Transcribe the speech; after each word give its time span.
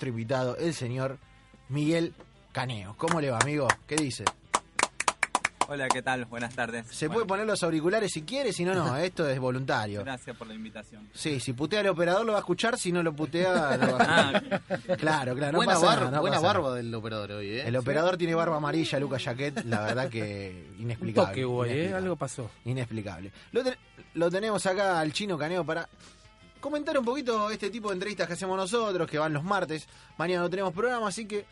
nuestro 0.00 0.10
invitado, 0.10 0.56
el 0.58 0.74
señor 0.74 1.18
Miguel 1.68 2.14
Caneo. 2.52 2.94
¿Cómo 2.96 3.20
le 3.20 3.32
va, 3.32 3.38
amigo? 3.40 3.66
¿Qué 3.88 3.96
dice? 3.96 4.22
Hola, 5.66 5.88
¿qué 5.88 6.02
tal? 6.02 6.24
Buenas 6.26 6.54
tardes. 6.54 6.86
Se 6.86 7.08
Bueno, 7.08 7.14
puede 7.14 7.26
poner 7.26 7.46
los 7.48 7.60
auriculares 7.64 8.12
si 8.12 8.22
quiere, 8.22 8.52
si 8.52 8.64
no, 8.64 8.74
no. 8.76 8.96
Esto 8.96 9.28
es 9.28 9.40
voluntario. 9.40 10.04
Gracias 10.04 10.36
por 10.36 10.46
la 10.46 10.54
invitación. 10.54 11.08
Sí, 11.12 11.40
si 11.40 11.52
putea 11.52 11.80
al 11.80 11.88
operador 11.88 12.24
lo 12.24 12.30
va 12.30 12.38
a 12.38 12.42
escuchar, 12.42 12.78
si 12.78 12.92
no 12.92 13.02
lo 13.02 13.12
putea, 13.12 13.76
lo 13.76 13.98
va 13.98 14.04
a 14.04 14.28
Ah, 14.28 14.42
Claro, 14.96 15.34
claro, 15.34 15.50
no 15.54 15.58
buena 15.58 15.72
pasa 15.74 15.86
barba, 15.86 16.04
nada, 16.04 16.16
no 16.16 16.20
buena 16.20 16.36
pasa 16.36 16.46
nada. 16.46 16.60
barba 16.60 16.76
del 16.76 16.94
operador 16.94 17.32
hoy, 17.32 17.48
¿eh? 17.48 17.66
El 17.66 17.74
operador 17.74 18.16
tiene 18.16 18.36
barba 18.36 18.56
amarilla, 18.56 19.00
Lucas 19.00 19.24
Jaquet, 19.24 19.64
la 19.64 19.80
verdad 19.80 20.08
que 20.08 20.68
Un 20.76 20.82
inexplicable. 20.82 21.28
toque 21.30 21.44
hubo 21.44 21.64
ahí, 21.64 21.72
¿eh? 21.72 21.92
Algo 21.92 22.14
pasó. 22.14 22.48
Inexplicable. 22.66 23.32
Lo, 23.50 23.64
te- 23.64 23.76
lo 24.14 24.30
tenemos 24.30 24.64
acá 24.64 25.00
al 25.00 25.12
chino 25.12 25.36
Caneo 25.36 25.64
para 25.64 25.88
comentar 26.60 26.98
un 26.98 27.04
poquito 27.04 27.50
este 27.50 27.70
tipo 27.70 27.88
de 27.88 27.94
entrevistas 27.94 28.26
que 28.26 28.32
hacemos 28.34 28.56
nosotros, 28.56 29.08
que 29.08 29.18
van 29.18 29.32
los 29.32 29.44
martes. 29.44 29.88
Mañana 30.16 30.42
no 30.42 30.50
tenemos 30.50 30.72
programa, 30.72 31.08
así 31.08 31.26
que 31.26 31.46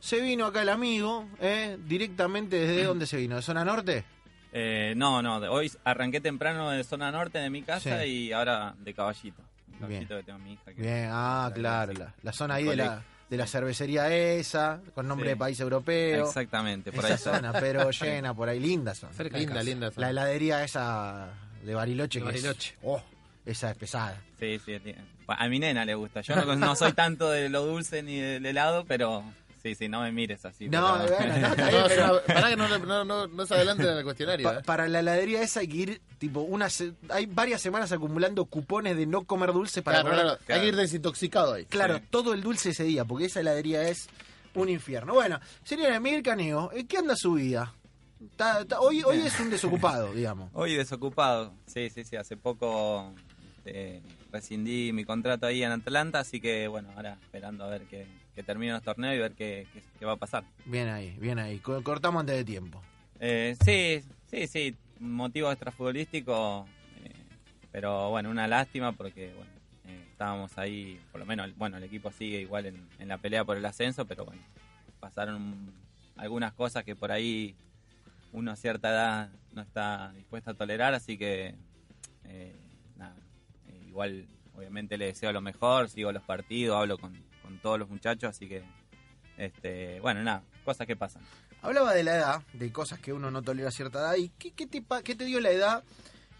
se 0.00 0.20
vino 0.20 0.46
acá 0.46 0.62
el 0.62 0.68
amigo, 0.68 1.28
¿eh? 1.40 1.76
directamente 1.86 2.56
desde 2.56 2.84
dónde 2.84 3.06
se 3.06 3.16
vino, 3.16 3.36
de 3.36 3.42
zona 3.42 3.64
norte. 3.64 4.04
eh, 4.52 4.92
no, 4.96 5.22
no, 5.22 5.40
de- 5.40 5.48
hoy 5.48 5.72
arranqué 5.84 6.20
temprano 6.20 6.70
de 6.70 6.84
zona 6.84 7.10
norte 7.10 7.38
de 7.38 7.48
mi 7.50 7.62
casa 7.62 8.02
Sí. 8.02 8.08
y 8.08 8.32
ahora 8.32 8.74
de 8.78 8.92
caballito. 8.94 9.42
Caballito 9.80 10.14
Bien. 10.14 10.20
que 10.20 10.22
tengo 10.26 10.38
mi 10.38 10.52
hija. 10.52 10.64
que- 10.74 10.82
Bien, 10.82 11.08
ah, 11.10 11.46
la- 11.48 11.54
claro, 11.54 11.92
la, 11.94 12.14
la 12.22 12.32
zona 12.32 12.54
ahí 12.54 12.64
de 12.64 12.76
la, 12.76 12.84
Colegio. 12.86 13.04
de 13.30 13.36
la 13.38 13.46
cervecería 13.46 14.14
esa, 14.14 14.80
con 14.94 15.08
nombre 15.08 15.26
Sí. 15.28 15.30
de 15.30 15.36
país 15.36 15.58
europeo. 15.60 16.26
Exactamente, 16.26 16.92
por 16.92 17.00
Esa 17.04 17.08
ahí 17.08 17.14
está. 17.14 17.34
zona, 17.36 17.52
pero 17.54 17.90
llena, 18.02 18.34
por 18.34 18.48
ahí, 18.48 18.60
linda 18.60 18.94
zona. 18.94 19.12
Cerca 19.14 19.38
de 19.38 19.44
Linda, 19.46 19.62
linda. 19.62 19.90
La 19.96 20.10
heladería 20.10 20.62
esa 20.62 21.30
de 21.64 21.74
Bariloche 21.74 22.18
De 22.20 22.24
que 22.26 22.30
es- 22.36 22.42
Bariloche. 22.42 22.74
oh, 22.82 23.02
esa 23.46 23.70
es 23.70 23.76
pesada. 23.76 24.20
Sí, 24.38 24.58
sí, 24.64 24.78
sí. 24.84 24.94
A 25.26 25.48
mi 25.48 25.58
nena 25.58 25.84
le 25.84 25.94
gusta. 25.94 26.20
Yo 26.20 26.36
no, 26.36 26.56
no 26.56 26.76
soy 26.76 26.92
tanto 26.92 27.30
de 27.30 27.48
lo 27.48 27.64
dulce 27.64 28.02
ni 28.02 28.18
del 28.20 28.44
helado, 28.44 28.84
pero 28.86 29.24
sí, 29.62 29.74
sí, 29.74 29.88
no 29.88 30.02
me 30.02 30.12
mires 30.12 30.44
así. 30.44 30.68
No, 30.68 30.98
pero- 31.02 31.16
bueno, 31.16 31.38
no, 31.38 31.46
está 31.48 31.68
bien, 31.68 31.80
No, 31.82 31.88
pero- 31.88 32.06
no, 32.06 32.20
pará 32.26 32.48
que 32.50 32.56
no, 32.56 32.78
no, 32.78 33.04
no, 33.04 33.26
no 33.28 33.46
se 33.46 33.54
adelanten 33.54 33.86
en 33.88 33.98
el 33.98 34.04
cuestionario, 34.04 34.48
Pa- 34.52 34.58
¿eh? 34.58 34.62
para 34.64 34.88
la 34.88 35.00
heladería 35.00 35.40
esa 35.42 35.60
hay 35.60 35.68
que 35.68 35.76
ir, 35.76 36.00
tipo, 36.18 36.40
una 36.40 36.68
se- 36.68 36.92
hay 37.08 37.26
varias 37.26 37.60
semanas 37.62 37.90
acumulando 37.92 38.44
cupones 38.44 38.96
de 38.96 39.06
no 39.06 39.24
comer 39.24 39.52
dulce 39.52 39.80
para 39.82 40.02
Claro, 40.02 40.16
comer- 40.16 40.38
claro, 40.44 40.54
hay 40.54 40.60
que 40.60 40.68
ir 40.68 40.76
desintoxicado 40.76 41.54
ahí. 41.54 41.64
Claro, 41.66 41.98
Sí. 41.98 42.04
todo 42.10 42.34
el 42.34 42.42
dulce 42.42 42.70
ese 42.70 42.84
día, 42.84 43.04
porque 43.04 43.26
esa 43.26 43.40
heladería 43.40 43.88
es 43.88 44.08
un 44.54 44.68
infierno. 44.68 45.14
Bueno, 45.14 45.40
señora 45.64 45.98
Miguel 45.98 46.22
Caneo, 46.22 46.70
¿en 46.72 46.86
qué 46.86 46.98
anda 46.98 47.16
su 47.16 47.32
vida? 47.34 47.72
Hoy, 48.78 49.02
hoy 49.04 49.18
es 49.20 49.38
un 49.40 49.50
desocupado, 49.50 50.12
digamos. 50.12 50.50
Hoy 50.54 50.74
desocupado. 50.74 51.54
Sí, 51.66 51.90
sí, 51.90 52.04
sí. 52.04 52.14
Hace 52.16 52.36
poco 52.36 53.12
este, 53.64 54.02
rescindí 54.32 54.92
mi 54.92 55.04
contrato 55.04 55.46
ahí 55.46 55.62
en 55.62 55.70
Atlanta, 55.72 56.20
así 56.20 56.40
que 56.40 56.66
bueno, 56.68 56.90
ahora 56.96 57.18
esperando 57.22 57.64
a 57.64 57.68
ver 57.68 57.82
que, 57.82 58.06
que 58.34 58.42
termine 58.42 58.72
los 58.72 58.82
torneos 58.82 59.14
y 59.14 59.18
ver 59.18 59.32
qué, 59.32 59.66
qué- 59.72 59.82
qué 59.98 60.04
va 60.04 60.12
a 60.12 60.16
pasar. 60.16 60.44
Bien 60.64 60.88
ahí, 60.88 61.16
bien 61.20 61.38
ahí. 61.38 61.58
Co- 61.58 61.82
Cortamos 61.82 62.20
antes 62.20 62.36
de 62.36 62.44
tiempo. 62.44 62.82
Eh, 63.20 63.56
sí, 63.64 64.02
sí, 64.30 64.46
sí. 64.46 64.76
Motivo 64.98 65.50
extrafutbolístico, 65.50 66.66
eh, 67.04 67.12
pero 67.70 68.10
bueno, 68.10 68.30
una 68.30 68.46
lástima 68.48 68.92
porque 68.92 69.32
bueno, 69.34 69.50
eh, 69.86 70.06
estábamos 70.10 70.56
ahí, 70.58 71.00
por 71.10 71.20
lo 71.20 71.26
menos, 71.26 71.56
bueno, 71.56 71.76
el 71.76 71.84
equipo 71.84 72.10
sigue 72.12 72.40
igual 72.40 72.66
en, 72.66 72.88
en 72.98 73.08
la 73.08 73.18
pelea 73.18 73.44
por 73.44 73.56
el 73.56 73.64
ascenso, 73.64 74.06
pero 74.06 74.24
bueno, 74.24 74.42
pasaron 75.00 75.72
algunas 76.16 76.52
cosas 76.52 76.84
que 76.84 76.94
por 76.96 77.10
ahí 77.12 77.54
uno 78.32 78.50
a 78.52 78.56
cierta 78.56 78.90
edad 78.90 79.30
no 79.52 79.62
está 79.62 80.12
dispuesto 80.14 80.50
a 80.52 80.54
tolerar, 80.54 80.94
así 80.94 81.18
que 81.18 81.46
eh, 81.48 81.54
eh, 82.24 82.54
igual 83.92 84.26
obviamente 84.56 84.96
le 84.96 85.06
deseo 85.06 85.32
lo 85.32 85.42
mejor, 85.42 85.90
sigo 85.90 86.10
los 86.12 86.22
partidos, 86.22 86.78
hablo 86.80 86.96
con, 86.96 87.12
con 87.42 87.58
todos 87.58 87.78
los 87.78 87.90
muchachos, 87.90 88.30
así 88.30 88.48
que 88.48 88.62
este, 89.36 90.00
bueno, 90.00 90.22
nada, 90.22 90.42
cosas 90.64 90.86
que 90.86 90.96
pasan. 90.96 91.22
Hablaba 91.60 91.92
de 91.92 92.02
la 92.02 92.16
edad, 92.16 92.42
de 92.54 92.72
cosas 92.72 92.98
que 93.00 93.12
uno 93.12 93.30
no 93.30 93.42
tolera 93.42 93.68
a 93.68 93.72
cierta 93.72 93.98
edad. 94.00 94.14
¿Y 94.16 94.30
qué, 94.30 94.52
qué 94.52 94.66
te, 94.66 94.82
qué 95.04 95.14
te 95.14 95.26
dio 95.26 95.40
la 95.40 95.50
edad 95.50 95.84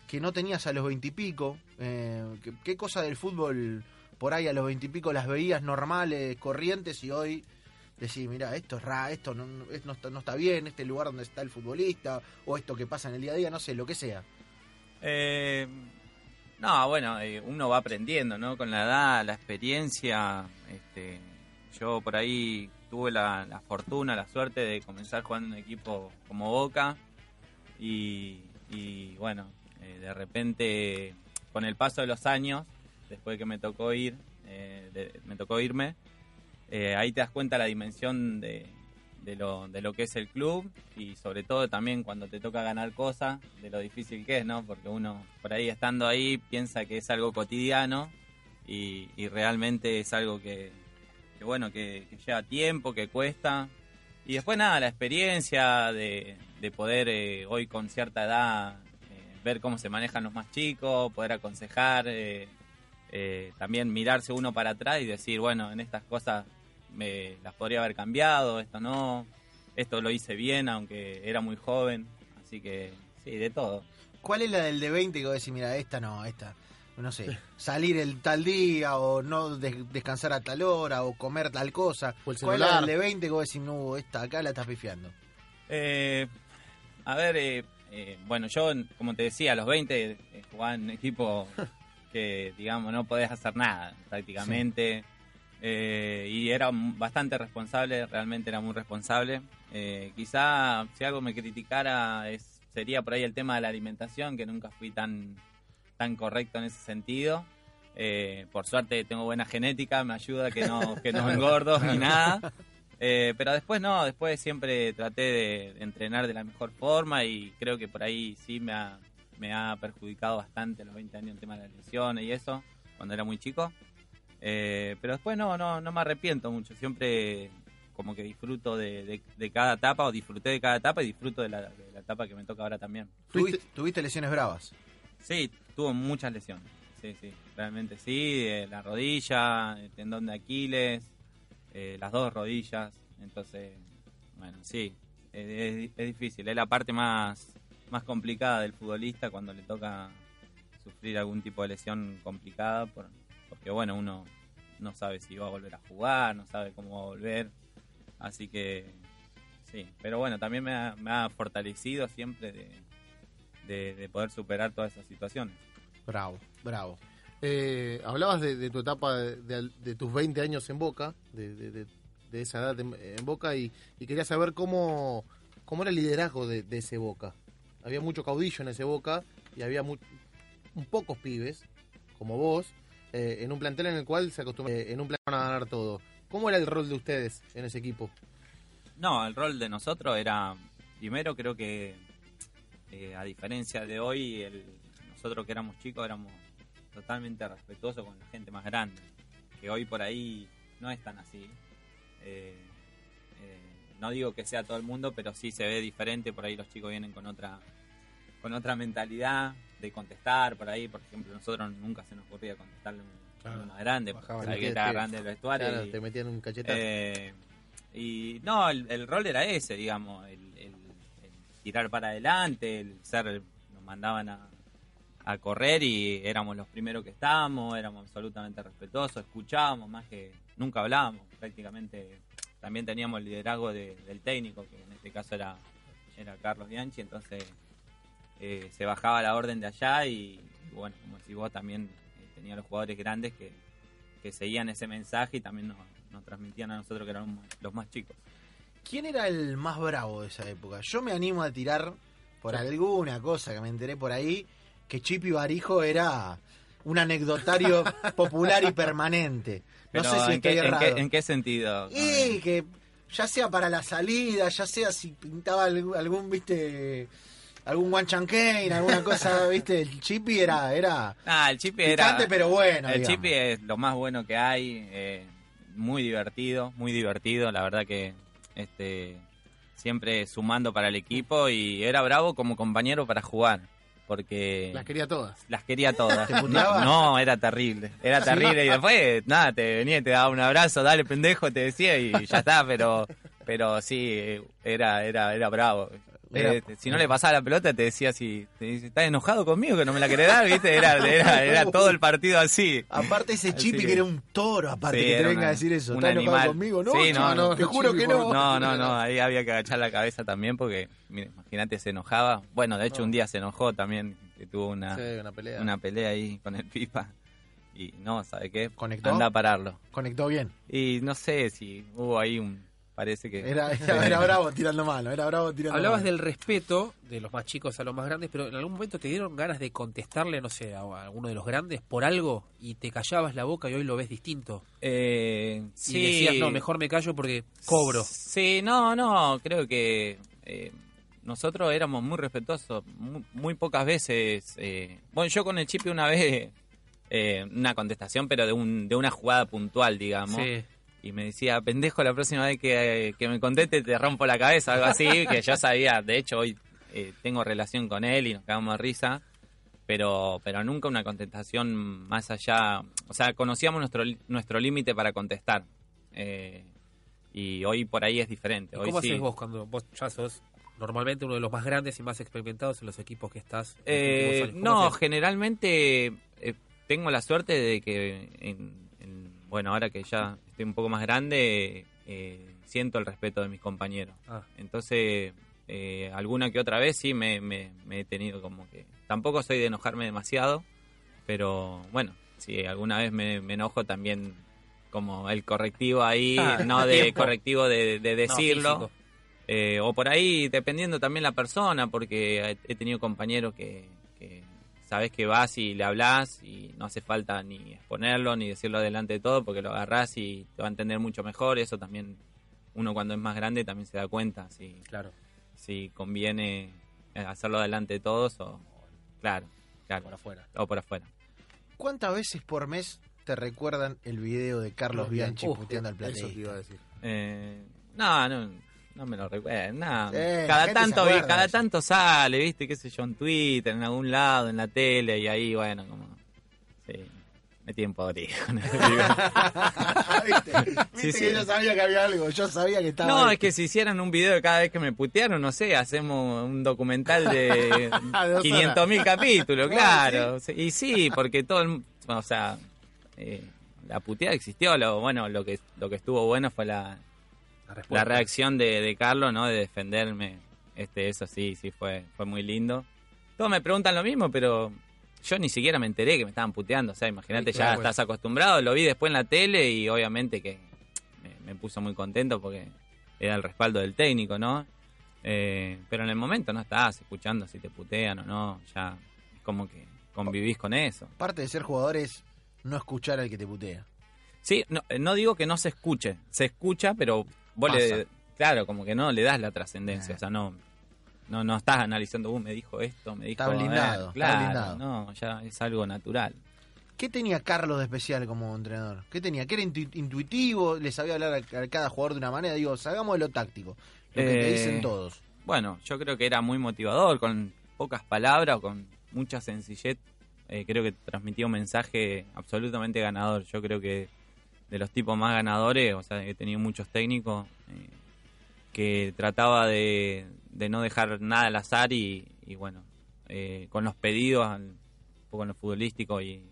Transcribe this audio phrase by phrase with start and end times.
[0.09, 1.59] que no tenías a los veintipico?
[1.79, 3.85] Eh, ¿qué, qué cosa del fútbol
[4.19, 7.45] por ahí a los veintipico las veías normales, corrientes y hoy
[7.99, 11.07] decís, mira, esto es ra, esto no, no- no está, no está bien, este lugar
[11.07, 13.75] donde está el futbolista, o esto que pasa en el día a día, no sé,
[13.75, 14.23] lo que sea.
[15.03, 15.69] Eh,
[16.63, 18.57] no, bueno, eh, uno va aprendiendo, ¿no?
[18.57, 20.45] Con la edad, la experiencia.
[20.71, 21.19] Este,
[21.79, 26.11] yo por ahí tuve la, la fortuna, la suerte de comenzar jugando en un equipo
[26.29, 26.97] como Boca.
[27.81, 28.39] Y,
[28.71, 29.47] y, bueno,
[29.83, 31.15] eh, de repente,
[31.53, 32.65] con el paso de los años,
[33.11, 34.15] después que me tocó ir,
[34.47, 35.97] eh, de- me tocó irme,
[36.71, 38.67] eh, ahí te das cuenta la dimensión de,
[39.25, 42.63] de lo, de lo que es el club y sobre todo también cuando te toca
[42.63, 44.65] ganar cosas, de lo difícil que es, ¿no?
[44.65, 48.11] Porque uno por ahí estando ahí piensa que es algo cotidiano
[48.67, 50.73] y, y realmente es algo que,
[51.39, 53.69] que bueno, que, lleva tiempo, que cuesta.
[54.27, 58.77] Y después nada, la experiencia de, de poder eh, hoy con cierta edad
[59.11, 62.49] eh, ver cómo se manejan los más chicos, poder aconsejar, eh,
[63.15, 66.47] eh, también mirarse uno para atrás y decir, bueno, en estas cosas
[66.95, 69.27] me las podría haber cambiado, esto no,
[69.77, 72.07] esto lo hice bien aunque era muy joven,
[72.45, 72.93] así que
[73.25, 73.83] sí, de todo.
[74.21, 76.55] ¿Cuál es la del de 20 que vos decís, mira, esta no, esta,
[76.97, 81.51] no sé, salir el tal día o no des- descansar a tal hora o comer
[81.51, 82.15] tal cosa?
[82.25, 84.51] O el ¿Cuál es la del de 20 que vos decís, no, esta acá la
[84.51, 85.11] estás pifiando?
[85.69, 86.27] Eh,
[87.05, 90.83] a ver, eh, eh, bueno, yo, como te decía, a los 20 eh, jugaba en
[90.85, 91.49] un equipo
[92.13, 95.05] que, digamos, no podés hacer nada prácticamente.
[95.65, 99.43] Eh, y era bastante responsable, realmente era muy responsable.
[99.73, 104.37] Eh, quizá si algo me criticara es, sería por ahí el tema de la alimentación,
[104.37, 105.37] que nunca fui tan,
[105.97, 107.45] tan correcto en ese sentido.
[107.95, 112.53] Eh, por suerte tengo buena genética, me ayuda que no, que no engordo ni nada.
[112.99, 117.53] Eh, pero después no, después siempre traté de, de entrenar de la mejor forma y
[117.59, 118.99] creo que por ahí sí me ha,
[119.39, 122.63] me ha perjudicado bastante a los 20 años el tema de las lesiones y eso,
[122.97, 123.73] cuando era muy chico.
[124.45, 127.49] Eh, pero después no, no, no me arrepiento mucho, siempre
[127.95, 131.43] como que disfruto de, de- de cada etapa o disfruté de cada etapa y disfruto
[131.43, 133.09] de la, de la etapa que me toca ahora también.
[133.31, 134.73] ¿Tuviste, tuviste lesiones bravas?
[135.23, 136.65] Sí, tuvo muchas lesiones.
[137.01, 138.45] Sí, sí, realmente sí.
[138.49, 141.05] eh, la rodilla, el tendón de Aquiles,
[141.73, 142.93] eh, las dos rodillas.
[143.23, 143.73] Entonces,
[144.39, 144.95] bueno, sí,
[145.33, 146.49] es, es difícil.
[146.49, 147.53] Es la parte más,
[147.91, 150.11] más complicada del futbolista cuando le toca
[150.83, 152.87] sufrir algún tipo de lesión complicada.
[152.87, 153.07] Por,
[153.63, 154.25] porque, bueno, uno
[154.81, 157.49] no sabe si va a volver a jugar, no sabe cómo va a volver.
[158.19, 158.93] Así que,
[159.71, 159.89] sí.
[160.03, 162.69] Pero bueno, también me ha, fortalecido siempre de,
[163.69, 165.55] de, de poder superar todas esas situaciones.
[166.05, 166.99] Bravo, bravo.
[167.41, 171.87] Eh, hablabas de, de tu etapa, de, tus 20 años en Boca, de,
[172.33, 173.71] esa edad en, Boca, y,
[174.01, 175.25] quería saber cómo,
[175.65, 177.37] cómo era el liderazgo de, ese Boca.
[177.85, 179.23] Había mucho caudillo en ese Boca
[179.55, 179.99] y había mu-
[180.75, 181.63] un pocos pibes,
[182.19, 182.67] como vos,
[183.13, 185.67] eh, en un plantel en el cual se acostumbra eh, en un plan a ganar
[185.67, 186.01] todo.
[186.31, 188.11] ¿Cómo era el rol de ustedes en ese equipo?
[188.97, 190.55] No, el rol de nosotros era,
[190.99, 191.95] primero creo que,
[192.91, 194.65] eh, a diferencia de hoy, el-
[195.15, 196.33] nosotros que éramos chicos éramos
[196.95, 199.01] totalmente respetuosos con la gente más grande,
[199.61, 200.49] que hoy por ahí
[200.81, 201.49] no es tan así.
[202.23, 202.57] Eh,
[204.01, 206.69] no digo que sea todo el mundo, pero sí se ve diferente, por ahí los
[206.71, 207.61] chicos vienen con otra
[208.41, 213.01] con otra mentalidad de contestar por ahí, por ejemplo, nosotros nunca se nos ocurría contestarle
[213.01, 213.67] a un- Claro.
[213.67, 214.73] más grande, porque el que sí.
[214.75, 216.79] grande del vestuario Claro, y- te metían un cachetazo.
[216.81, 217.35] eh,
[217.93, 220.73] y no, el, el rol era ese, digamos, el, el-
[221.25, 221.31] el
[221.65, 223.43] tirar para adelante, el ser,
[223.75, 224.49] nos mandaban a,
[225.25, 230.81] a correr y éramos los primeros que estábamos, éramos absolutamente respetuosos, escuchábamos más que nunca
[230.81, 232.21] hablábamos, prácticamente
[232.61, 235.57] también teníamos el liderazgo de- del técnico, que en este caso era,
[236.17, 237.45] era Carlos Bianchi, entonces
[238.45, 240.41] eh, se bajaba la orden de allá y,
[240.71, 243.53] y bueno, como decís vos, también eh, tenía los jugadores grandes que,
[244.21, 245.77] que seguían ese mensaje y también nos,
[246.11, 248.17] nos transmitían a nosotros que eran los más chicos.
[248.83, 250.81] ¿Quién era el más bravo de esa época?
[250.81, 251.95] Yo me animo a tirar
[252.43, 254.45] por alguna cosa que me enteré por ahí,
[254.89, 256.37] que Chipi Barijo era
[256.85, 257.85] un anecdotario
[258.17, 259.63] popular y permanente.
[259.93, 260.81] No Pero, sé si ¿en, estoy qué, en, errado.
[260.97, 261.89] qué, en qué sentido?
[261.93, 262.65] Y que
[263.13, 267.09] ya sea para la salida, ya sea si pintaba algún, algún, viste,
[267.65, 272.05] algún one Kane, alguna cosa, viste, el Chipi era, era Ah, el Chipi era...
[272.05, 272.89] picante pero bueno.
[272.89, 273.09] El digamos.
[273.17, 275.25] Chipi es lo más bueno que hay, eh,
[275.77, 278.15] muy divertido, muy divertido, la verdad que
[278.55, 279.17] este
[279.75, 283.61] siempre sumando para el equipo y era bravo como compañero para jugar,
[284.07, 285.37] porque Las quería todas.
[285.49, 286.29] las quería todas.
[286.29, 286.85] ¿Te puteaba?
[286.85, 290.83] No, era terrible, era terrible y después nada, te venía y te daba un abrazo,
[290.83, 293.09] dale pendejo, te decía y ya está, pero
[293.45, 295.91] pero sí, era era era bravo.
[296.35, 299.85] Era- Eh, si no le pasaba la pelota te decía dice, estás enojado conmigo que
[299.85, 300.75] no me la querés dar, ¿viste?
[300.77, 302.85] Era, era, era todo el partido así.
[302.89, 305.47] Aparte ese Así Chipi que- que era un toro, aparte Sí, que te venga una-
[305.49, 305.95] a decir eso.
[305.95, 306.83] ¿Estás enojado conmigo?
[306.83, 307.57] No, Sí, chico, no, no.
[307.57, 308.33] te juro que no.
[308.33, 312.43] No, no, no, ahí había que agachar la cabeza también porque, imagínate, se enojaba.
[312.55, 313.05] Bueno, de hecho No.
[313.05, 315.61] un día se enojó también, que tuvo una, Sí, una pelea.
[315.61, 317.09] una pelea ahí con el Pipa.
[317.75, 318.71] Y no, ¿sabe qué?
[318.75, 319.11] ¿Conectó?
[319.11, 319.79] Anda a pararlo.
[319.93, 320.51] Conectó bien.
[320.69, 322.63] Y no sé si hubo ahí un...
[322.95, 323.41] Parece que...
[323.49, 326.11] Era, era, era bravo tirando mano, era bravo tirando Hablabas mano.
[326.11, 329.09] del respeto de los más chicos a los más grandes, pero en algún momento te
[329.09, 332.91] dieron ganas de contestarle, no sé, a alguno de los grandes por algo y te
[332.91, 334.63] callabas la boca y hoy lo ves distinto.
[334.81, 336.03] Eh, Y sí.
[336.03, 338.05] decías, no, mejor me callo porque cobro.
[338.05, 340.71] Sí, no, no, creo que eh,
[341.25, 344.55] nosotros éramos muy respetuosos, muy, muy pocas veces.
[344.59, 346.51] eh, bueno, yo con el Chipi una vez,
[347.11, 350.37] eh, una contestación, pero de, un, de una jugada puntual, digamos.
[350.37, 350.63] Sí.
[351.03, 354.75] Y me decía, pendejo, la próxima vez que, que me conteste te rompo la cabeza,
[354.75, 356.57] algo así, que yo sabía, de hecho hoy
[356.93, 359.21] eh, tengo relación con él y nos cagamos de risa,
[359.87, 365.65] pero, pero nunca una contestación más allá, o sea, conocíamos nuestro, nuestro límite para contestar.
[366.13, 366.65] eh,
[367.35, 368.77] y hoy por ahí es diferente.
[368.77, 369.09] ¿Y Hoy ¿Cómo sí.
[369.09, 370.43] haces vos cuando vos ya sos
[370.79, 373.75] normalmente uno de los más grandes y más experimentados en los equipos que estás?
[373.87, 374.99] Eh, no, haces?
[374.99, 376.55] generalmente eh,
[376.87, 378.91] tengo la suerte de que, en- en-
[379.53, 383.61] bueno, ahora que ya estoy un poco más grande, eh, siento el respeto de mis
[383.61, 384.15] compañeros.
[384.27, 384.41] Ah.
[384.57, 385.35] Entonces,
[385.69, 388.87] eh, alguna que otra vez sí me, me- me he tenido como que...
[389.07, 390.65] Tampoco soy de enojarme demasiado,
[391.27, 394.33] pero bueno, si alguna vez me, me enojo también
[394.89, 397.21] como el correctivo ahí, Ah, no de tiempo.
[397.21, 398.91] correctivo de, decirlo.
[399.49, 403.85] Eh, o por ahí, dependiendo también la persona, porque he, tenido compañeros que
[404.93, 409.15] sabes que vas y le hablas y no hace falta ni exponerlo ni decirlo delante
[409.15, 411.59] de todo porque lo agarrás y te va a entender mucho mejor.
[411.59, 412.19] Eso también
[412.75, 415.11] uno cuando es más grande también se da cuenta si, Claro,
[415.55, 416.75] si conviene
[417.15, 418.61] eh, hacerlo delante de todos o,
[419.23, 419.47] claro,
[419.87, 420.47] claro, por afuera.
[420.57, 421.07] o por afuera.
[421.79, 426.33] ¿Cuántas veces por mes te recuerdan el video de Carlos Bianchi puteando al Eso te
[426.39, 426.57] iba a planeta?
[426.59, 426.79] decir.
[427.01, 427.63] Eh,
[427.97, 428.51] no, no,
[428.95, 429.73] no me lo recuerdo.
[429.75, 430.11] nada.
[430.15, 431.53] Eh, la cada tanto, acuerda cada eso.
[431.59, 435.27] tanto sale, viste, qué sé yo, en Twitter, en algún lado, en la tele, y
[435.29, 436.07] ahí, bueno, como.
[436.87, 436.95] Sí,
[437.65, 438.35] me tienen podrido.
[438.49, 439.09] video.
[440.27, 440.53] ¿Viste?
[440.71, 441.19] ¿Viste Sí, sí.
[441.21, 443.35] que yo sabía que había algo, yo sabía que estaba no, ahí.
[443.35, 446.45] es que si hicieran un video de cada vez que me putearon, no sé, hacemos
[446.45, 447.91] un documental de
[448.33, 450.41] dos 500 mil capítulos, claro.
[450.41, 451.83] Sí, Y sí, porque todo el.
[452.09, 452.59] O sea,
[453.17, 453.43] eh,
[453.89, 454.77] la puteada existió.
[454.77, 456.99] Lo, bueno, lo que, lo que estuvo bueno fue la,
[457.89, 459.47] La, reacción de, de Carlos, ¿no?
[459.47, 460.39] De defenderme.
[460.77, 462.85] Este, eso sí, sí fue, fue muy lindo.
[463.37, 464.73] Todos me preguntan lo mismo, pero
[465.25, 466.93] yo ni siquiera me enteré que me estaban puteando.
[466.93, 468.61] O sea, imagínate, Sí, ya estás acostumbrado.
[468.61, 470.59] Lo vi después en la tele y obviamente que
[471.23, 472.69] me, me puso muy contento porque
[473.19, 474.67] era el respaldo del técnico, ¿no?
[475.25, 478.61] Eh, pero en el momento no estás escuchando si te putean o no.
[478.75, 478.97] Ya
[479.35, 481.09] es como que convivís con eso.
[481.17, 482.25] Parte de ser jugador es
[482.65, 483.85] no escuchar al que te putea.
[484.41, 486.17] Sí, no, eh, no digo que no se escuche.
[486.31, 487.97] Se escucha, pero vos Pasa.
[487.97, 488.07] le...
[488.37, 490.15] Claro, como que no le das la trascendencia.
[490.15, 490.17] Ah.
[490.17, 490.55] O sea, no...
[491.29, 493.43] No, no estás analizando, uh, me dijo esto, me dijo...
[493.43, 494.79] Está blindado, eh, está claro, blindado.
[494.79, 496.35] no, ya es algo natural.
[496.97, 499.05] ¿Qué tenía Carlos de especial como entrenador?
[499.11, 499.47] ¿Qué tenía?
[499.47, 500.77] ¿Que era intu- intuitivo?
[500.77, 502.55] ¿Le sabía hablar a, a cada jugador de una manera?
[502.55, 503.77] Digo, salgamos de lo táctico.
[504.15, 505.23] Lo que te Eh, dicen todos.
[505.47, 509.97] Bueno, yo creo que era muy motivador, con pocas palabras, con mucha sencillez.
[510.49, 513.45] eh, creo que transmitía un mensaje absolutamente ganador.
[513.45, 514.09] Yo creo que
[514.73, 517.91] de los tipos más ganadores, o sea, he tenido muchos técnicos, eh,
[518.73, 522.25] que trataba de, de no dejar nada al azar y,
[522.57, 522.83] bueno,
[523.29, 524.79] eh, con los pedidos, un
[525.29, 526.43] poco en lo futbolístico y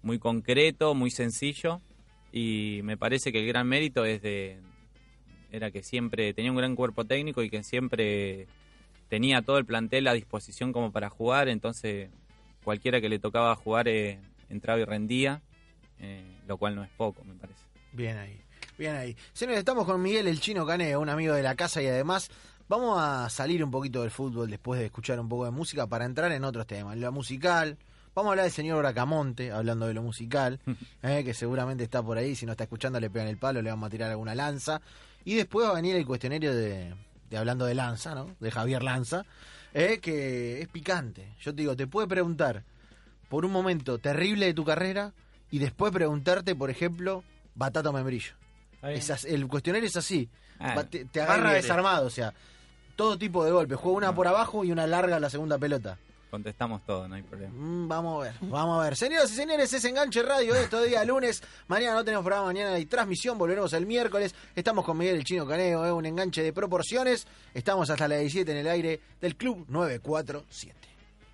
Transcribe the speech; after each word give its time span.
muy 0.00 0.18
concreto, 0.18 0.94
muy 0.94 1.10
sencillo. 1.10 1.82
Y 2.32 2.80
me 2.84 2.96
parece 2.96 3.32
que 3.32 3.40
el 3.40 3.46
gran 3.46 3.68
mérito 3.68 4.06
es 4.06 4.22
de, 4.22 4.58
era 5.52 5.70
que 5.70 5.82
siempre 5.82 6.32
tenía 6.32 6.50
un 6.50 6.56
gran 6.56 6.74
cuerpo 6.74 7.04
técnico 7.04 7.42
y 7.42 7.50
que 7.50 7.62
siempre 7.62 8.46
tenía 9.10 9.42
todo 9.42 9.58
el 9.58 9.66
plantel 9.66 10.08
a 10.08 10.14
disposición 10.14 10.72
como 10.72 10.90
para 10.90 11.10
jugar, 11.10 11.48
entonces 11.48 12.08
cualquiera 12.64 12.98
que 13.02 13.10
le 13.10 13.18
tocaba 13.18 13.54
jugar 13.56 13.88
eh, 13.88 14.20
entraba 14.48 14.80
y 14.80 14.84
rendía, 14.86 15.42
eh, 16.00 16.40
lo 16.46 16.56
cual 16.56 16.74
no 16.74 16.84
es 16.84 16.90
poco, 16.90 17.24
me 17.24 17.34
parece. 17.34 17.60
Bien 17.92 18.16
ahí, 18.18 18.40
bien 18.78 18.96
ahí. 18.96 19.16
Señores, 19.32 19.60
estamos 19.60 19.84
con 19.84 20.02
Miguel 20.02 20.26
el 20.26 20.40
Chino 20.40 20.66
Caneo, 20.66 21.00
un 21.00 21.08
amigo 21.08 21.34
de 21.34 21.42
la 21.42 21.54
casa 21.54 21.80
y 21.82 21.86
además 21.86 22.30
vamos 22.68 22.98
a 23.00 23.28
salir 23.30 23.62
un 23.64 23.70
poquito 23.70 24.02
del 24.02 24.10
fútbol 24.10 24.50
después 24.50 24.80
de 24.80 24.86
escuchar 24.86 25.18
un 25.20 25.28
poco 25.28 25.44
de 25.44 25.50
música 25.50 25.86
para 25.86 26.04
entrar 26.04 26.30
en 26.32 26.44
otros 26.44 26.66
temas. 26.66 26.96
Lo 26.96 27.10
musical, 27.12 27.78
vamos 28.14 28.30
a 28.30 28.32
hablar 28.32 28.44
del 28.44 28.52
señor 28.52 28.78
Bracamonte, 28.78 29.52
hablando 29.52 29.86
de 29.86 29.94
lo 29.94 30.02
musical, 30.02 30.60
eh, 31.02 31.22
que 31.24 31.34
seguramente 31.34 31.84
está 31.84 32.02
por 32.02 32.18
ahí, 32.18 32.34
si 32.34 32.46
no 32.46 32.52
está 32.52 32.64
escuchando 32.64 33.00
le 33.00 33.10
pegan 33.10 33.28
el 33.28 33.38
palo, 33.38 33.62
le 33.62 33.70
vamos 33.70 33.86
a 33.86 33.90
tirar 33.90 34.10
alguna 34.10 34.34
lanza. 34.34 34.80
Y 35.24 35.34
después 35.34 35.66
va 35.66 35.72
a 35.72 35.74
venir 35.74 35.96
el 35.96 36.06
cuestionario 36.06 36.54
de, 36.54 36.94
de 37.30 37.36
hablando 37.36 37.66
de 37.66 37.74
Lanza, 37.74 38.14
¿no? 38.14 38.36
De 38.40 38.50
Javier 38.50 38.82
Lanza, 38.82 39.24
eh, 39.74 39.98
que 40.00 40.62
es 40.62 40.68
picante. 40.68 41.34
Yo 41.40 41.54
te 41.54 41.62
digo, 41.62 41.76
te 41.76 41.86
puede 41.86 42.06
preguntar 42.06 42.62
por 43.28 43.44
un 43.44 43.52
momento 43.52 43.98
terrible 43.98 44.46
de 44.46 44.54
tu 44.54 44.64
carrera 44.64 45.12
y 45.50 45.58
después 45.58 45.92
preguntarte, 45.92 46.54
por 46.54 46.70
ejemplo, 46.70 47.22
Batata 47.54 47.92
Membrillo. 47.92 48.34
Es 48.82 49.24
el 49.24 49.46
cuestionario 49.48 49.88
es 49.88 49.96
así. 49.96 50.28
Ah, 50.58 50.82
te, 50.84 51.20
agarra 51.20 51.52
desarmado, 51.52 52.06
o 52.06 52.10
sea, 52.10 52.32
todo 52.94 53.18
tipo 53.18 53.44
de 53.44 53.50
golpes. 53.50 53.78
Juega 53.78 53.96
una 53.98 54.08
Ah. 54.08 54.14
por 54.14 54.26
abajo 54.26 54.64
y 54.64 54.72
una 54.72 54.86
larga 54.86 55.16
a 55.16 55.20
la 55.20 55.28
segunda 55.30 55.58
pelota. 55.58 55.98
Contestamos 56.30 56.84
todo, 56.84 57.06
no 57.08 57.14
hay 57.14 57.22
problema. 57.22 57.52
Mm, 57.56 57.88
vamos 57.88 58.20
a 58.20 58.24
ver, 58.28 58.34
vamos 58.42 58.80
a 58.80 58.84
ver. 58.84 58.96
Señoras 58.96 59.30
y 59.32 59.34
señores, 59.36 59.72
es 59.72 59.84
Enganche 59.84 60.22
Radio 60.22 60.54
de 60.54 60.64
estos 60.64 60.84
días 60.86 61.06
lunes. 61.06 61.42
Mañana 61.68 61.94
no 61.94 62.04
tenemos 62.04 62.24
programa, 62.24 62.46
mañana 62.48 62.74
hay 62.74 62.84
transmisión, 62.86 63.38
volveremos 63.38 63.72
el 63.72 63.86
miércoles. 63.86 64.34
Estamos 64.54 64.84
con 64.84 64.98
Miguel 64.98 65.16
el 65.16 65.24
Chino 65.24 65.46
Caneo, 65.46 65.84
es 65.86 65.92
un 65.92 66.04
enganche 66.04 66.42
de 66.42 66.52
proporciones. 66.52 67.26
Estamos 67.54 67.88
hasta 67.90 68.08
las 68.08 68.18
17 68.20 68.50
en 68.52 68.58
el 68.58 68.66
aire 68.68 69.00
del 69.20 69.36
Club 69.36 69.66
947. 69.68 70.76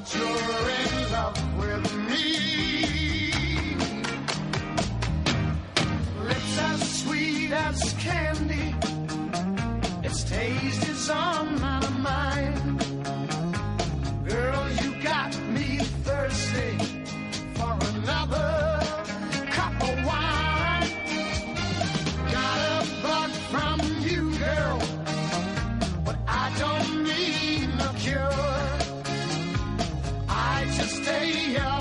that 0.00 0.14
you're 0.14 0.70
in 0.70 1.12
love 1.12 1.58
with 1.58 1.94
me. 2.08 3.34
Lips 6.26 6.58
as 6.58 7.02
sweet 7.02 7.52
as 7.52 7.94
candy. 7.98 8.74
Its 10.02 10.24
taste 10.24 10.88
is 10.88 11.10
on 11.10 11.60
my 11.60 11.88
mind. 11.90 12.78
Girl, 14.28 14.70
you 14.82 15.02
got 15.02 15.38
me 15.48 15.78
thirsty 16.04 16.78
for 17.54 17.76
another 17.94 18.80
cup 19.50 19.74
of 19.82 20.04
wine. 20.06 20.90
Got 22.32 22.58
a 22.70 23.02
bug 23.02 23.30
from 23.52 23.80
you, 24.00 24.38
girl, 24.38 24.78
but 26.04 26.16
I 26.26 26.52
don't 26.58 27.04
need 27.04 27.68
no 27.76 27.92
cure 27.98 28.49
to 30.76 30.86
stay 30.88 31.52
young. 31.52 31.79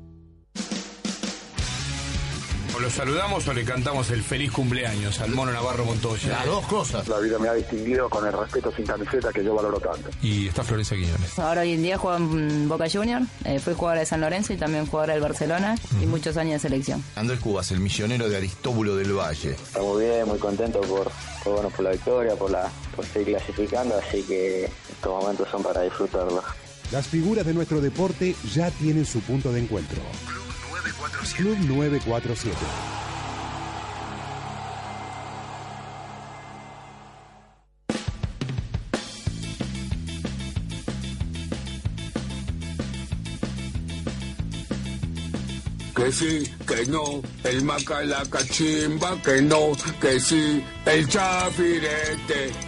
Lo 2.89 2.95
saludamos 2.95 3.47
o 3.47 3.53
le 3.53 3.67
cantamos 3.67 4.11
el 4.13 4.23
feliz 4.23 4.51
cumpleaños 4.51 5.21
al 5.21 5.33
mono 5.33 5.53
Navarro 5.53 5.85
Montoya. 5.85 6.29
Las 6.31 6.47
dos 6.47 6.67
cosas. 6.69 7.07
La 7.07 7.19
vida 7.19 7.39
me 7.39 7.47
ha 7.47 7.53
distinguido 7.53 8.09
con 8.09 8.27
el 8.27 8.33
respeto 8.33 8.73
sin 8.75 8.87
camiseta 8.87 9.31
que 9.31 9.45
yo 9.45 9.55
valoro 9.55 9.79
tanto. 9.79 10.09
Y 10.23 10.49
está 10.49 10.65
Florencia 10.65 10.97
Quiñones. 10.97 11.39
Ahora 11.39 11.61
hoy 11.61 11.75
en 11.75 11.83
día 11.83 11.99
juego 11.99 12.17
en 12.17 12.67
Boca 12.67 12.87
Junior, 12.91 13.21
eh, 13.45 13.59
fui 13.59 13.75
jugador 13.75 13.99
de 13.99 14.07
San 14.07 14.23
Lorenzo 14.23 14.55
y 14.55 14.57
también 14.57 14.87
jugador 14.87 15.13
del 15.13 15.21
Barcelona 15.21 15.75
y 16.03 16.07
muchos 16.07 16.39
años 16.39 16.55
de 16.55 16.59
selección. 16.61 17.05
Andrés 17.15 17.41
Cubas, 17.41 17.71
el 17.73 17.81
misionero 17.81 18.27
de 18.27 18.39
Aristóbulo 18.39 18.97
del 18.97 19.13
Valle. 19.13 19.51
Estamos 19.51 20.01
bien, 20.01 20.27
muy 20.27 20.39
contentos 20.39 20.87
por, 20.87 21.13
por, 21.45 21.53
bueno, 21.53 21.69
por 21.69 21.85
la 21.85 21.91
victoria, 21.91 22.37
por, 22.37 22.51
la, 22.51 22.71
por 22.97 23.05
seguir 23.05 23.37
clasificando, 23.37 23.99
así 23.99 24.23
que 24.23 24.65
estos 24.65 25.23
momentos 25.23 25.47
son 25.51 25.63
para 25.63 25.83
disfrutarlos. 25.83 26.43
Las 26.91 27.07
figuras 27.07 27.45
de 27.45 27.53
nuestro 27.53 27.83
deporte 27.83 28.35
ya 28.51 28.71
tienen 28.71 29.05
su 29.05 29.21
punto 29.21 29.53
de 29.53 29.61
encuentro. 29.61 30.01
Club 31.37 31.59
947. 31.67 32.57
Que 45.95 46.13
sí, 46.13 46.53
que 46.67 46.87
no, 46.87 47.23
el 47.45 47.65
maca 47.65 48.03
la 48.03 48.25
cachimba, 48.27 49.21
que 49.23 49.43
no, 49.43 49.73
que 50.01 50.21
sí, 50.21 50.65
el 50.87 51.09
chafirete. 51.09 52.68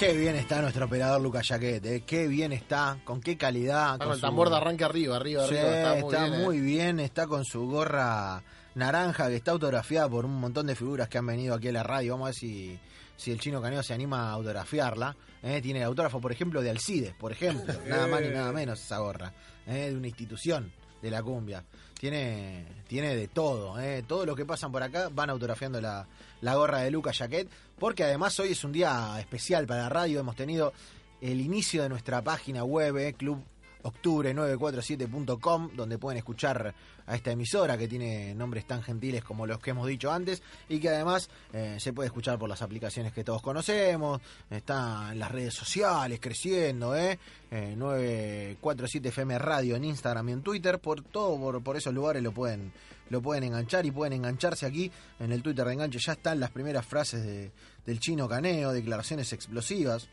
Qué 0.00 0.14
bien 0.14 0.34
está 0.34 0.62
nuestro 0.62 0.86
operador 0.86 1.20
Lucas 1.20 1.46
Yaquete, 1.48 1.96
eh. 1.96 2.00
qué 2.06 2.26
bien 2.26 2.52
está, 2.52 2.98
con 3.04 3.20
qué 3.20 3.36
calidad. 3.36 3.92
Está 3.94 4.04
con 4.06 4.14
el 4.14 4.20
su- 4.20 4.26
tambor 4.26 4.48
de 4.48 4.56
arranque 4.56 4.82
arriba, 4.84 5.16
arriba, 5.16 5.46
Sí, 5.46 5.54
arriba. 5.58 5.98
Está 5.98 6.20
muy 6.26 6.30
bien. 6.30 6.32
eh. 6.40 6.44
muy 6.44 6.60
bien, 6.60 7.00
está 7.00 7.26
con 7.26 7.44
su 7.44 7.66
gorra 7.68 8.42
naranja 8.74 9.28
que 9.28 9.36
está 9.36 9.50
autografiada 9.50 10.08
por 10.08 10.24
un 10.24 10.40
montón 10.40 10.66
de 10.68 10.74
figuras 10.74 11.08
que 11.08 11.18
han 11.18 11.26
venido 11.26 11.54
aquí 11.54 11.68
a 11.68 11.72
la 11.72 11.82
radio. 11.82 12.12
Vamos 12.14 12.26
a 12.26 12.30
ver 12.30 12.34
si, 12.34 12.80
si 13.16 13.30
el 13.30 13.38
chino 13.40 13.60
Caneo 13.60 13.82
se 13.82 13.92
anima 13.92 14.30
a 14.30 14.32
autografiarla. 14.32 15.14
¿eh? 15.42 15.60
Tiene 15.60 15.80
el 15.80 15.84
autógrafo, 15.86 16.18
por 16.18 16.32
ejemplo, 16.32 16.62
de 16.62 16.70
Alcides, 16.70 17.12
por 17.14 17.30
ejemplo. 17.32 17.74
nada 17.86 18.06
más 18.06 18.22
ni 18.22 18.28
nada 18.30 18.52
menos 18.52 18.80
esa 18.80 18.98
gorra. 19.00 19.34
¿eh? 19.66 19.90
De 19.90 19.96
una 19.96 20.06
institución 20.08 20.72
de 21.02 21.10
la 21.10 21.22
cumbia. 21.22 21.62
Tiene, 21.98 22.64
tiene 22.88 23.14
de 23.14 23.28
todo. 23.28 23.78
¿eh? 23.78 24.02
Todos 24.08 24.24
los 24.26 24.34
que 24.34 24.46
pasan 24.46 24.72
por 24.72 24.82
acá 24.82 25.10
van 25.12 25.28
autografiando 25.28 25.78
la, 25.78 26.06
la 26.40 26.54
gorra 26.54 26.78
de 26.80 26.90
Lucas 26.90 27.18
Jaquet. 27.18 27.48
Porque 27.80 28.04
además 28.04 28.38
hoy 28.38 28.52
es 28.52 28.62
un 28.62 28.72
día 28.72 29.16
especial 29.18 29.66
para 29.66 29.84
la 29.84 29.88
radio. 29.88 30.20
Hemos 30.20 30.36
tenido 30.36 30.74
el 31.22 31.40
inicio 31.40 31.82
de 31.82 31.88
nuestra 31.88 32.22
página 32.22 32.62
web, 32.62 32.98
¿eh? 32.98 33.14
Club 33.14 33.42
octubre947.com, 33.82 35.70
donde 35.74 35.98
pueden 35.98 36.18
escuchar 36.18 36.74
a 37.06 37.14
esta 37.14 37.32
emisora 37.32 37.76
que 37.76 37.88
tiene 37.88 38.34
nombres 38.34 38.66
tan 38.66 38.82
gentiles 38.82 39.24
como 39.24 39.46
los 39.46 39.58
que 39.58 39.70
hemos 39.70 39.86
dicho 39.86 40.12
antes 40.12 40.42
y 40.68 40.78
que 40.78 40.90
además 40.90 41.28
eh, 41.52 41.76
se 41.78 41.92
puede 41.92 42.06
escuchar 42.06 42.38
por 42.38 42.48
las 42.48 42.62
aplicaciones 42.62 43.12
que 43.12 43.24
todos 43.24 43.42
conocemos, 43.42 44.20
está 44.48 45.10
en 45.12 45.18
las 45.18 45.30
redes 45.30 45.54
sociales 45.54 46.20
creciendo, 46.20 46.96
¿eh? 46.96 47.18
Eh, 47.50 47.74
947 47.76 49.08
FM 49.08 49.38
Radio 49.38 49.76
en 49.76 49.84
Instagram 49.84 50.28
y 50.28 50.32
en 50.32 50.42
Twitter, 50.42 50.78
por 50.78 51.02
todo, 51.02 51.38
por, 51.38 51.62
por 51.62 51.76
esos 51.76 51.92
lugares 51.92 52.22
lo 52.22 52.32
pueden 52.32 52.72
lo 53.10 53.20
pueden 53.20 53.42
enganchar 53.44 53.84
y 53.84 53.90
pueden 53.90 54.12
engancharse 54.14 54.66
aquí 54.66 54.90
en 55.18 55.32
el 55.32 55.42
Twitter 55.42 55.66
de 55.66 55.72
enganche. 55.72 55.98
Ya 55.98 56.12
están 56.12 56.40
las 56.40 56.50
primeras 56.50 56.86
frases 56.86 57.24
de, 57.24 57.50
del 57.84 57.98
chino 57.98 58.28
Caneo, 58.28 58.72
declaraciones 58.72 59.32
explosivas. 59.32 60.08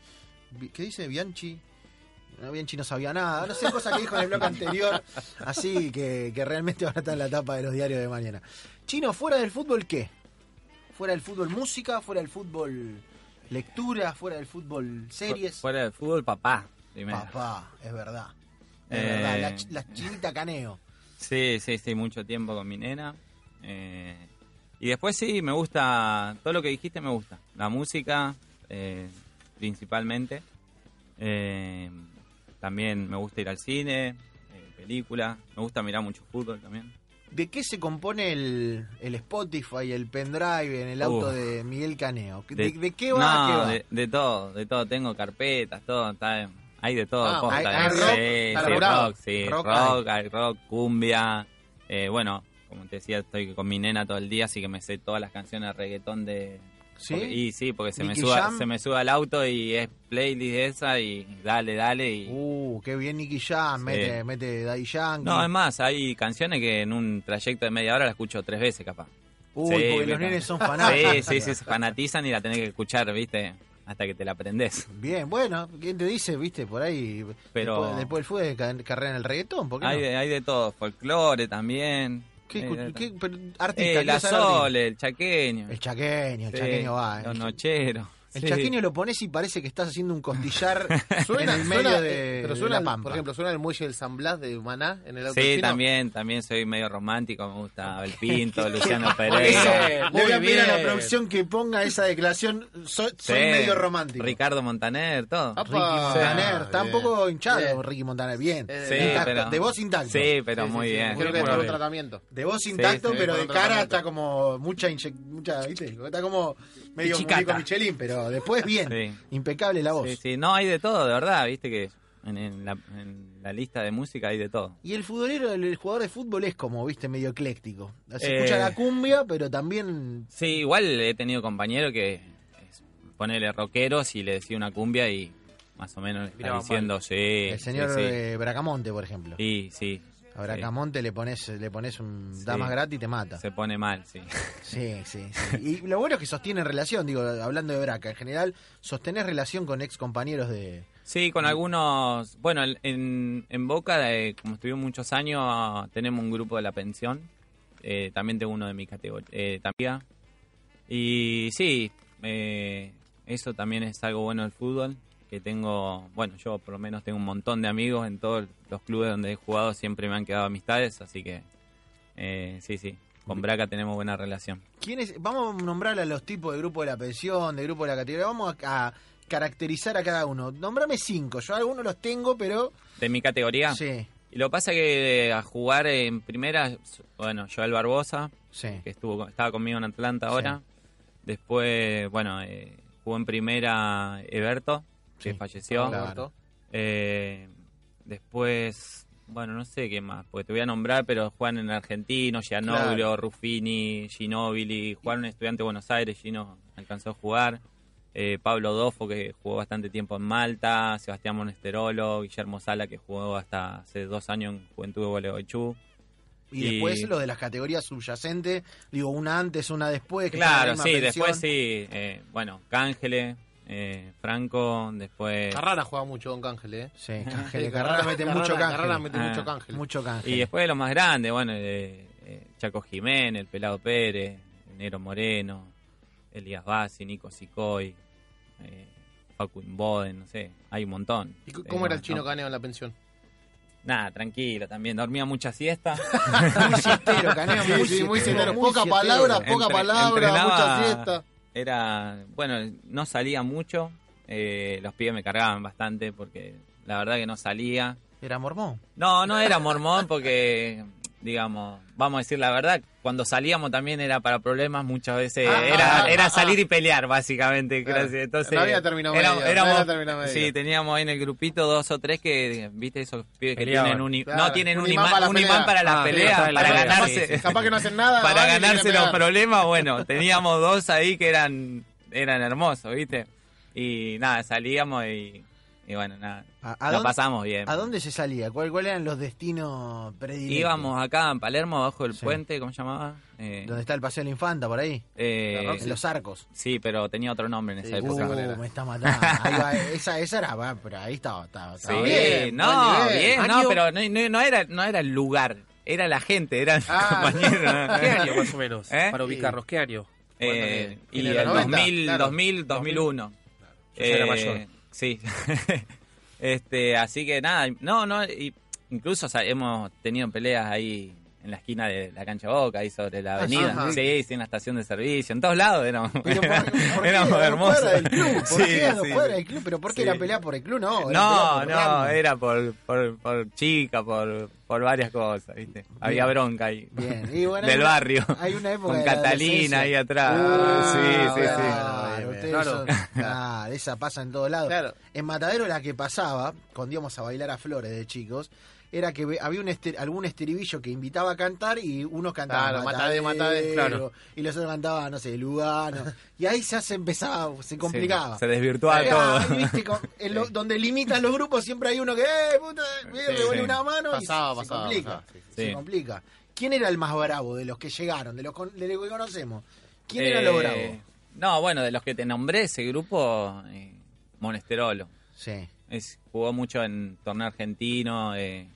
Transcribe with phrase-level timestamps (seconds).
[0.72, 1.58] ¿Qué dice Bianchi?
[2.40, 5.02] No, Bianchi no sabía nada, no sé, cosa que dijo en el bloque anterior,
[5.44, 8.40] así que, que realmente van a estar en la tapa de los diarios de mañana.
[8.86, 10.08] Chino, fuera del fútbol, ¿qué?
[10.96, 13.00] Fuera del fútbol, música, fuera del fútbol,
[13.50, 15.56] lectura, fuera del fútbol, series.
[15.56, 16.64] Fuera del fútbol, papá.
[16.94, 17.18] Primero.
[17.18, 18.26] Papá, es verdad.
[18.88, 20.78] Es Eh, verdad, la, ch- la chinita caneo.
[21.18, 23.14] Sí, sí, sí, mucho tiempo con mi nena.
[23.64, 24.16] Eh,
[24.80, 27.36] y después sí, me gusta, todo lo que dijiste me gusta.
[27.56, 28.34] La música,
[28.68, 29.08] eh,
[29.58, 30.40] principalmente.
[31.18, 31.90] Eh,
[32.60, 34.14] también me gusta ir al cine, eh,
[34.76, 35.36] películas.
[35.56, 36.92] Me gusta mirar mucho fútbol también.
[37.30, 41.34] ¿De qué se compone el, el Spotify, el pendrive en el auto Uf.
[41.34, 42.42] de Miguel Caneo?
[42.48, 43.18] ¿De, de qué va?
[43.18, 43.66] No, a qué va?
[43.68, 44.86] De, de todo, de todo.
[44.86, 46.10] Tengo carpetas, todo.
[46.10, 46.48] Está,
[46.80, 47.26] hay de todo.
[47.26, 51.46] Ah, posta, hay- hay rock, sí, sí, rock, sí, Rock rock, hay rock, cumbia.
[51.90, 54.80] Eh, bueno, como te decía, estoy con mi nena todo el día, así que me
[54.80, 56.60] sé todas las canciones de reggaetón de...
[56.98, 57.14] ¿Sí?
[57.14, 58.58] porque- y sí, porque se me, suba, Jam.
[58.58, 62.12] se me sube al auto y es playlist esa y dale, dale.
[62.12, 62.28] Y...
[62.30, 65.24] Uh, qué bien Nicky Jam, mete, mete Daddy Yankee.
[65.24, 68.60] No, es más, hay canciones que en un trayecto de media hora la escucho tres
[68.60, 69.06] veces capaz.
[69.54, 71.12] Uy, porque los nenes son fanáticos.
[71.14, 73.54] Sí, sí, sí, se fanatizan y la tenés que escuchar, ¿viste?
[73.86, 74.86] Hasta que te la aprendes.
[75.00, 77.24] Bien, bueno, ¿quién te dice, viste, por ahí?
[77.54, 80.02] Pero- Después, después ca- carrera en el reggaetón, ¿por qué Hay no?
[80.02, 82.22] de, hay de todo, folclore también.
[82.48, 84.18] ¿Qué, Eh, qué- pero, artista, eh, la.
[84.20, 85.68] Sole, el chaqueño.
[85.70, 87.22] El chaqueño, el chaqueño va.
[87.22, 88.06] Los El, nocheros.
[88.38, 88.48] El sí.
[88.48, 90.86] chaqueño lo pones y parece que estás haciendo un costillar
[91.26, 93.02] Suena, en el medio suena, de, pero de suena la pampa.
[93.04, 96.10] Por ejemplo, suena el muelle del San Blas de Maná en el auto Sí, también,
[96.10, 100.10] también soy medio romántico, me gusta Abel Pinto, Luciano Pereira.
[100.10, 102.68] le voy a pedir a la producción que ponga esa declaración.
[102.84, 104.24] Soy, soy medio romántico.
[104.24, 105.54] Ricardo Montaner, todo.
[105.56, 106.62] Ricky Montaner, Sí.
[106.64, 107.82] está un poco hinchado Bien.
[107.82, 108.66] Ricky Montaner, bien.
[108.88, 110.10] Sí, Intacto, pero- de voz intacto.
[110.10, 110.92] Sí, pero muy sí.
[110.94, 111.16] bien.
[111.18, 111.66] Creo que un bien.
[111.66, 112.22] tratamiento.
[112.30, 114.88] De voz intacto, sí, pero de cara está como mucha,
[115.26, 115.96] mucha ¿viste?
[116.04, 116.56] Está como
[116.94, 117.16] medio
[117.56, 118.88] Michelin, pero después bien.
[118.90, 119.14] Sí.
[119.30, 120.08] Impecable la voz.
[120.10, 121.90] Sí, sí, no, hay de todo, de verdad, viste que
[122.24, 124.76] en, en la, en la lista de música hay de todo.
[124.82, 127.92] Y el futbolero, el, el jugador de fútbol es como, viste, medio ecléctico.
[128.18, 128.36] Se Eh.
[128.38, 132.20] escucha la cumbia, pero también Sí, igual he tenido compañeros que
[133.16, 135.32] ponele rockeros y le decía una cumbia y
[135.76, 137.14] más o menos le está diciendo, sí.
[137.14, 138.02] el señor sí, sí.
[138.04, 139.36] eh, Bracamonte, por ejemplo.
[139.36, 140.00] Sí, sí.
[140.38, 142.44] A Bracamonte le pones, le pones un Sí.
[142.44, 143.38] damas gratis y te mata.
[143.38, 144.20] Se pone mal, sí.
[144.62, 145.56] Sí, sí, sí.
[145.82, 149.66] Y lo bueno es que sostienen relación, digo, hablando de Braca, en general, sostenés relación
[149.66, 150.84] con ex compañeros de...
[151.02, 152.36] Sí, con algunos.
[152.40, 157.20] Bueno, en- en, Boca, eh, como estuvimos muchos años, tenemos un grupo de la pensión.
[157.82, 159.26] Eh, también tengo uno de mi categoría.
[159.32, 160.02] Eh, también.
[160.88, 161.90] Y sí,
[162.22, 162.92] eh,
[163.26, 164.96] eso también es algo bueno del fútbol.
[165.30, 168.80] Que tengo, bueno, yo por lo menos tengo un montón de amigos en todos los
[168.82, 171.42] clubes donde he jugado, siempre me han quedado amistades, así que
[172.16, 174.62] eh, sí, sí, con Braca tenemos buena relación.
[174.80, 175.14] ¿Quiénes?
[175.20, 177.96] Vamos a nombrar a los tipos de grupo de la pensión, de grupo de la
[177.96, 178.94] categoría, vamos a, a
[179.28, 180.50] caracterizar a cada uno.
[180.50, 182.72] Nombrame cinco, yo algunos los tengo, pero...
[182.98, 183.74] ¿De mi categoría?
[183.74, 184.06] Sí.
[184.30, 186.74] Y lo pasa que a jugar en primera,
[187.18, 188.68] bueno, Joel Barbosa, Sí.
[188.82, 190.62] que estuvo estaba conmigo en Atlanta ahora.
[191.24, 192.72] Después, bueno, eh,
[193.04, 194.82] jugó en primera Eberto,
[195.18, 195.36] que Sí.
[195.38, 195.88] falleció.
[195.88, 196.32] Claro.
[196.72, 197.48] Eh,
[198.04, 202.40] después, bueno, no sé qué más, porque te voy a nombrar, pero juegan en Argentino,
[202.42, 203.16] Gianobro, Claro.
[203.16, 207.60] Ruffini, Ginóbili, jugaron en Estudiante de Buenos Aires, Gino alcanzó a jugar.
[208.14, 213.36] Eh, Pablo Dofo, que jugó bastante tiempo en Malta, Sebastián Monesterolo, Guillermo Sala, que jugó
[213.36, 215.76] hasta hace dos años en Juventud de Gualeguaychú.
[216.50, 220.30] Y, después lo de las categorías subyacentes, digo, una antes, una después.
[220.30, 221.86] que Claro, sí, después sí.
[221.90, 223.36] eh, bueno, Cángele,
[223.68, 225.54] eh, Franco, después.
[225.54, 226.90] Carrara juega mucho con Cángel, ¿eh?
[226.96, 228.76] Sí, Cángel, Carrara mete mucho cángel.
[228.76, 229.28] Carrara mete Ah.
[229.28, 229.76] mucho Cángel.
[229.76, 230.32] Mucho cángel.
[230.34, 234.38] Y después de los más grandes, bueno, eh, eh, Chaco Jiménez, el Pelado Pérez,
[234.76, 235.64] Nero Moreno,
[236.32, 237.94] Elías Bassi, Nico Sicoy,
[238.64, 238.86] eh,
[239.36, 241.34] Facu no sé, hay un montón.
[241.46, 242.24] ¿Y c- Eh, cómo era el no, chino no.
[242.24, 242.94] Caneo en la pensión?
[243.84, 245.94] Nada, tranquilo también, dormía mucha siesta.
[246.70, 248.96] muy siestero, Caneo, Sí, muy sí, muy siestero, Poca siestero.
[248.96, 251.24] palabra, poca Entre- palabra, entrenaba- mucha siesta.
[251.60, 253.90] Era, bueno, no salía mucho,
[254.28, 256.54] eh, los pibes me cargaban bastante porque
[256.86, 257.96] la verdad que no salía.
[258.22, 258.80] Era mormón.
[258.94, 260.84] No, no era mormón porque,
[261.20, 265.64] digamos, vamos a decir la verdad, cuando salíamos también era para problemas, muchas veces Ah,
[265.66, 267.82] era, ah, era ah, salir y pelear, básicamente.
[267.84, 268.08] Claro.
[268.12, 270.32] Entonces, No había término medio, éramos- no éramos- había término medio.
[270.32, 273.90] Sí, teníamos ahí en el grupito dos o tres que, viste, esos pibes que Peleaban.
[273.98, 275.48] tienen un, Claro, no tienen un un, imán para la un pelea.
[275.50, 277.40] imán para la Ah, pelea, para la para pelea, ganarse, sí, sí.
[277.42, 278.22] Capaz que no hacen nada.
[278.22, 283.26] para ganarse los problemas, bueno, teníamos dos ahí que eran, eran hermosos, viste.
[283.74, 285.44] Y nada, salíamos y,
[285.90, 287.68] y bueno, nada, ¿A, a la dónde, pasamos bien.
[287.68, 288.50] ¿A dónde se salía?
[288.50, 290.58] ¿Cuál- ¿Cuáles eran los destinos predilectos?
[290.60, 292.24] Íbamos acá en Palermo, abajo del Sí.
[292.24, 293.16] puente, ¿cómo se llamaba?
[293.38, 295.02] Eh, ¿Dónde está el Paseo de la Infanta, por ahí?
[295.16, 296.46] eh, En los arcos.
[296.52, 298.26] Sí, pero tenía otro nombre en esa Sí, época.
[298.28, 299.18] Uh, me está matando.
[299.42, 301.46] Ahí va, esa, esa era, va, pero ahí estaba.
[301.46, 302.56] estaba, Sí, estaba bien.
[302.56, 303.18] no, nivel.
[303.18, 306.82] bien, no, pero no, no- no era, no era el lugar, era la gente, eran
[306.88, 307.22] Ah.
[307.32, 308.00] compañeros.
[308.00, 308.92] ¿Qué año más o menos?
[308.92, 309.08] ¿Eh?
[309.10, 310.04] Para ubicarnos, ¿qué año?
[310.40, 312.24] Eh, y el el 90, 2000, claro.
[312.26, 313.32] 2000, 2001.
[313.96, 314.66] Yo ya era Eh, mayor.
[314.90, 315.20] Sí.
[316.38, 318.54] este, así que nada, no, no, y
[318.90, 323.22] incluso o hemos tenido peleas ahí en la esquina de la cancha Boca, ahí sobre
[323.22, 323.70] la Ah, sí, avenida.
[323.82, 323.92] ajá.
[323.92, 328.34] Sí, sí, en la estación de servicio, en todos lados éramos, Pero por, del club?
[328.34, 329.28] ¿Por Sí, qué sí, sí.
[329.32, 329.60] del club?
[329.64, 330.06] ¿Pero por qué Sí.
[330.06, 330.80] la pelea por el club?
[330.80, 335.84] No, era No, no, era por, por, por chica, por, por varias cosas, ¿viste?
[336.00, 336.88] Había bronca ahí.
[336.92, 337.30] Bien.
[337.32, 338.26] Y bueno, Del barrio.
[338.40, 340.40] Hay una época Con de Catalina ahí atrás.
[340.40, 341.62] Uh, sí, sí, sí.
[341.62, 342.70] claro, ustedes claro.
[342.86, 342.86] son-
[343.24, 344.68] ah, de esa pasa en todos lados.
[344.68, 344.94] Claro.
[345.14, 348.50] En Matadero la que pasaba, cuando íbamos a bailar a Flores de chicos,
[348.90, 352.84] era que había un ester- algún estribillo que invitaba a cantar y unos cantaban Claro,
[352.84, 354.12] Matadero, Matadero, claro.
[354.36, 356.04] y los otros cantaban, no sé, Lugano.
[356.38, 358.34] y ahí ya se empezaba, se complicaba.
[358.36, 359.54] Sí, se desvirtuaba todo.
[359.54, 362.82] y viste, con- en lo- donde limitan los grupos siempre hay uno que, eh, puta,
[363.12, 365.10] me Sí, una mano Pasaba, y se, pasaba, se complica.
[365.20, 365.24] pasaba.
[365.54, 366.22] Se complica.
[366.54, 369.08] ¿Quién era el más bravo de los que llegaron, de los, con- de los que
[369.10, 369.62] conocemos?
[370.06, 370.76] ¿Quién era Eh, lo bravo?
[371.36, 373.92] No, bueno, de los que te nombré, ese grupo, eh,
[374.40, 375.08] Monesterolo.
[375.36, 375.68] Sí.
[375.90, 378.66] Es, jugó mucho en torneo argentino eh,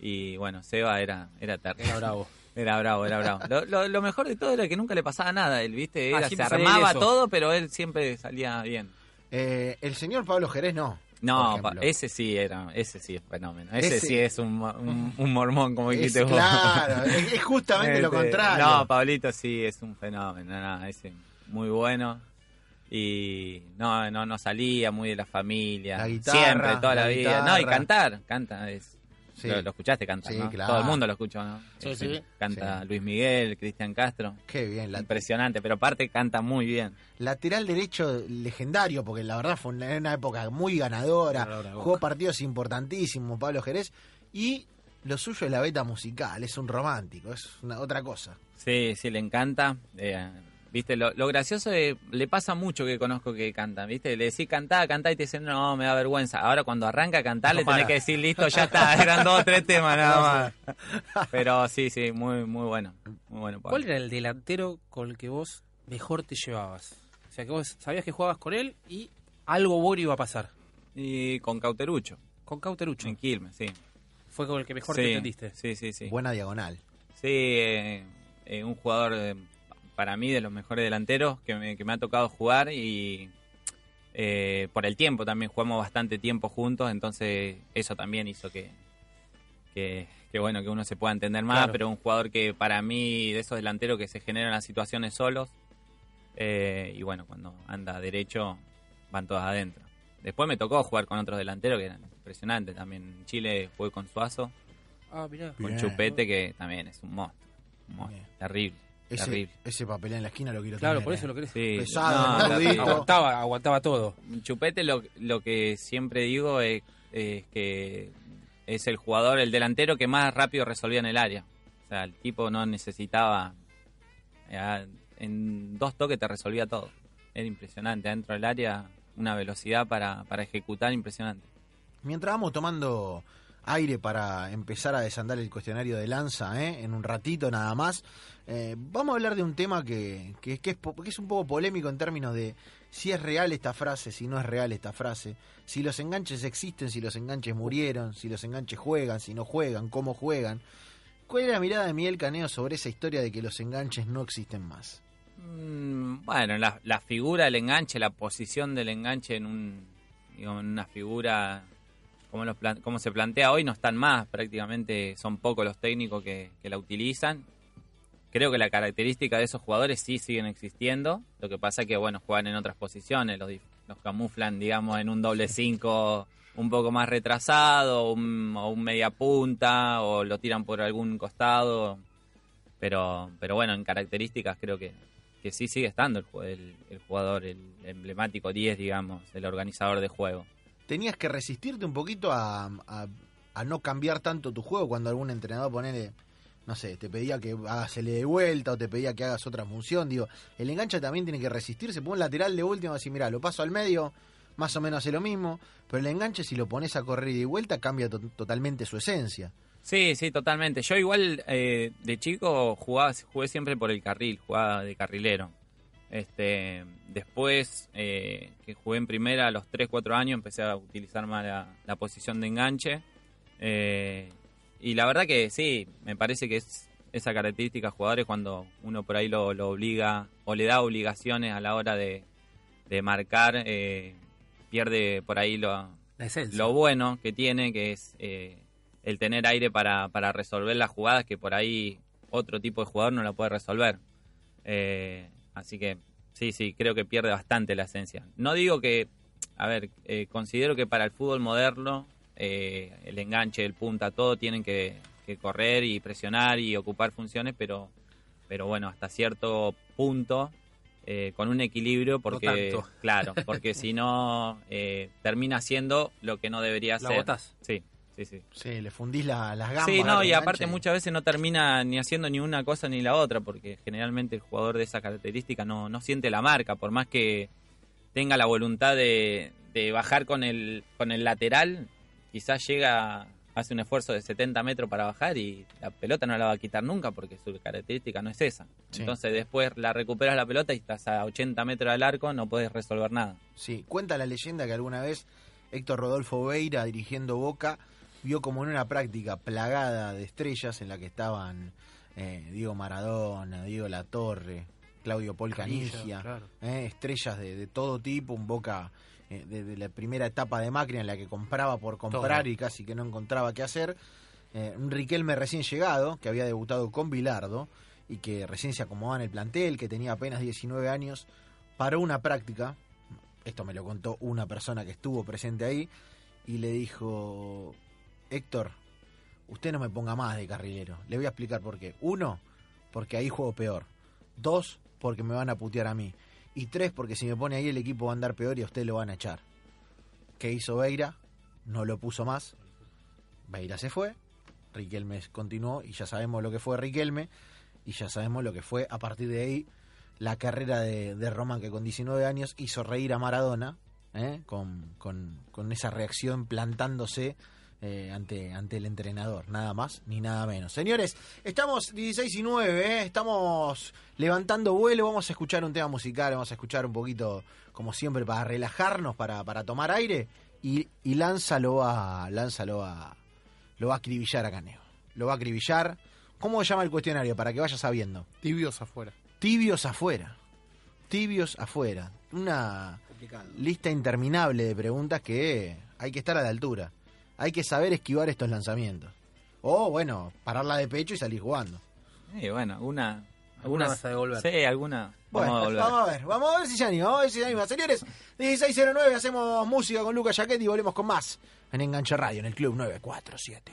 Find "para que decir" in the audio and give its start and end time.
57.78-58.18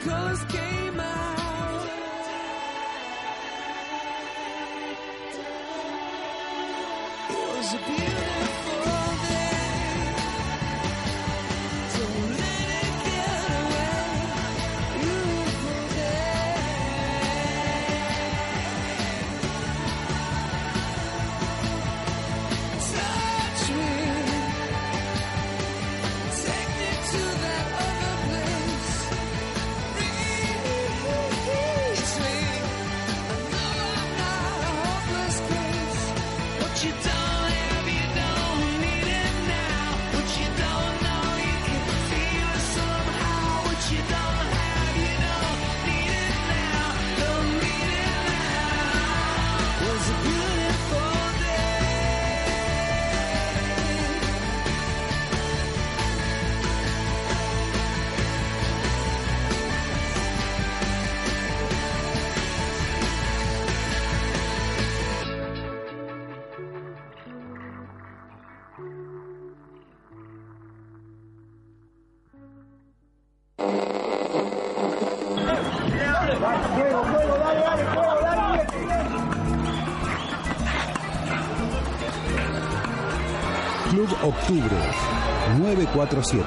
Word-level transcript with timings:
colors 0.00 0.44
came 0.44 0.67
Octubre. 84.48 84.76
947. 85.58 86.46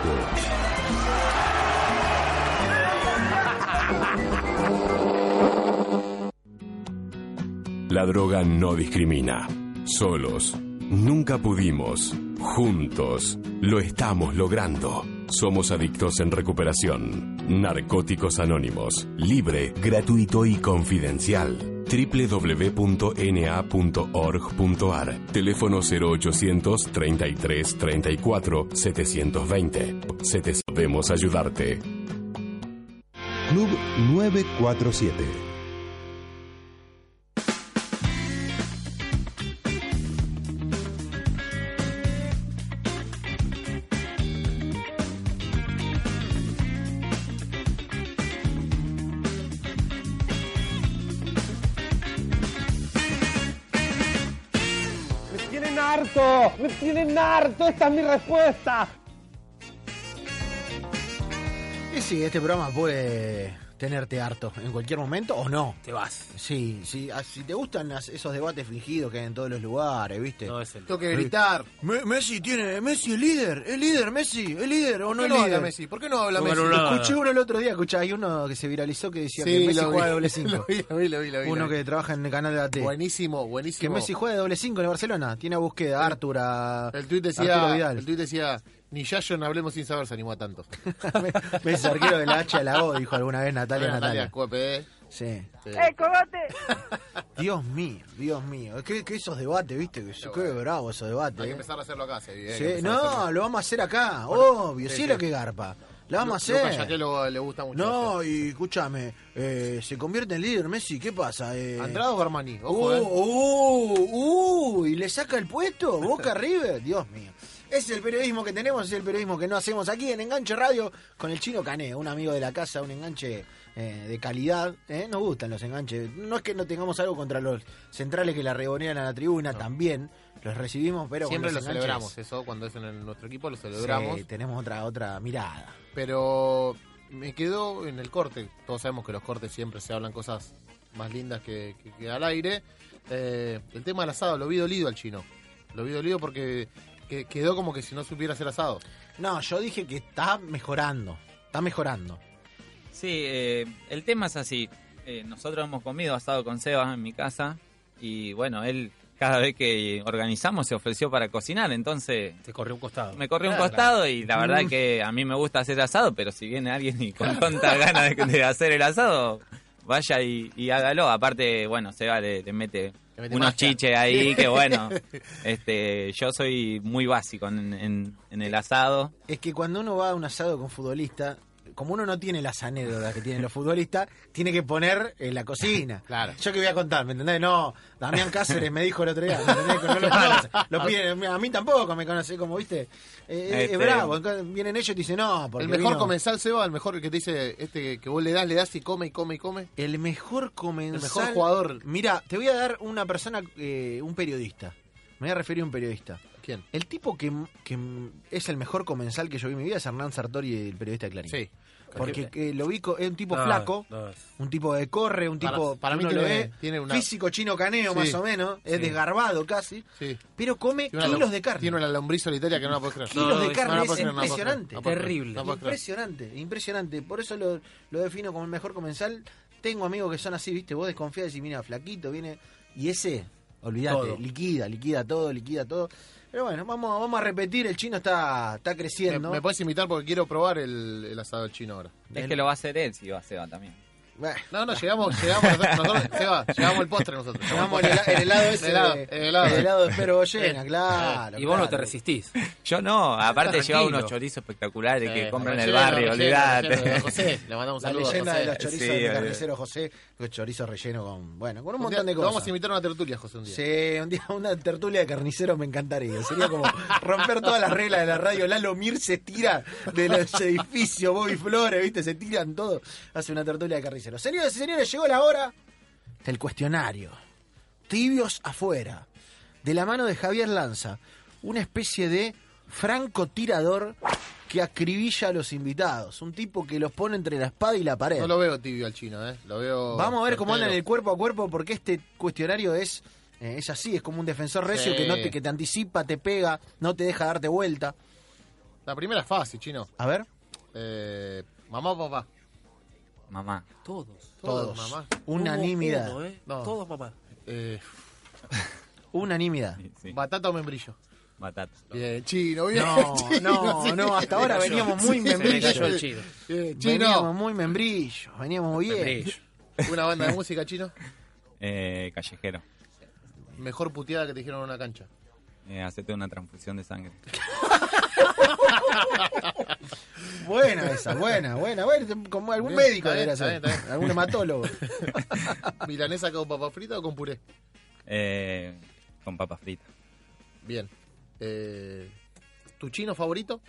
La 7.90 8.06
droga 8.08 8.44
no 8.44 8.74
discrimina. 8.74 9.48
Solos. 9.84 10.60
Nunca 10.90 11.38
pudimos. 11.38 12.16
Juntos. 12.40 13.38
Lo 13.62 13.80
estamos 13.80 14.36
logrando. 14.36 15.06
Somos 15.28 15.70
adictos 15.70 16.20
en 16.22 16.32
recuperación. 16.32 17.38
Narcóticos 17.62 18.40
Anónimos. 18.40 19.08
Libre, 19.16 19.76
gratuito 19.80 20.48
y 20.48 20.56
confidencial. 20.56 21.71
www.na.org.ar 21.92 23.20
Teléfono 25.32 25.80
0800 25.80 26.90
33 26.92 27.78
34 27.78 28.68
720. 28.72 30.00
Podemos 30.66 31.12
ayudarte. 31.12 31.80
Club 33.50 33.70
947. 34.14 35.51
Tienen 56.94 57.18
harto! 57.18 57.68
¡Esta 57.68 57.88
es 57.88 57.94
mi 57.94 58.02
respuesta! 58.02 58.88
Y 61.96 62.02
sí, 62.02 62.24
este 62.24 62.40
programa 62.40 62.70
puede 62.70 63.61
tenerte 63.82 64.22
harto 64.22 64.54
en 64.64 64.72
cualquier 64.72 65.00
momento 65.00 65.34
o 65.36 65.50
no. 65.50 65.74
Te 65.84 65.92
vas. 65.92 66.28
Sí, 66.38 66.82
sí. 66.86 67.10
ah, 67.12 67.24
Si 67.24 67.44
te 67.44 67.56
gustan 67.56 67.90
las- 67.90 68.10
esos 68.10 68.32
debates 68.32 68.68
fingidos 68.68 69.12
que 69.12 69.18
hay 69.20 69.26
en 69.26 69.34
todos 69.34 69.50
los 69.50 69.60
lugares, 69.60 70.22
¿viste? 70.22 70.46
No 70.46 70.62
es 70.62 70.76
el- 70.76 70.86
Tengo 70.86 71.00
que 71.00 71.12
gritar. 71.16 71.66
Me- 71.82 72.06
Messi 72.06 72.40
tiene, 72.42 72.80
Messi 72.80 73.14
es 73.14 73.20
líder, 73.20 73.64
es 73.66 73.80
líder, 73.80 74.12
Messi, 74.12 74.56
es 74.60 74.68
líder 74.68 75.02
o 75.02 75.16
no 75.16 75.24
¿Por 75.24 75.24
qué 75.24 75.24
es 75.26 75.30
no 75.30 75.36
líder. 75.38 75.56
habla 75.56 75.60
Messi? 75.62 75.88
¿Por 75.88 76.00
qué 76.00 76.10
no 76.10 76.20
habla 76.20 76.42
Messi? 76.42 76.56
no, 76.58 76.94
Escuché 76.94 77.16
uno 77.16 77.32
el 77.32 77.38
otro 77.40 77.58
día, 77.58 77.72
escuchá, 77.72 78.00
hay 78.02 78.14
uno 78.14 78.48
que 78.48 78.56
se 78.56 78.68
viralizó 78.68 79.10
que 79.10 79.22
decía 79.22 79.44
Sí, 79.46 79.52
que 79.52 79.66
Messi 79.68 79.82
lo 79.82 79.88
vi, 79.88 79.94
juega 79.94 80.06
de 80.06 80.12
doble 80.12 80.30
5. 80.30 80.50
lo 80.58 80.66
vi, 80.68 80.86
lo 80.88 80.98
vi, 80.98 81.08
lo 81.10 81.20
vi, 81.22 81.32
lo 81.32 81.42
vi, 81.42 81.48
Uno 81.50 81.64
lo 81.64 81.70
vi. 81.70 81.78
que 81.78 81.84
trabaja 81.84 82.14
en 82.14 82.24
el 82.26 82.32
canal 82.32 82.54
de 82.54 82.60
la 82.60 82.70
T. 82.70 82.82
Buenísimo, 82.82 83.44
Que 83.46 83.50
buenísimo. 83.50 83.96
Messi 83.96 84.14
juega 84.14 84.34
de 84.36 84.40
doble 84.42 84.56
5 84.56 84.80
en 84.82 84.86
el 84.86 84.90
Barcelona. 84.90 85.36
Tiene 85.38 85.56
a 85.56 85.60
Busqueda, 85.60 86.04
a 86.04 86.06
Artur, 86.06 86.38
a 86.38 86.92
El 86.94 87.08
tuit 87.08 87.26
Arturo 87.26 87.44
decía, 87.46 87.74
Vidal. 87.74 87.98
el 87.98 88.06
tuit 88.06 88.18
decía, 88.20 88.62
ni 88.92 89.04
Yayo 89.04 89.38
no 89.38 89.46
hablemos 89.46 89.74
sin 89.74 89.86
saber 89.86 90.06
se 90.08 90.14
animó 90.14 90.32
a 90.34 90.36
tanto. 90.38 90.66
Messi 91.64 91.88
arquero 91.88 92.18
de 92.18 92.26
la 92.26 92.40
H 92.40 92.58
de 92.58 92.64
la 92.64 92.84
O, 92.84 92.94
dijo 92.94 93.16
alguna 93.16 93.42
vez 93.42 93.54
Natalia 93.54 93.88
Natalia 93.88 94.08
Natalia. 94.26 94.32
Cuepe. 94.32 94.86
Sí. 95.10 95.26
¡Eh, 95.26 95.96
cogote! 95.98 96.40
Dios 97.38 97.64
mío, 97.66 98.00
Dios 98.18 98.44
mío. 98.46 98.78
Es 98.78 98.84
que, 98.84 99.04
que 99.04 99.16
esos 99.16 99.38
debates, 99.38 99.78
viste, 99.78 100.04
que 100.06 100.12
qué 100.34 100.52
bravo 100.52 100.90
esos 100.92 101.10
debates. 101.10 101.40
Hay 101.42 101.46
que 101.48 101.50
eh. 101.50 101.54
empezar 101.54 101.78
a 101.78 101.82
hacerlo 101.82 102.04
acá, 102.06 102.18
hay 102.18 102.26
que 102.46 102.58
Sí, 102.58 102.80
a 102.80 102.82
no, 102.82 102.98
hacerlo. 102.98 103.32
lo 103.32 103.42
vamos 103.42 103.58
a 103.58 103.60
hacer 103.60 103.82
acá, 103.82 104.28
obvio, 104.30 104.90
sí, 104.90 104.96
sí, 104.96 105.02
sí. 105.02 105.08
lo 105.08 105.18
que 105.18 105.30
garpa. 105.30 105.76
Lo 106.08 106.18
vamos 106.18 106.50
a 106.50 106.52
Lu- 106.54 106.58
hacer. 106.60 106.78
Yaquelo 106.78 107.30
le 107.30 107.40
gusta 107.40 107.66
mucho. 107.66 107.78
No, 107.78 108.24
y 108.24 108.50
escúchame, 108.50 109.14
eh, 109.36 109.80
se 109.84 109.98
convierte 109.98 110.36
en 110.36 110.42
líder 110.42 110.68
Messi, 110.70 110.98
¿qué 111.00 111.12
pasa? 111.14 111.56
Eh, 111.58 111.80
¿Andrado 111.80 112.16
o 112.16 112.22
Armani? 112.22 112.60
Uh, 112.62 112.68
Ojo, 112.68 112.94
eh. 112.96 113.02
uh, 113.02 114.80
uh, 114.82 114.86
y 114.86 114.96
le 114.96 115.08
saca 115.10 115.38
el 115.38 115.48
puesto, 115.48 116.00
Boca 116.00 116.34
River, 116.36 116.82
Dios 116.82 117.10
mío. 117.10 117.32
Es 117.72 117.90
el 117.90 118.02
periodismo 118.02 118.44
que 118.44 118.52
tenemos, 118.52 118.86
es 118.88 118.92
el 118.92 119.02
periodismo 119.02 119.38
que 119.40 119.48
no 119.48 119.56
hacemos 119.56 119.88
aquí 119.88 120.12
en 120.12 120.20
Enganche 120.20 120.56
Radio 120.58 120.92
con 121.18 121.32
el 121.32 121.40
chino 121.40 121.64
Cané, 121.64 121.96
un 121.96 122.06
amigo 122.08 122.34
de 122.34 122.42
la 122.42 122.52
casa, 122.52 122.82
un 122.82 122.92
enganche 122.92 123.46
eh, 123.78 124.06
de 124.10 124.20
calidad. 124.20 124.76
¿eh? 124.90 125.08
Nos 125.10 125.22
gustan 125.22 125.52
los 125.52 125.64
enganches. 125.64 126.12
No 126.12 126.36
es 126.36 126.42
que 126.42 126.54
no 126.54 126.68
tengamos 126.68 127.00
algo 127.00 127.16
contra 127.16 127.40
los 127.40 127.62
centrales 127.90 128.36
que 128.36 128.44
la 128.44 128.54
regonean 128.54 128.98
a 128.98 129.06
la 129.06 129.14
tribuna, 129.14 129.54
también 129.54 130.10
los 130.44 130.58
recibimos, 130.58 131.08
pero 131.10 131.30
Siempre 131.30 131.50
lo 131.52 131.56
los 131.56 131.64
enganches- 131.64 131.74
celebramos, 131.74 132.18
eso 132.18 132.44
cuando 132.44 132.66
es 132.66 132.76
en 132.76 132.84
el- 132.84 133.06
nuestro 133.06 133.28
equipo 133.28 133.50
lo 133.50 133.56
celebramos. 133.56 134.18
Sí, 134.18 134.24
tenemos 134.26 134.60
otra, 134.60 134.84
otra 134.84 135.18
mirada. 135.22 135.74
Pero 135.96 136.76
me 137.10 137.34
quedó 137.34 137.88
en 137.88 138.00
el 138.00 138.10
corte. 138.12 138.50
Todos 138.68 138.82
sabemos 138.82 139.06
que 139.06 139.14
los 139.14 139.24
cortes 139.24 139.50
siempre 139.52 139.80
se 139.80 139.94
hablan 139.94 140.12
cosas 140.12 140.54
más 140.98 141.14
lindas 141.14 141.42
que, 141.42 141.76
que- 141.82 141.92
que 141.94 142.12
al 142.12 142.24
aire. 142.26 142.64
Eh, 143.10 143.62
el 143.74 143.84
tema 143.86 144.04
del 144.04 144.10
asado, 144.10 144.38
lo 144.38 144.48
vi 144.50 144.58
dolido 144.58 144.90
al 144.90 144.96
chino. 144.96 145.24
Lo 145.74 145.86
vi 145.86 145.94
dolido 145.94 146.20
porque 146.20 146.68
que- 147.12 147.26
quedó 147.26 147.56
como 147.58 147.74
que 147.74 147.82
si 147.82 147.94
no 147.94 148.04
supiera 148.06 148.34
hacer 148.34 148.48
asado. 148.48 148.80
No, 149.18 149.42
yo 149.42 149.60
dije 149.60 149.86
que 149.86 149.98
está 149.98 150.38
mejorando, 150.38 151.18
está 151.46 151.60
mejorando. 151.62 152.18
Sí, 152.92 153.24
eh, 153.26 153.66
el 153.90 154.04
tema 154.04 154.28
es 154.28 154.38
así. 154.38 154.70
Eh, 155.06 155.24
nosotros 155.26 155.66
hemos 155.66 155.84
comido 155.84 156.16
asado 156.16 156.44
con 156.46 156.60
Sebas 156.60 156.94
en 156.94 157.02
mi 157.02 157.12
casa 157.12 157.58
y 158.00 158.32
bueno, 158.34 158.64
él 158.64 158.92
cada 159.20 159.40
vez 159.40 159.56
que 159.56 160.02
organizamos 160.06 160.68
se 160.68 160.74
ofreció 160.76 161.12
para 161.12 161.28
cocinar, 161.30 161.72
entonces 161.74 162.34
Te 162.44 162.54
corrió 162.54 162.76
un 162.76 162.80
costado. 162.80 163.14
me 163.18 163.28
corrió 163.28 163.50
un 163.52 163.58
Claro. 163.58 163.70
costado 163.72 164.08
y 164.08 164.24
la 164.26 164.38
verdad 164.38 164.64
Mm. 164.64 164.70
que 164.70 165.04
a 165.04 165.12
mí 165.12 165.26
me 165.26 165.36
gusta 165.36 165.60
hacer 165.60 165.80
asado, 165.82 166.14
pero 166.16 166.32
si 166.32 166.48
viene 166.48 166.72
alguien 166.72 167.00
y 167.02 167.12
con 167.14 167.38
tanta 167.40 167.76
ganas 167.78 168.16
de, 168.16 168.26
de 168.26 168.44
hacer 168.44 168.72
el 168.72 168.82
asado, 168.82 169.40
vaya 169.86 170.22
y, 170.22 170.52
y 170.56 170.70
hágalo. 170.72 171.10
Aparte, 171.10 171.68
bueno, 171.68 171.92
Seba 171.92 172.20
le, 172.22 172.42
Le 172.44 172.54
mete 172.54 172.94
unos 173.32 173.56
chiches 173.56 173.98
ahí 173.98 174.34
que 174.36 174.48
bueno, 174.48 174.90
este, 175.44 176.12
yo 176.14 176.32
soy 176.32 176.80
muy 176.84 177.06
básico 177.06 177.48
en, 177.48 177.74
en- 177.74 178.18
en 178.30 178.42
el 178.42 178.56
asado. 178.56 179.12
Es 179.28 179.40
que 179.40 179.54
cuando 179.54 179.80
uno 179.82 179.96
va 179.98 180.10
a 180.12 180.16
un 180.16 180.24
asado 180.24 180.58
con 180.58 180.70
futbolista, 180.70 181.38
como 181.76 181.94
uno 181.94 182.06
no 182.06 182.20
tiene 182.20 182.42
las 182.42 182.64
anécdotas 182.64 183.14
que 183.14 183.22
tienen 183.22 183.42
los 183.42 183.52
futbolistas, 183.52 184.08
tiene 184.32 184.52
que 184.52 184.62
poner 184.64 185.16
en 185.20 185.34
la 185.34 185.44
cocina. 185.46 186.02
Claro. 186.12 186.34
Yo 186.42 186.52
que 186.52 186.60
voy 186.60 186.68
a 186.68 186.74
contar, 186.74 187.06
¿me 187.06 187.14
entendés? 187.14 187.40
No, 187.40 187.74
Damián 188.00 188.30
Cáceres 188.30 188.72
me 188.72 188.84
dijo 188.84 189.04
el 189.04 189.10
otro 189.10 189.24
día, 189.26 189.40
¿me 189.46 189.52
entendés? 189.52 189.80
Que 189.80 189.88
no 189.88 190.00
lo 190.00 190.10
conoce. 190.10 190.50
Lo 190.70 190.86
piden, 190.86 191.26
a 191.26 191.38
mí 191.40 191.50
tampoco 191.50 191.96
me 191.96 192.06
conoce, 192.06 192.38
como 192.38 192.58
viste. 192.58 192.82
Eh, 193.28 193.50
Este- 193.64 193.72
Es 193.74 193.78
bravo, 193.78 194.18
entonces 194.18 194.54
vienen 194.54 194.76
ellos 194.76 194.90
y 194.90 194.94
te 194.94 194.98
dicen, 195.00 195.18
no, 195.18 195.48
porque 195.52 195.64
el 195.64 195.70
mejor 195.70 195.86
vino- 195.94 196.00
comensal, 196.00 196.40
Seba, 196.40 196.66
el 196.66 196.72
mejor 196.72 196.96
que 197.00 197.10
te 197.10 197.18
dice 197.18 197.56
este 197.58 198.00
que 198.00 198.10
vos 198.10 198.22
le 198.22 198.32
das, 198.34 198.46
le 198.48 198.56
das 198.56 198.76
y 198.76 198.82
come 198.82 199.08
y 199.08 199.12
come 199.12 199.36
y 199.36 199.38
come. 199.38 199.68
El 199.78 199.98
mejor 200.00 200.52
comensal. 200.54 200.96
El 200.98 201.02
mejor 201.04 201.34
jugador. 201.34 201.86
Mira, 201.86 202.22
te 202.28 202.36
voy 202.38 202.48
a 202.48 202.54
dar 202.56 202.78
una 202.82 203.06
persona, 203.06 203.42
eh, 203.58 204.02
un 204.04 204.14
periodista. 204.16 204.74
Me 205.20 205.28
voy 205.28 205.32
a 205.32 205.36
referir 205.36 205.62
a 205.62 205.66
un 205.66 205.72
periodista. 205.72 206.20
¿Quién? 206.42 206.64
El 206.72 206.86
tipo 206.88 207.18
que, 207.18 207.32
que 207.64 207.78
es 208.32 208.50
el 208.50 208.58
mejor 208.58 208.84
comensal 208.86 209.30
que 209.30 209.38
yo 209.38 209.48
vi 209.48 209.54
en 209.54 209.58
mi 209.60 209.64
vida 209.66 209.78
es 209.78 209.86
Hernán 209.86 210.12
Sartori, 210.12 210.70
el 210.70 210.76
periodista 210.76 211.06
de 211.08 211.12
Clarín. 211.12 211.32
Sí. 211.32 211.50
Porque 211.96 212.30
eh, 212.36 212.54
lo 212.54 212.68
vi, 212.68 212.82
es 213.00 213.10
un 213.10 213.16
tipo 213.18 213.36
No, 213.36 213.44
flaco, 213.44 213.86
no. 213.90 214.12
un 214.40 214.50
tipo 214.50 214.74
que 214.74 214.88
corre, 214.88 215.28
un 215.28 215.38
Para- 215.38 215.58
tipo 215.58 215.76
para 215.76 215.98
que 215.98 216.06
mí 216.06 216.06
uno 216.10 216.22
lo 216.22 216.26
tiene- 216.26 216.44
ve, 216.48 216.52
tiene 216.62 216.80
una- 216.80 216.96
físico 216.96 217.30
chino 217.30 217.58
caneo 217.58 217.92
Sí. 217.92 218.00
más 218.00 218.14
o 218.14 218.24
menos, 218.24 218.60
es 218.64 218.78
Sí. 218.78 218.82
desgarbado 218.82 219.46
casi, 219.46 219.84
Sí. 220.00 220.18
pero 220.38 220.56
come 220.56 220.90
Tiene 220.90 221.06
kilos 221.08 221.20
lom- 221.30 221.32
de 221.34 221.42
carne. 221.42 221.60
Tiene 221.60 221.76
una 221.78 221.90
lombriz 221.90 222.24
solitaria 222.24 222.62
que 222.62 222.66
no 222.66 222.72
la 222.72 222.80
puedes 222.80 222.94
creer. 222.96 223.10
kilos 223.10 223.28
No, 223.28 223.40
de 223.42 223.52
carne, 223.52 223.84
es 223.84 224.00
impresionante. 224.00 224.76
Terrible. 224.82 225.42
Impresionante, 225.42 226.32
impresionante. 226.36 227.02
Por 227.02 227.20
eso 227.20 227.36
lo, 227.36 227.60
lo 227.92 228.00
defino 228.00 228.32
como 228.32 228.46
el 228.46 228.52
mejor 228.52 228.74
comensal. 228.74 229.22
Tengo 229.60 229.84
amigos 229.86 230.10
que 230.14 230.18
son 230.18 230.34
así, 230.34 230.54
¿viste? 230.54 230.74
Vos 230.74 230.88
desconfías 230.88 231.26
y 231.26 231.28
decís, 231.30 231.42
mira, 231.44 231.62
flaquito, 231.62 232.10
viene. 232.10 232.40
Y 232.76 232.88
ese, 232.88 233.26
olvídate, 233.64 234.18
liquida, 234.18 234.70
liquida 234.70 235.04
todo, 235.04 235.34
liquida 235.34 235.66
todo. 235.66 235.90
Pero 236.32 236.46
bueno, 236.46 236.64
vamos, 236.66 237.00
vamos 237.02 237.20
a 237.20 237.24
repetir, 237.24 237.68
el 237.68 237.76
chino 237.76 237.98
está, 237.98 238.56
está 238.56 238.72
Me, 238.72 238.78
creciendo. 238.78 239.32
me 239.32 239.42
puedes 239.42 239.60
invitar 239.60 239.88
porque 239.88 240.06
quiero 240.06 240.26
probar 240.26 240.58
el, 240.60 241.06
el 241.12 241.20
asado 241.20 241.44
del 241.44 241.52
chino 241.52 241.74
ahora. 241.76 241.92
Es 242.14 242.26
que 242.28 242.36
lo 242.38 242.46
va 242.46 242.52
a 242.52 242.54
hacer 242.54 242.78
él 242.78 242.94
si 242.94 243.10
va 243.10 243.18
a 243.20 243.24
Seba 243.24 243.48
también. 243.48 243.74
No, 244.52 244.66
no, 244.66 244.74
llegamos, 244.76 245.22
llegamos, 245.22 245.58
nosotros, 245.58 246.04
Seba, 246.18 246.46
llegamos 246.56 246.80
al 246.80 246.88
postre 246.88 247.16
nosotros. 247.16 247.46
Llegamos 247.52 247.84
el, 247.84 247.90
el 248.14 248.22
helado 248.22 248.50
ese. 248.50 248.66
El 248.66 248.72
helado, 248.72 248.94
de- 248.96 249.04
el 249.12 249.24
helado. 249.26 249.46
el 249.48 249.54
helado 249.54 249.84
de 249.86 249.90
Espero 249.92 250.16
Bollena, 250.18 250.64
claro. 250.66 251.40
Y 251.40 251.46
vos 251.46 251.58
no 251.60 251.68
te 251.70 251.78
resistís. 251.78 252.32
Yo 252.64 252.82
no, 252.82 253.14
aparte 253.16 253.52
Tranquilo. 253.54 253.80
lleva 253.80 253.88
unos 253.98 254.10
chorizos 254.10 254.38
espectaculares 254.38 255.12
que 255.12 255.28
Eh, 255.28 255.30
compran 255.32 255.56
en 255.60 255.66
el 255.66 255.72
barrio, 255.74 256.12
olvidate. 256.12 257.00
José, 257.02 257.40
le 257.50 257.56
mandamos 257.56 257.84
un 257.84 257.94
La 257.94 258.00
leyenda 258.00 258.32
José. 258.34 258.40
de 258.42 258.46
los 258.46 258.58
chorizos 258.58 258.88
Sí, 258.88 259.04
carnicero 259.12 259.56
José, 259.56 259.92
los 260.20 260.30
chorizos 260.30 260.70
relleno 260.70 261.04
con, 261.04 261.40
bueno, 261.40 261.64
con 261.64 261.76
un 261.76 261.82
Un 261.82 261.90
día- 261.90 261.98
montón 262.00 262.06
de 262.08 262.16
cosas. 262.16 262.30
Vamos 262.32 262.46
a 262.46 262.50
invitar 262.50 262.72
a 262.72 262.74
una 262.76 262.82
tertulia, 262.82 263.18
José, 263.18 263.38
un 263.40 263.46
día. 263.46 263.56
Sí, 263.56 264.00
un 264.00 264.10
día 264.10 264.24
una 264.30 264.56
tertulia 264.56 265.00
de 265.02 265.06
carnicero 265.08 265.58
me 265.58 265.66
encantaría. 265.66 266.22
Sería 266.24 266.48
como 266.48 266.64
romper 267.02 267.42
todas 267.42 267.60
las 267.60 267.72
reglas 267.72 268.02
de 268.02 268.06
la 268.06 268.18
radio. 268.18 268.48
Lalo 268.48 268.76
Mir 268.76 269.00
se 269.00 269.18
tira 269.18 269.64
de 269.94 270.10
los 270.10 270.34
edificios, 270.42 271.14
Bobby 271.14 271.36
Flores, 271.36 271.82
¿viste? 271.82 272.04
Se 272.04 272.16
tiran 272.16 272.54
todo. 272.56 272.82
Hace 273.14 273.32
una 273.32 273.44
tertulia 273.44 273.78
de 273.78 273.84
carnicero. 274.12 274.20
Señores 274.20 274.56
y 274.56 274.60
señores, 274.60 274.92
llegó 274.92 275.08
la 275.08 275.22
hora 275.22 275.54
del 276.26 276.40
cuestionario. 276.40 277.12
Tibios 277.88 278.40
afuera. 278.44 279.08
De 279.64 279.74
la 279.74 279.86
mano 279.86 280.06
de 280.06 280.16
Javier 280.16 280.48
Lanza. 280.50 281.00
Una 281.44 281.60
especie 281.62 282.10
de 282.10 282.34
francotirador 282.68 283.96
que 284.48 284.62
acribilla 284.62 285.30
a 285.30 285.34
los 285.34 285.54
invitados. 285.54 286.22
Un 286.22 286.34
tipo 286.34 286.66
que 286.68 286.80
los 286.80 286.92
pone 286.92 287.16
entre 287.16 287.38
la 287.38 287.48
espada 287.48 287.76
y 287.78 287.84
la 287.84 287.96
pared. 287.98 288.20
No 288.20 288.28
lo 288.28 288.38
veo 288.38 288.60
tibio 288.60 288.86
al 288.86 288.94
chino, 288.94 289.28
¿eh? 289.28 289.38
Lo 289.46 289.60
veo. 289.60 289.96
Vamos 289.98 290.22
a 290.22 290.26
ver 290.30 290.36
cómo 290.38 290.54
anda 290.54 290.68
en 290.68 290.74
el 290.74 290.84
cuerpo 290.84 291.12
a 291.12 291.18
cuerpo, 291.18 291.50
porque 291.50 291.74
este 291.74 292.00
cuestionario 292.18 292.74
es, 292.76 293.04
eh, 293.40 293.56
es 293.58 293.70
así, 293.70 293.96
es 293.96 294.02
como 294.02 294.20
un 294.20 294.26
defensor 294.26 294.66
recio 294.68 294.92
Sí. 294.92 294.98
que, 294.98 295.08
no 295.08 295.16
te, 295.16 295.32
que 295.32 295.42
te 295.42 295.50
anticipa, 295.50 296.04
te 296.04 296.18
pega, 296.18 296.60
no 296.80 296.96
te 296.96 297.06
deja 297.06 297.26
darte 297.26 297.48
vuelta. 297.48 297.96
La 298.86 298.96
primera 298.96 299.22
es 299.22 299.28
fácil, 299.28 299.60
chino. 299.60 299.88
A 299.98 300.06
ver. 300.06 300.26
Eh, 300.74 301.44
mamá 301.70 301.92
o 301.92 301.98
papá. 301.98 302.28
Mamá. 303.32 303.66
Todos. 303.84 304.36
Todos. 304.42 304.78
mamá. 304.78 305.08
Unanimidad. 305.26 306.12
Uno, 306.16 306.26
¿eh? 306.26 306.40
No. 306.46 306.62
Todos 306.64 306.88
mamá. 306.88 307.12
Eh, 307.48 307.80
Unanimidad. 309.14 309.78
Sí, 310.02 310.12
¿Batata 310.14 310.50
o 310.50 310.54
membrillo? 310.54 310.96
batata. 311.38 311.74
Bien, 311.92 312.24
chino, 312.24 312.68
bien. 312.68 312.86
No, 312.86 313.16
chino, 313.30 313.40
no, 313.64 313.84
sí. 313.84 313.92
no, 313.94 314.16
hasta 314.16 314.36
ahora 314.36 314.60
veníamos 314.60 315.02
muy 315.04 315.18
Se 315.18 315.24
me 315.24 315.30
membrillos. 315.38 315.74
cayó 315.74 315.86
el 315.88 316.00
chino. 316.00 316.22
Bien, 316.48 316.78
Veníamos 316.80 317.18
chino. 317.18 317.34
muy 317.34 317.54
membrillos, 317.56 318.38
veníamos 318.40 318.78
bien. 318.80 318.94
Membrillo. 318.96 319.34
Una 319.92 320.06
banda 320.06 320.28
de 320.28 320.34
música, 320.34 320.64
chino. 320.66 320.92
Eh, 321.60 322.12
callejero. 322.14 322.62
Mejor 323.58 323.92
puteada 323.92 324.28
que 324.28 324.34
te 324.34 324.40
dijeron 324.42 324.60
en 324.60 324.66
una 324.66 324.78
cancha. 324.78 325.08
Eh, 325.68 325.82
hacete 325.82 326.14
una 326.14 326.28
transfusión 326.28 326.78
de 326.78 326.84
sangre. 326.84 327.12
Buena 330.52 330.92
esa, 330.92 331.14
buena, 331.16 331.56
buena, 331.56 331.86
buena. 331.86 332.06
Como 332.30 332.52
algún 332.52 332.76
Bien, 332.76 332.82
médico 332.90 333.10
debería 333.10 333.36
ser. 333.36 333.62
Algún 333.90 334.12
hematólogo. 334.12 334.64
¿Milanesa 335.88 336.32
con 336.32 336.48
papa 336.48 336.70
frita 336.72 336.98
o 337.00 337.02
con 337.02 337.16
puré? 337.16 337.40
Eh, 338.06 338.74
con 339.24 339.38
papa 339.38 339.58
frita. 339.58 339.86
Bien. 340.64 340.90
Eh, 341.40 342.10
¿Tu 342.78 342.90
chino 342.90 343.16
favorito? 343.16 343.62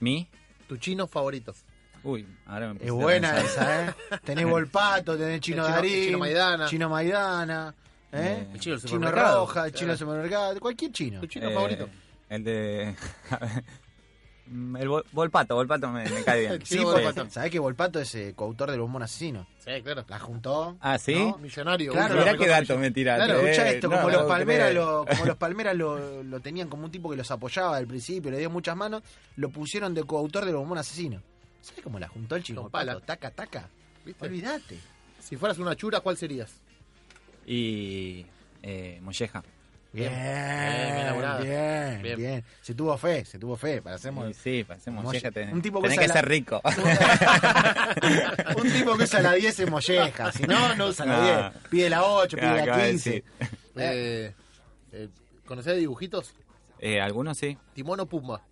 ¿Mi? 0.00 0.28
¿Tu 0.68 0.76
chino 0.76 1.06
favorito? 1.06 1.54
Uy, 2.02 2.26
ahora 2.46 2.72
me 2.74 2.84
Es 2.84 2.90
a 2.90 2.92
buena 2.92 3.40
esa, 3.40 3.86
¿eh? 3.88 3.94
Tenés 4.22 4.46
Volpato, 4.46 5.16
tenés 5.16 5.40
Chino 5.40 5.64
chino- 5.64 5.74
Darín, 5.76 6.04
chino 6.04 6.18
Maidana. 6.18 6.66
Chino 6.66 6.88
Maidana, 6.88 7.74
¿eh? 8.12 8.46
El 8.52 8.60
chino 8.60 8.76
del 8.76 8.84
Chino 8.84 8.98
supermercado. 9.00 9.40
Roja, 9.46 9.66
el 9.66 9.72
chino 9.72 9.88
del 9.88 9.98
supermercado, 9.98 10.60
cualquier 10.60 10.92
chino. 10.92 11.20
¿Tu 11.20 11.26
chino 11.26 11.48
Eh, 11.48 11.54
favorito? 11.54 11.88
El 12.28 12.44
de... 12.44 12.94
Mm, 14.48 14.76
el 14.76 14.88
Vol- 14.88 15.04
Volpato, 15.12 15.54
Volpato 15.56 15.88
me, 15.90 16.08
me 16.08 16.22
cae 16.22 16.40
bien. 16.40 16.52
El 16.60 16.66
Sí, 16.66 16.78
Volpato. 16.78 17.28
sabés 17.30 17.50
que 17.50 17.58
Volpato 17.58 18.00
es 18.00 18.14
eh, 18.14 18.32
coautor 18.36 18.70
del 18.70 18.80
bombón 18.80 19.02
asesino. 19.02 19.46
Sí, 19.58 19.70
claro. 19.82 20.04
La 20.08 20.18
juntó. 20.20 20.76
Ah, 20.80 20.98
¿sí? 20.98 21.14
¿no? 21.14 21.38
Millonario. 21.38 21.92
Claro, 21.92 22.14
Mirá 22.16 22.36
qué 22.36 22.46
dato 22.46 22.78
me 22.78 22.90
tiraste. 22.90 23.24
Claro, 23.26 23.40
escuchá 23.40 23.68
eh, 23.70 23.74
esto, 23.74 23.88
no, 23.88 23.96
como, 23.96 24.10
no 24.10 24.18
los 24.18 24.28
Palmeras 24.28 24.70
creo. 24.70 24.84
lo, 24.84 25.04
como 25.10 25.24
los 25.26 25.36
Palmeras 25.36 25.76
lo, 25.76 26.22
lo 26.22 26.40
tenían 26.40 26.68
como 26.68 26.84
un 26.84 26.90
tipo 26.90 27.10
que 27.10 27.16
los 27.16 27.30
apoyaba 27.30 27.76
al 27.76 27.86
principio, 27.86 28.30
le 28.30 28.38
dio 28.38 28.48
muchas 28.50 28.76
manos, 28.76 29.02
lo 29.36 29.48
pusieron 29.50 29.94
de 29.94 30.04
coautor 30.04 30.44
del 30.44 30.54
bombón 30.56 30.78
asesino. 30.78 31.20
¿Sabes 31.60 31.82
cómo 31.82 31.98
la 31.98 32.06
juntó 32.08 32.36
el 32.36 32.42
pala. 32.70 32.92
Volpato? 32.94 33.00
Taca, 33.00 33.30
taca. 33.32 33.68
¿Viste? 34.04 34.24
Olvídate. 34.24 34.78
Si 35.18 35.36
fueras 35.36 35.58
una 35.58 35.74
chura, 35.74 35.98
¿cuál 36.00 36.16
serías? 36.16 36.52
Y... 37.44 38.24
Eh, 38.62 39.00
molleja. 39.02 39.42
Bien, 40.00 40.12
bien 40.12 40.96
elaborada. 40.98 41.40
bien, 41.40 42.02
bien, 42.02 42.18
Bien. 42.18 42.44
Se 42.60 42.74
tuvo 42.74 42.96
fe, 42.98 43.24
se 43.24 43.38
tuvo 43.38 43.56
fe. 43.56 43.82
Y 44.28 44.34
sí, 44.34 44.64
parecemos 44.64 45.04
Molle- 45.04 45.20
molleja. 45.20 45.30
tenés- 45.30 45.52
un 45.52 45.62
tipo 45.62 45.80
que 45.80 45.88
tenés 45.88 45.98
que 45.98 46.04
usa 46.06 46.14
ser 46.14 46.24
la- 46.24 46.28
rico. 46.28 46.60
un 48.62 48.72
tipo 48.72 48.96
que 48.96 49.04
usa 49.04 49.20
la 49.20 49.32
10 49.32 49.58
es 49.60 49.70
molleja. 49.70 50.32
Si 50.32 50.42
no, 50.44 50.74
no 50.74 50.86
usa 50.88 51.06
la 51.06 51.16
No. 51.18 51.50
10. 51.52 51.68
Pide 51.70 51.90
la 51.90 52.04
8, 52.04 52.36
pide 52.36 52.46
Ah, 52.48 52.54
la 52.56 52.62
acaba 52.62 52.78
de 52.82 52.90
15. 52.90 53.10
decir. 53.10 53.24
Eh, 53.76 54.32
eh, 54.92 55.08
¿Conocés 55.46 55.76
dibujitos? 55.78 56.34
Eh, 56.78 57.00
Algunos 57.00 57.38
sí. 57.38 57.56
Timón 57.74 58.00
o 58.00 58.06
Pumba. 58.06 58.42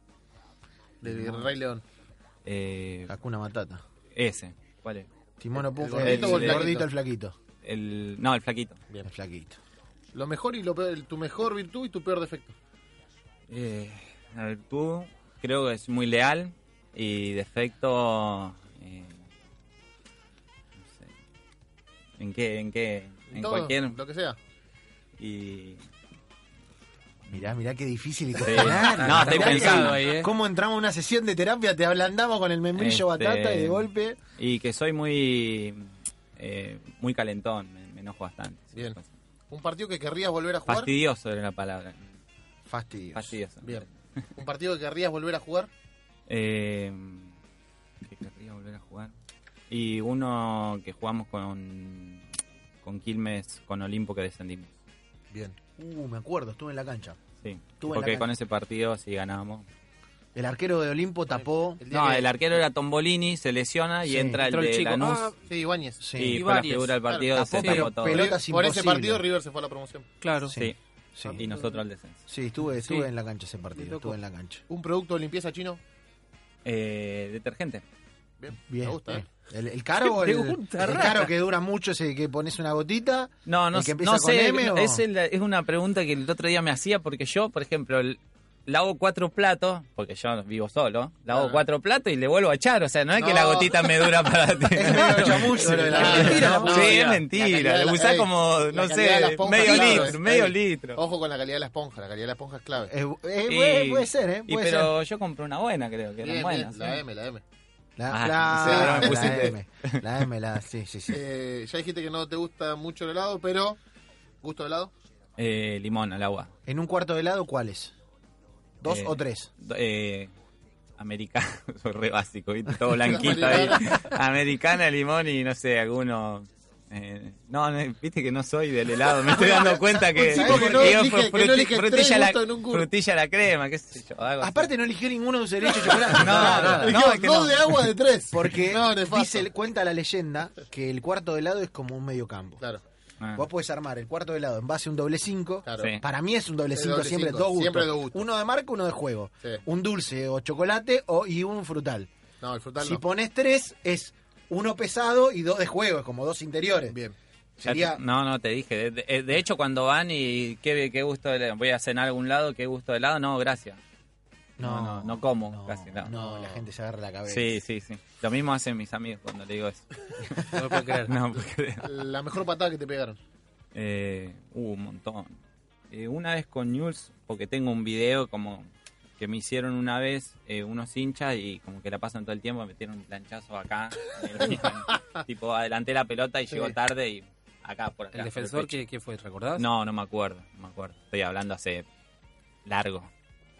De 1.00 1.30
Rey 1.30 1.56
León. 1.56 1.82
Eh, 2.46 3.06
Hakuna 3.08 3.38
Matata. 3.38 3.80
ese. 4.14 4.52
¿Cuál 4.82 4.98
es? 4.98 5.06
Timono 5.38 5.68
¿El 5.68 5.74
Pumba. 5.74 5.98
gordito 5.98 6.26
El, 6.26 6.32
o 6.32 6.36
el 6.38 6.42
el 6.44 6.50
flaquito? 6.50 6.58
gordito, 6.58 6.84
el 6.84 6.90
flaquito. 6.90 7.40
El, 7.64 8.16
no, 8.20 8.34
el 8.34 8.40
flaquito. 8.40 8.74
El 8.92 9.10
flaquito. 9.10 9.56
Lo 10.14 10.26
mejor 10.26 10.54
y 10.56 10.62
lo 10.62 10.74
peor, 10.74 11.00
tu 11.02 11.16
mejor 11.16 11.54
virtud 11.54 11.86
y 11.86 11.88
tu 11.88 12.02
peor 12.02 12.20
defecto. 12.20 12.52
Eh, 13.50 13.90
la 14.36 14.46
virtud 14.46 15.02
creo 15.42 15.66
que 15.68 15.74
es 15.74 15.88
muy 15.88 16.06
leal 16.06 16.52
y 16.94 17.32
defecto... 17.32 18.54
eh, 18.80 19.02
no 20.78 20.86
sé. 20.98 22.22
¿En 22.22 22.32
qué? 22.32 22.58
¿En 22.60 22.72
qué? 22.72 23.06
En 23.32 23.42
Todo, 23.42 23.52
cualquier... 23.52 23.90
Lo 23.90 24.06
que 24.06 24.14
sea. 24.14 24.36
Y... 25.18 25.74
Mirá, 27.32 27.54
mirá 27.56 27.74
qué 27.74 27.84
difícil 27.84 28.30
y 28.30 28.34
Sí. 28.34 28.42
No, 29.08 29.22
estoy 29.22 29.38
pensando 29.40 29.90
ahí, 29.90 30.04
¿eh? 30.08 30.22
¿Cómo 30.22 30.46
entramos 30.46 30.76
a 30.76 30.78
una 30.78 30.92
sesión 30.92 31.26
de 31.26 31.34
terapia? 31.34 31.74
Te 31.74 31.84
ablandamos 31.84 32.38
con 32.38 32.52
el 32.52 32.60
membrillo 32.60 33.12
Este, 33.12 33.24
batata 33.24 33.54
y 33.54 33.58
de 33.62 33.68
golpe. 33.68 34.16
Y 34.38 34.60
que 34.60 34.72
soy 34.72 34.92
muy... 34.92 35.74
eh, 36.38 36.78
muy 37.00 37.12
calentón, 37.14 37.72
me, 37.72 37.92
me 37.92 38.00
enojo 38.02 38.22
bastante. 38.22 38.54
Bien. 38.74 38.94
Un 39.54 39.62
partido 39.62 39.88
que 39.88 40.00
querrías 40.00 40.32
volver 40.32 40.56
a 40.56 40.60
jugar. 40.60 40.78
Fastidioso 40.78 41.30
era 41.30 41.40
la 41.40 41.52
palabra. 41.52 41.94
Fastidioso. 42.64 43.14
Fastidioso. 43.14 43.60
Bien. 43.62 43.84
Un 44.36 44.44
partido 44.44 44.74
que 44.74 44.80
querrías 44.80 45.12
volver 45.12 45.36
a 45.36 45.38
jugar. 45.38 45.68
Eh, 46.28 46.92
que 48.08 48.16
querría 48.16 48.52
volver 48.52 48.74
a 48.74 48.78
jugar. 48.80 49.10
Y 49.70 50.00
uno 50.00 50.80
que 50.84 50.90
jugamos 50.90 51.28
con, 51.28 52.20
con 52.82 52.98
Quilmes, 52.98 53.62
con 53.64 53.80
Olimpo 53.82 54.12
que 54.12 54.22
descendimos. 54.22 54.66
Bien. 55.32 55.52
Uh, 55.78 56.08
me 56.08 56.18
acuerdo, 56.18 56.50
estuve 56.50 56.70
en 56.70 56.76
la 56.76 56.84
cancha. 56.84 57.14
Sí. 57.44 57.50
Estuve 57.74 57.90
en 57.90 58.00
la 58.00 58.06
Porque 58.06 58.18
con 58.18 58.30
ese 58.30 58.46
partido 58.46 58.96
sí 58.96 59.14
ganábamos. 59.14 59.64
El 60.34 60.44
arquero 60.46 60.80
de 60.80 60.90
Olimpo 60.90 61.26
tapó. 61.26 61.76
El 61.80 61.90
No, 61.90 62.08
que- 62.08 62.18
el 62.18 62.26
arquero 62.26 62.56
era 62.56 62.70
Tombolini, 62.70 63.36
se 63.36 63.52
lesiona 63.52 64.04
y 64.04 64.10
Sí, 64.10 64.16
entra 64.18 64.48
el 64.48 64.54
el 64.56 64.60
de 64.62 64.70
chico. 64.72 64.90
Lanús. 64.90 65.18
Ah, 65.20 65.30
Sí, 65.48 65.54
Ibáñez. 65.54 65.96
Sí. 66.00 66.18
y 66.18 66.40
fue 66.42 66.54
la 66.54 66.62
figura 66.62 66.94
del 66.94 67.02
partido, 67.02 67.36
Claro, 67.36 67.46
se 67.46 67.62
tapó, 67.62 67.90
todo. 67.92 68.04
pelota- 68.04 68.38
Por 68.50 68.64
ese 68.64 68.82
partido 68.82 69.18
River 69.18 69.42
se 69.42 69.50
fue 69.52 69.60
a 69.60 69.62
la 69.62 69.68
promoción. 69.68 70.02
Claro. 70.18 70.48
Sí. 70.48 70.74
Sí. 71.14 71.28
Y 71.38 71.46
nosotros 71.46 71.80
al 71.80 71.88
descenso. 71.88 72.16
Sí, 72.26 72.46
estuve, 72.46 72.78
estuve 72.78 73.02
Sí. 73.02 73.08
en 73.08 73.14
la 73.14 73.24
cancha 73.24 73.46
ese 73.46 73.58
partido. 73.58 73.96
Estuve 73.96 74.16
en 74.16 74.20
la 74.22 74.32
cancha. 74.32 74.58
Un 74.68 74.82
producto 74.82 75.14
de 75.14 75.20
limpieza 75.20 75.52
chino. 75.52 75.78
Eh, 76.64 77.30
detergente. 77.32 77.82
Bien. 78.40 78.58
Bien. 78.68 78.86
Me 78.86 78.90
gusta, 78.92 79.12
bien. 79.12 79.24
¿eh? 79.24 79.58
¿El, 79.58 79.68
el 79.68 79.84
caro 79.84 80.14
o 80.16 80.24
el, 80.24 80.30
el 80.30 80.68
caro 80.98 81.26
que 81.26 81.38
dura 81.38 81.60
mucho 81.60 81.92
ese 81.92 82.14
que 82.14 82.28
pones 82.28 82.58
una 82.58 82.72
gotita? 82.72 83.30
No, 83.44 83.70
no, 83.70 83.78
¿El 83.78 83.82
que 83.82 83.86
sé- 83.86 83.90
empieza 83.92 84.12
no 84.12 84.18
con 84.18 84.30
sé, 84.32 84.48
M 84.48 84.70
o- 84.70 84.76
es, 84.78 84.98
el- 84.98 85.16
es 85.16 85.40
una 85.40 85.62
pregunta 85.62 86.04
que 86.04 86.12
el 86.14 86.28
otro 86.28 86.48
día 86.48 86.62
me 86.62 86.70
hacía 86.70 86.98
porque 86.98 87.26
yo, 87.26 87.50
por 87.50 87.62
ejemplo, 87.62 88.00
el- 88.00 88.18
lavo 88.66 88.96
cuatro 88.96 89.28
platos, 89.28 89.82
porque 89.94 90.14
yo 90.14 90.42
vivo 90.44 90.68
solo, 90.68 91.12
lavo 91.24 91.40
Claro. 91.40 91.52
cuatro 91.52 91.80
platos 91.80 92.12
y 92.12 92.16
le 92.16 92.26
vuelvo 92.26 92.50
a 92.50 92.54
echar, 92.54 92.82
o 92.82 92.88
sea, 92.88 93.04
no 93.04 93.12
es 93.14 93.22
que 93.22 93.34
la 93.34 93.44
gotita 93.44 93.82
me 93.82 93.98
dura 93.98 94.22
para 94.22 94.46
ti. 94.58 94.66
Es 94.70 94.88
lo 95.68 95.76
la 95.76 96.00
mentira, 96.00 96.60
sí, 96.74 96.80
es 96.80 97.04
La 97.04 97.10
mentira, 97.10 97.84
la- 97.84 97.92
usás 97.92 98.12
ey, 98.12 98.16
como, 98.18 98.58
la 98.60 98.72
no 98.72 98.86
la 98.86 98.94
sé, 98.94 99.24
esponja, 99.32 99.50
medio 99.50 99.74
claro, 99.74 99.88
litro, 99.90 100.04
es- 100.06 100.18
medio 100.18 100.44
ey. 100.46 100.52
litro. 100.52 100.94
Ojo 100.96 101.18
con 101.18 101.28
la 101.30 101.36
calidad 101.36 101.56
de 101.56 101.60
la 101.60 101.66
esponja. 101.66 102.00
La 102.00 102.08
calidad 102.08 102.22
de 102.22 102.26
la 102.28 102.32
esponja 102.32 102.56
es 102.56 102.62
clave. 102.62 102.88
Eh, 102.92 103.06
eh, 103.24 103.46
Y- 103.50 103.56
puede, 103.56 103.88
puede 103.90 104.06
ser, 104.06 104.30
¿eh? 104.30 104.42
y 104.46 104.52
Puede 104.54 104.70
pero 104.70 105.02
yo 105.02 105.18
compré 105.18 105.44
una 105.44 105.58
buena, 105.58 105.88
creo 105.88 106.14
que 106.14 106.22
eran 106.22 106.42
buenas. 106.42 106.76
La 106.76 106.94
sí. 106.94 107.00
M, 107.00 107.14
la 107.14 107.26
M. 107.26 107.40
La, 107.96 108.10
Ah, 108.24 108.26
la- 108.26 108.94
me 108.98 109.02
la 109.02 109.08
pusiste. 109.08 109.46
M. 109.48 109.66
La 110.02 110.20
M, 110.22 110.40
la. 110.40 110.60
Sí, 110.60 110.84
sí, 110.86 111.00
sí. 111.00 111.12
Eh, 111.14 111.64
ya 111.70 111.78
dijiste 111.78 112.02
que 112.02 112.10
no 112.10 112.26
te 112.26 112.34
gusta 112.36 112.74
mucho 112.76 113.04
el 113.04 113.10
helado, 113.12 113.38
pero... 113.38 113.76
¿Gusto 114.42 114.64
de 114.64 114.66
helado? 114.66 114.90
Eh, 115.36 115.78
limón 115.80 116.12
al 116.12 116.22
agua. 116.22 116.48
En 116.66 116.78
un 116.80 116.86
cuarto 116.86 117.14
de 117.14 117.20
helado, 117.20 117.44
¿cuáles? 117.44 117.94
¿Dos 118.84 118.98
Eh, 119.00 119.04
o 119.06 119.16
tres? 119.16 119.50
Eh, 119.76 120.28
americano, 120.98 121.46
soy 121.82 121.92
re 121.92 122.10
básico, 122.10 122.52
¿viste? 122.52 122.74
Todo 122.74 122.90
blanquito 122.92 123.44
ahí. 123.46 123.68
Americana, 124.12 124.90
limón 124.90 125.26
y 125.28 125.42
no 125.42 125.54
sé, 125.54 125.78
alguno. 125.80 126.44
eh, 126.90 127.32
no, 127.48 127.70
no, 127.70 127.94
viste 128.00 128.22
que 128.22 128.30
no 128.30 128.42
soy 128.42 128.70
del 128.70 128.90
helado, 128.90 129.24
me 129.24 129.32
estoy 129.32 129.48
dando 129.48 129.76
cuenta 129.78 130.12
que. 130.14 130.36
No 130.36 130.44
elige- 130.46 130.70
no 130.70 130.80
frutilla, 131.30 132.18
la, 132.18 132.32
frutilla 132.32 133.14
la 133.16 133.28
crema, 133.28 133.68
qué 133.70 133.78
sé 133.78 134.04
yo. 134.08 134.20
algo 134.20 134.42
así. 134.42 134.50
Aparte, 134.50 134.76
no 134.76 134.84
eligió 134.84 135.08
ninguno 135.08 135.38
de 135.38 135.44
sus 135.44 135.50
derechos 135.52 135.82
de 135.82 135.90
chocolate. 135.90 136.24
No, 136.24 136.62
no, 136.62 136.86
Dijo, 136.86 137.12
es 137.12 137.22
dos 137.22 137.36
no. 137.38 137.44
de 137.46 137.54
agua 137.56 137.86
de 137.86 137.94
tres. 137.94 138.28
Porque 138.30 138.72
No, 138.72 138.94
dice, 138.94 139.50
cuenta 139.50 139.82
la 139.82 139.92
leyenda 139.94 140.50
que 140.70 140.90
el 140.90 141.00
cuarto 141.02 141.32
de 141.34 141.40
helado 141.40 141.60
es 141.62 141.70
como 141.70 141.96
un 141.96 142.04
medio 142.04 142.28
campo. 142.28 142.58
Claro. 142.58 142.80
Ah, 143.24 143.36
Vos 143.36 143.48
podés 143.48 143.70
armar 143.70 143.98
el 143.98 144.06
cuarto 144.06 144.32
de 144.32 144.38
helado 144.38 144.58
en 144.58 144.66
base 144.66 144.88
a 144.88 144.90
un 144.90 144.96
doble 144.96 145.18
5. 145.18 145.62
Claro. 145.62 145.82
Sí. 145.84 145.98
Para 146.00 146.20
mí 146.22 146.34
es 146.34 146.48
un 146.48 146.56
doble 146.56 146.74
El 146.74 146.80
5 146.80 146.94
doble 146.96 147.08
siempre, 147.08 147.28
cinco, 147.30 147.38
dos 147.38 147.48
gustos. 147.48 147.62
siempre 147.64 147.86
dos 147.86 147.96
gustos. 147.96 148.22
Uno 148.22 148.38
de 148.38 148.44
marca, 148.44 148.72
uno 148.72 148.84
de 148.84 148.90
juego. 148.92 149.30
Sí. 149.42 149.48
Un 149.66 149.82
dulce 149.82 150.28
o 150.28 150.40
chocolate 150.40 151.02
o, 151.06 151.26
y 151.26 151.42
un 151.44 151.64
frutal. 151.64 152.08
No, 152.42 152.54
el 152.54 152.60
frutal 152.60 152.84
Si 152.86 152.94
no. 152.94 153.00
pones 153.00 153.32
tres, 153.32 153.74
es 153.84 154.12
uno 154.50 154.76
pesado 154.76 155.32
y 155.32 155.42
dos 155.42 155.58
de 155.58 155.66
juego, 155.66 155.98
es 156.00 156.04
como 156.04 156.24
dos 156.26 156.42
interiores. 156.42 156.92
Bien. 156.92 157.12
Sería 157.56 157.96
no, 157.98 158.24
no, 158.24 158.38
te 158.40 158.48
dije. 158.48 158.90
De, 158.90 159.02
de- 159.02 159.22
de 159.22 159.38
hecho, 159.38 159.56
cuando 159.56 159.84
van 159.86 160.10
y 160.10 160.56
qué, 160.56 160.90
qué 160.92 161.02
gusto 161.04 161.28
de 161.28 161.36
helado, 161.36 161.56
voy 161.56 161.70
a 161.70 161.78
cenar 161.78 162.04
a 162.04 162.08
algún 162.08 162.28
lado, 162.28 162.52
qué 162.52 162.66
gusto 162.66 162.92
de 162.92 162.98
helado, 162.98 163.18
no, 163.20 163.38
gracias. 163.38 163.76
No, 164.58 164.80
no, 164.82 165.02
no 165.02 165.20
como 165.20 165.66
casi, 165.66 165.90
no. 165.90 166.08
No, 166.08 166.38
la 166.38 166.48
gente 166.50 166.70
se 166.70 166.82
agarra 166.82 167.00
la 167.00 167.12
cabeza. 167.12 167.34
Sí, 167.34 167.60
sí, 167.60 167.80
sí. 167.80 167.96
Lo 168.22 168.30
mismo 168.30 168.52
hacen 168.52 168.76
mis 168.76 168.92
amigos 168.94 169.20
cuando 169.22 169.44
le 169.44 169.54
digo 169.54 169.68
eso. 169.68 169.82
No 170.52 170.62
me 170.62 170.68
puedo 170.68 170.84
creer. 170.84 171.08
No, 171.10 171.32
porque... 171.32 171.74
La 171.88 172.22
mejor 172.22 172.44
patada 172.46 172.70
que 172.70 172.78
te 172.78 172.86
pegaron. 172.86 173.18
Eh, 173.74 174.32
uh, 174.54 174.72
un 174.74 174.84
montón. 174.84 175.26
Eh, 175.90 176.06
una 176.08 176.34
vez 176.34 176.46
con 176.46 176.72
News, 176.72 177.10
porque 177.26 177.46
tengo 177.46 177.70
un 177.72 177.82
video 177.84 178.28
como 178.28 178.62
que 179.18 179.28
me 179.28 179.36
hicieron 179.36 179.74
una 179.74 179.98
vez 179.98 180.34
eh, 180.48 180.64
unos 180.64 180.96
hinchas 180.96 181.36
y 181.36 181.60
como 181.64 181.80
que 181.82 181.90
la 181.90 181.98
pasan 181.98 182.24
todo 182.24 182.32
el 182.32 182.40
tiempo, 182.40 182.60
me 182.62 182.68
metieron 182.68 182.96
un 182.98 183.04
planchazo 183.04 183.56
acá. 183.56 183.90
tipo, 185.26 185.54
adelanté 185.54 185.94
la 185.94 186.04
pelota 186.04 186.40
y 186.42 186.46
Sí. 186.46 186.56
llegó 186.56 186.70
tarde 186.70 187.08
y 187.08 187.24
acá 187.62 187.90
por 187.90 188.06
acá. 188.06 188.18
¿El 188.18 188.24
por 188.24 188.34
defensor 188.34 188.66
qué, 188.66 188.86
qué 188.86 189.00
fue? 189.00 189.16
¿Recordás? 189.16 189.60
No, 189.60 189.84
no 189.84 189.92
me 189.92 190.02
acuerdo, 190.02 190.40
no 190.54 190.62
me 190.62 190.68
acuerdo. 190.68 190.94
Estoy 191.04 191.22
hablando 191.22 191.54
hace 191.54 191.84
largo. 192.66 193.02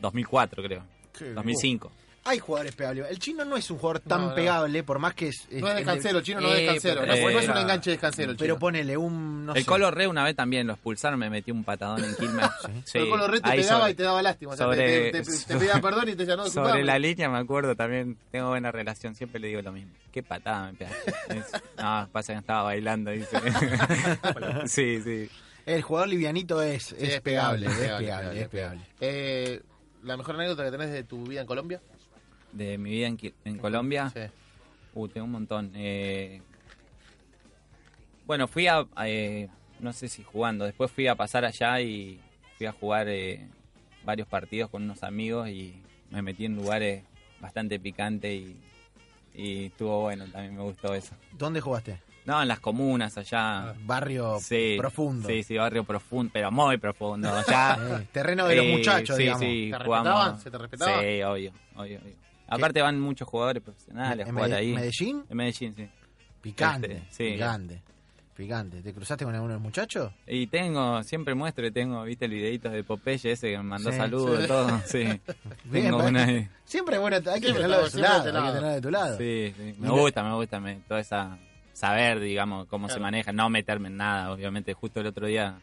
2004 0.05 0.63
creo. 0.63 0.83
Qué 1.19 1.33
2005. 1.33 1.93
hay 2.27 2.39
jugadores 2.39 2.75
pegables. 2.75 3.07
El 3.11 3.19
chino 3.19 3.45
no 3.45 3.55
es 3.57 3.71
un 3.71 3.77
jugador 3.79 4.01
tan 4.01 4.23
No, 4.23 4.29
no. 4.31 4.35
pegable, 4.35 4.83
por 4.83 4.99
más 4.99 5.13
que 5.15 5.29
es. 5.29 5.47
No 5.51 5.69
es 5.69 5.77
descansero, 5.77 6.19
el 6.19 6.25
chino 6.25 6.41
no 6.41 6.49
es 6.49 6.55
Eh, 6.59 6.63
descansero. 6.63 7.01
pero- 7.03 7.15
No, 7.15 7.31
no 7.31 7.39
es 7.39 7.49
un 7.51 7.57
eh, 7.57 7.61
enganche 7.61 7.91
descansero 7.91 8.31
el 8.33 8.37
Pero 8.39 8.55
chino. 8.55 8.59
ponele 8.61 8.97
un. 8.97 9.45
No 9.47 9.55
el 9.55 9.61
sé. 9.63 9.67
Colo 9.69 9.91
Re 9.91 10.07
una 10.09 10.25
vez 10.25 10.35
también 10.35 10.67
lo 10.67 10.73
expulsaron, 10.73 11.19
me 11.21 11.29
metió 11.29 11.53
un 11.53 11.65
patadón 11.65 12.03
en 12.03 12.15
Quilmes. 12.17 12.47
Sí, 12.85 12.93
Pero 12.95 13.05
el 13.05 13.11
Colo 13.11 13.29
Re 13.29 13.41
te 13.43 13.51
ahí 13.51 13.61
pegaba 13.61 13.79
sobre- 13.81 13.93
y 13.93 13.95
te 13.95 14.03
daba 14.05 14.23
lástima. 14.23 14.53
O 14.53 14.57
sea, 14.57 14.67
sobre- 14.67 15.11
te, 15.13 15.23
te- 15.23 15.31
te- 15.31 15.45
te 15.47 15.57
pedía 15.59 15.81
perdón 15.83 16.09
y 16.09 16.15
te 16.17 16.25
no, 16.37 16.47
Sobre 16.49 16.83
la 16.83 16.99
línea 16.99 17.29
me 17.29 17.39
acuerdo 17.39 17.77
también, 17.77 18.17
tengo 18.33 18.49
buena 18.49 18.73
relación, 18.73 19.15
siempre 19.15 19.39
le 19.39 19.49
digo 19.49 19.61
lo 19.63 19.73
mismo. 19.73 19.93
Qué 20.11 20.23
patada 20.23 20.67
me 20.73 20.79
pegaste. 20.79 21.43
No, 21.77 22.09
pasa 22.11 22.33
que 22.33 22.39
estaba 22.39 22.63
bailando, 22.63 23.11
dice. 23.11 23.37
sí, 24.67 25.01
sí. 25.03 25.29
El 25.67 25.83
jugador 25.83 26.09
livianito 26.09 26.61
es, 26.63 26.85
Sí, 26.85 26.97
es, 26.99 27.21
pegable, 27.21 27.67
es 27.67 27.73
pegable, 27.75 28.07
es 28.09 28.13
pegable. 28.15 28.49
pegable. 28.49 28.81
Eh, 29.01 29.63
¿La 30.05 30.19
mejor 30.19 30.35
anécdota 30.35 30.65
que 30.65 30.71
tenés 30.71 30.91
de 30.91 31.03
tu 31.03 31.25
vida 31.25 31.41
en 31.41 31.47
Colombia? 31.47 31.81
De 32.53 32.77
mi 32.77 32.91
vida 32.91 33.07
en, 33.07 33.19
en 33.45 33.59
Colombia. 33.59 34.11
Sí. 34.11 34.21
Uh, 34.93 35.09
tengo 35.09 35.25
un 35.25 35.33
montón. 35.33 35.73
Eh, 35.75 36.43
bueno, 38.27 38.47
fui 38.47 38.67
a, 38.67 38.87
a, 38.95 39.09
eh, 39.09 39.49
no 39.81 39.93
sé 39.93 40.09
si 40.09 40.23
jugando, 40.23 40.67
después 40.67 40.91
fui 40.91 41.07
a 41.09 41.15
pasar 41.15 41.45
allá 41.45 41.81
y 41.81 42.21
fui 42.57 42.67
a 42.67 42.73
jugar 42.73 43.09
eh, 43.09 43.49
varios 44.05 44.29
partidos 44.29 44.71
con 44.71 44.83
unos 44.83 45.03
amigos 45.03 45.49
y 45.49 45.83
me 46.11 46.23
metí 46.23 46.45
en 46.45 46.55
lugares 46.55 47.03
bastante 47.41 47.81
picantes 47.81 48.31
y, 48.31 48.57
y 49.35 49.67
estuvo 49.67 50.03
bueno, 50.03 50.27
también 50.27 50.55
me 50.55 50.63
gustó 50.63 50.95
eso. 50.95 51.15
¿Dónde 51.33 51.61
jugaste? 51.61 51.99
No, 52.27 52.41
en 52.41 52.49
las 52.49 52.61
comunas 52.61 53.16
allá. 53.18 53.75
Barrio 53.85 54.39
Sí, 54.41 54.77
profundo. 54.79 55.29
Sí, 55.29 55.43
sí, 55.43 55.57
barrio 55.59 55.85
profundo, 55.85 56.31
pero 56.33 56.51
muy 56.51 56.79
profundo. 56.79 57.29
Allá, 57.49 57.79
Eh, 58.01 58.07
terreno 58.12 58.47
de 58.47 58.57
los 58.57 58.66
muchachos, 58.66 59.16
sí, 59.16 59.22
digamos. 59.25 59.43
Sí, 59.43 59.68
¿Te 59.70 59.85
jugamos- 59.85 60.07
respetaban? 60.07 60.41
¿Se 60.41 60.51
te 60.51 60.59
respetaba? 60.59 61.01
Sí, 61.01 61.22
obvio, 61.22 61.53
obvio, 61.77 61.99
obvio. 62.01 62.14
Aparte 62.49 62.81
van 62.83 63.01
muchos 63.01 63.27
jugadores 63.29 63.62
profesionales 63.62 64.27
a 64.27 64.29
¿En 64.29 64.35
jugar 64.35 64.53
ahí. 64.55 64.72
Medellín? 64.75 65.25
En 65.29 65.37
Medellín, 65.37 65.75
sí. 65.75 65.89
Picante, 66.41 66.93
Este, 66.93 67.07
sí. 67.11 67.33
picante, 67.33 67.83
picante. 68.37 68.83
¿Te 68.83 68.93
cruzaste 68.93 69.25
con 69.25 69.35
algunos 69.35 69.61
muchachos? 69.61 70.12
Y 70.27 70.47
tengo, 70.49 71.03
siempre 71.03 71.35
muestro 71.35 71.70
tengo, 71.72 72.03
viste 72.05 72.27
el 72.27 72.33
videito 72.33 72.68
de 72.68 72.85
Popeye 72.85 73.33
ese 73.33 73.51
que 73.53 73.57
me 73.59 73.62
mandó 73.64 73.91
Sí, 73.91 73.97
saludos 73.97 74.39
sí. 74.39 74.45
y 74.45 74.47
todo. 74.49 74.81
Sí. 74.87 74.99
Bien, 75.64 75.85
tengo 75.87 76.05
una 76.05 76.25
ahí. 76.25 76.49
Siempre 76.64 76.99
bueno, 76.99 77.16
hay 77.16 77.41
que 77.41 77.53
tenerlo 77.53 77.61
de 77.62 77.68
lado, 77.68 77.83
de 77.83 77.85
hay 77.87 77.91
tu 77.91 77.97
que 77.97 78.33
lado. 78.33 78.47
tenerlo 78.53 78.68
de 78.68 78.81
tu 78.83 78.91
lado. 78.91 79.16
Sí, 79.18 79.55
sí. 79.57 79.62
Me 79.62 79.72
Mira. 79.89 79.91
gusta, 79.93 80.22
me 80.22 80.35
gusta 80.35 80.61
me, 80.61 80.75
toda 80.89 81.01
esa 81.01 81.39
saber, 81.75 82.20
digamos, 82.20 82.66
cómo 82.68 82.89
se 82.89 82.99
maneja, 83.01 83.33
no 83.33 83.51
meterme 83.51 83.89
en 83.89 83.99
nada, 83.99 84.33
obviamente. 84.33 84.72
Justo 84.72 85.01
el 85.01 85.07
otro 85.09 85.27
día, 85.27 85.59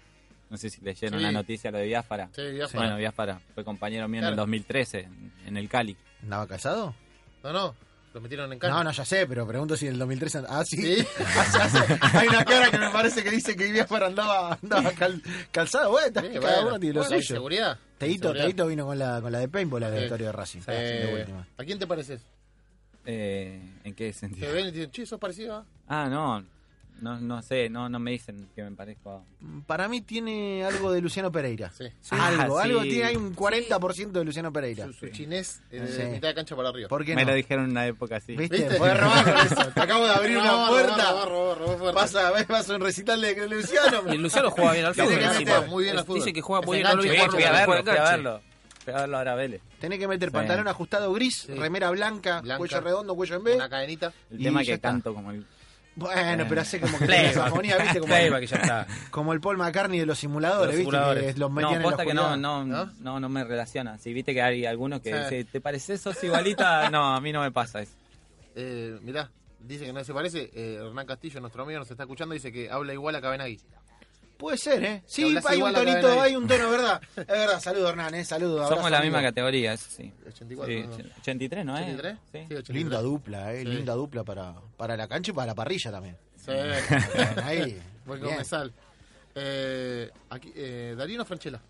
no 0.52 0.58
sé 0.58 0.70
si 0.70 0.82
leyeron 0.82 1.20
Sí. 1.20 1.24
la 1.26 1.32
noticia, 1.32 1.72
lo 1.72 1.80
de 1.80 1.86
Biafara. 1.86 2.30
Sí, 2.36 2.44
Biafara. 2.52 2.80
Bueno, 2.84 2.98
Biafara 2.98 3.42
fue 3.56 3.64
compañero 3.64 4.08
mío 4.08 4.20
en 4.20 4.26
el 4.26 4.30
Claro. 4.34 4.42
2013, 4.44 5.00
en- 5.00 5.32
en 5.48 5.58
el 5.58 5.68
Cali. 5.68 5.98
¿Andaba 6.22 6.46
casado? 6.48 6.94
No, 7.44 7.52
no, 7.54 7.76
lo 8.14 8.22
metieron 8.22 8.52
en 8.54 8.60
cancha. 8.60 8.76
No, 8.76 8.84
no, 8.84 8.92
ya 8.92 9.06
sé, 9.06 9.26
pero 9.26 9.48
pregunto 9.48 9.76
si 9.78 9.88
en 9.88 9.94
el 9.94 10.00
2013... 10.00 10.40
and- 10.40 10.48
Ah, 10.50 10.64
sí. 10.66 10.78
Sí. 10.78 11.08
Hace- 11.60 11.98
hay 12.18 12.28
una 12.28 12.44
cara 12.46 12.70
que 12.70 12.78
me 12.78 12.90
parece 12.90 13.24
que 13.24 13.32
dice 13.32 13.56
que 13.56 13.72
Biafara 13.72 14.08
andaba, 14.08 14.60
andaba 14.62 14.92
cal- 14.92 15.24
calzado. 15.52 15.92
Bueno, 15.92 16.08
Sí, 16.22 16.28
cada 16.40 16.40
bueno. 16.56 16.68
uno 16.68 16.80
tiene 16.80 16.94
lo 16.96 17.02
Bueno, 17.02 17.16
suyo. 17.16 17.36
seguridad. 17.36 17.80
Teito, 17.98 18.24
Seguridad. 18.30 18.46
Teito 18.46 18.68
vino 18.68 18.86
con 18.86 19.00
la, 19.00 19.22
con 19.22 19.32
la 19.32 19.40
de 19.40 19.48
Paintball, 19.48 19.82
la 19.82 19.90
de 19.92 20.10
de 20.10 20.32
Racing. 20.32 20.62
Eh, 20.68 21.08
de 21.08 21.20
última. 21.22 21.48
¿A 21.58 21.64
quién 21.64 21.80
te 21.80 21.88
pareces? 21.88 22.22
Eh, 23.06 23.60
¿En 23.84 23.94
qué 23.96 24.08
Te 24.08 24.14
sentido? 24.14 24.54
ven 24.54 24.68
y 24.68 24.72
te 24.72 24.78
dicen, 24.78 24.92
che, 24.92 25.06
sos 25.06 25.20
parecido 25.20 25.56
a... 25.56 25.66
Ah, 25.88 26.08
no, 26.10 26.44
no, 27.02 27.20
no 27.20 27.42
sé, 27.42 27.68
no, 27.68 27.90
no 27.90 27.98
me 27.98 28.12
dicen 28.12 28.48
que 28.56 28.62
me 28.64 28.72
parezco 28.74 29.10
a... 29.10 29.24
Para 29.66 29.88
mí 29.88 30.02
tiene 30.02 30.64
algo 30.64 30.92
de 30.92 31.02
Luciano 31.02 31.32
Pereira. 31.32 31.72
Sí. 31.72 31.86
Algo, 32.12 32.60
Ah, 32.60 32.64
algo 32.64 32.84
sí. 32.84 32.90
tiene, 32.90 33.06
hay 33.06 33.16
un 33.16 33.36
40% 33.36 34.12
de 34.12 34.24
Luciano 34.24 34.54
Pereira. 34.54 34.86
Su, 34.86 34.94
su 34.94 35.08
chinés 35.10 35.64
eh, 35.72 35.84
Sí. 35.90 35.98
de 36.04 36.10
mitad 36.10 36.28
de 36.28 36.36
cancha 36.36 36.56
para 36.56 36.70
arriba. 36.70 36.88
¿Por 36.90 37.04
qué 37.04 37.16
Me 37.16 37.24
no? 37.26 37.32
lo 37.32 37.36
dijeron 37.38 37.66
en 37.66 37.72
una 37.72 37.88
época 37.88 38.18
así. 38.18 38.36
¿Viste? 38.38 38.58
¿Viste? 38.58 38.76
Podés 38.76 39.00
robar 39.00 39.46
eso. 39.48 39.72
Te 39.74 39.82
acabo 39.82 40.06
de 40.06 40.14
abrir 40.14 40.38
una 40.38 40.52
Robó, 40.52 40.68
puerta. 40.68 41.26
robó, 41.26 41.56
robó. 41.56 41.94
Pasa, 41.94 42.32
vas 42.48 42.70
a 42.70 42.76
un 42.76 42.82
recital 42.82 43.20
de 43.20 43.48
Luciano. 43.50 44.14
Y 44.14 44.18
Luciano 44.20 44.52
juega 44.52 44.74
bien 44.74 44.86
al 44.86 44.94
fútbol. 44.94 45.08
que 45.18 45.24
encima. 45.26 45.56
meter 45.56 45.70
muy 45.70 45.84
bien 45.86 45.98
al 45.98 46.04
fútbol. 46.06 46.20
Dice 46.20 46.34
que 46.34 46.42
juega 46.42 46.64
muy 46.68 46.78
bien, 46.78 46.88
no. 46.96 47.02
Fui, 47.02 47.10
jugar 47.10 47.32
fui 47.32 47.44
a 47.46 47.52
verlo, 47.52 48.42
juega 48.84 48.92
fui 48.92 48.94
a 48.94 48.94
enganche. 48.94 48.94
verlo. 48.94 48.94
Fui 48.94 48.94
a 48.94 48.98
verlo 49.02 49.18
ahora 49.18 49.32
a 49.32 49.36
Vélez. 49.36 49.62
Tenés 49.80 50.00
que 50.00 50.08
meter 50.08 50.30
Sí. 50.30 50.34
pantalón 50.34 50.68
ajustado 50.68 51.14
gris, 51.14 51.36
Sí. 51.48 51.54
remera 51.54 51.90
blanca, 51.92 52.42
Blanca. 52.42 52.58
cuello 52.58 52.82
redondo, 52.82 53.16
cuello 53.16 53.36
en 53.38 53.44
B. 53.44 53.56
Una 53.56 53.70
cadenita. 53.70 54.14
El 54.30 54.42
Y 54.42 54.44
tema 54.44 54.64
que 54.64 54.74
está. 54.74 54.90
canto 54.90 55.14
como 55.14 55.32
el... 55.32 55.46
Bueno, 55.94 56.44
Eh. 56.44 56.46
pero 56.48 56.62
hace 56.62 56.80
como 56.80 56.98
que 57.00 57.06
tiene 57.06 57.34
sinfonía, 57.34 57.78
¿viste? 57.78 58.00
Como, 58.00 58.14
Playback, 58.14 58.46
ya 58.46 58.56
está. 58.56 58.88
como 59.12 59.34
el 59.34 59.42
Paul 59.42 59.58
McCartney 59.58 60.00
de 60.00 60.06
los 60.06 60.18
simuladores, 60.20 60.68
Los 60.68 60.78
¿viste? 60.78 60.90
simuladores. 60.92 61.34
Que 61.34 61.40
los 61.40 61.52
metían 61.52 61.82
No, 61.82 61.92
en 61.92 61.98
la 61.98 62.06
que 62.06 62.14
no, 62.14 62.38
no, 62.38 62.64
¿No? 62.66 62.86
no, 63.00 63.20
no 63.20 63.30
me 63.30 63.44
relaciona. 63.44 63.98
Si 63.98 64.14
viste 64.14 64.34
que 64.34 64.42
hay 64.42 64.66
algunos 64.66 65.02
que 65.02 65.12
Sí. 65.12 65.18
dicen, 65.36 65.48
¿te 65.52 65.60
pareces 65.60 66.00
sos 66.00 66.24
igualita? 66.24 66.90
No, 66.92 67.14
a 67.14 67.20
mí 67.20 67.34
no 67.34 67.42
me 67.42 67.52
pasa 67.52 67.82
eso. 67.82 67.92
Eh, 68.56 68.98
mirá, 69.02 69.30
dice 69.60 69.86
que 69.86 69.92
no 69.92 70.02
se 70.06 70.14
parece. 70.14 70.50
Eh, 70.54 70.80
Hernán 70.82 71.06
Castillo, 71.06 71.42
nuestro 71.42 71.64
amigo, 71.64 71.80
nos 71.80 71.92
está 71.92 72.04
escuchando. 72.04 72.34
Dice 72.34 72.54
que 72.54 72.70
habla 72.72 72.94
igual 72.94 73.16
a 73.16 73.22
Cabenagui. 73.22 73.60
Puede 74.42 74.58
ser, 74.58 74.84
¿eh? 74.84 75.04
Sí, 75.06 75.38
hay 75.46 75.62
un 75.62 75.72
tonito, 75.74 76.20
hay 76.22 76.36
un 76.36 76.48
tono, 76.48 76.72
¿verdad? 76.72 77.02
Es 77.16 77.26
verdad, 77.28 77.60
saludo 77.62 77.90
Hernán, 77.90 78.16
¿eh? 78.16 78.26
Saludo. 78.26 78.58
Somos 78.64 78.72
abrazo, 78.72 78.90
la 78.90 78.98
amigo. 78.98 79.16
misma 79.18 79.30
categoría, 79.30 79.74
eso 79.74 79.86
sí. 79.90 80.12
84. 80.28 80.74
Sí, 80.74 80.82
¿no? 81.04 81.10
83, 81.22 81.66
¿no 81.66 81.78
es? 81.78 81.84
83? 81.84 82.14
Sí. 82.14 82.20
Sí, 82.32 82.38
83. 82.56 82.76
Linda 82.76 83.02
dupla, 83.02 83.54
¿eh? 83.54 83.60
Sí. 83.62 83.66
Linda 83.68 83.94
dupla 83.94 84.24
para, 84.24 84.56
para 84.78 84.98
la 84.98 85.08
cancha 85.08 85.32
y 85.32 85.34
para 85.36 85.48
la 85.48 85.56
parrilla 85.56 85.92
también. 85.92 86.18
Sí. 86.36 86.52
Ahí. 87.44 87.80
Buen 88.06 88.20
bien. 88.20 88.32
comensal. 88.34 88.74
Eh, 89.36 90.10
aquí, 90.32 90.52
eh, 90.56 90.96
Darino 90.98 91.24
Franchella. 91.24 91.62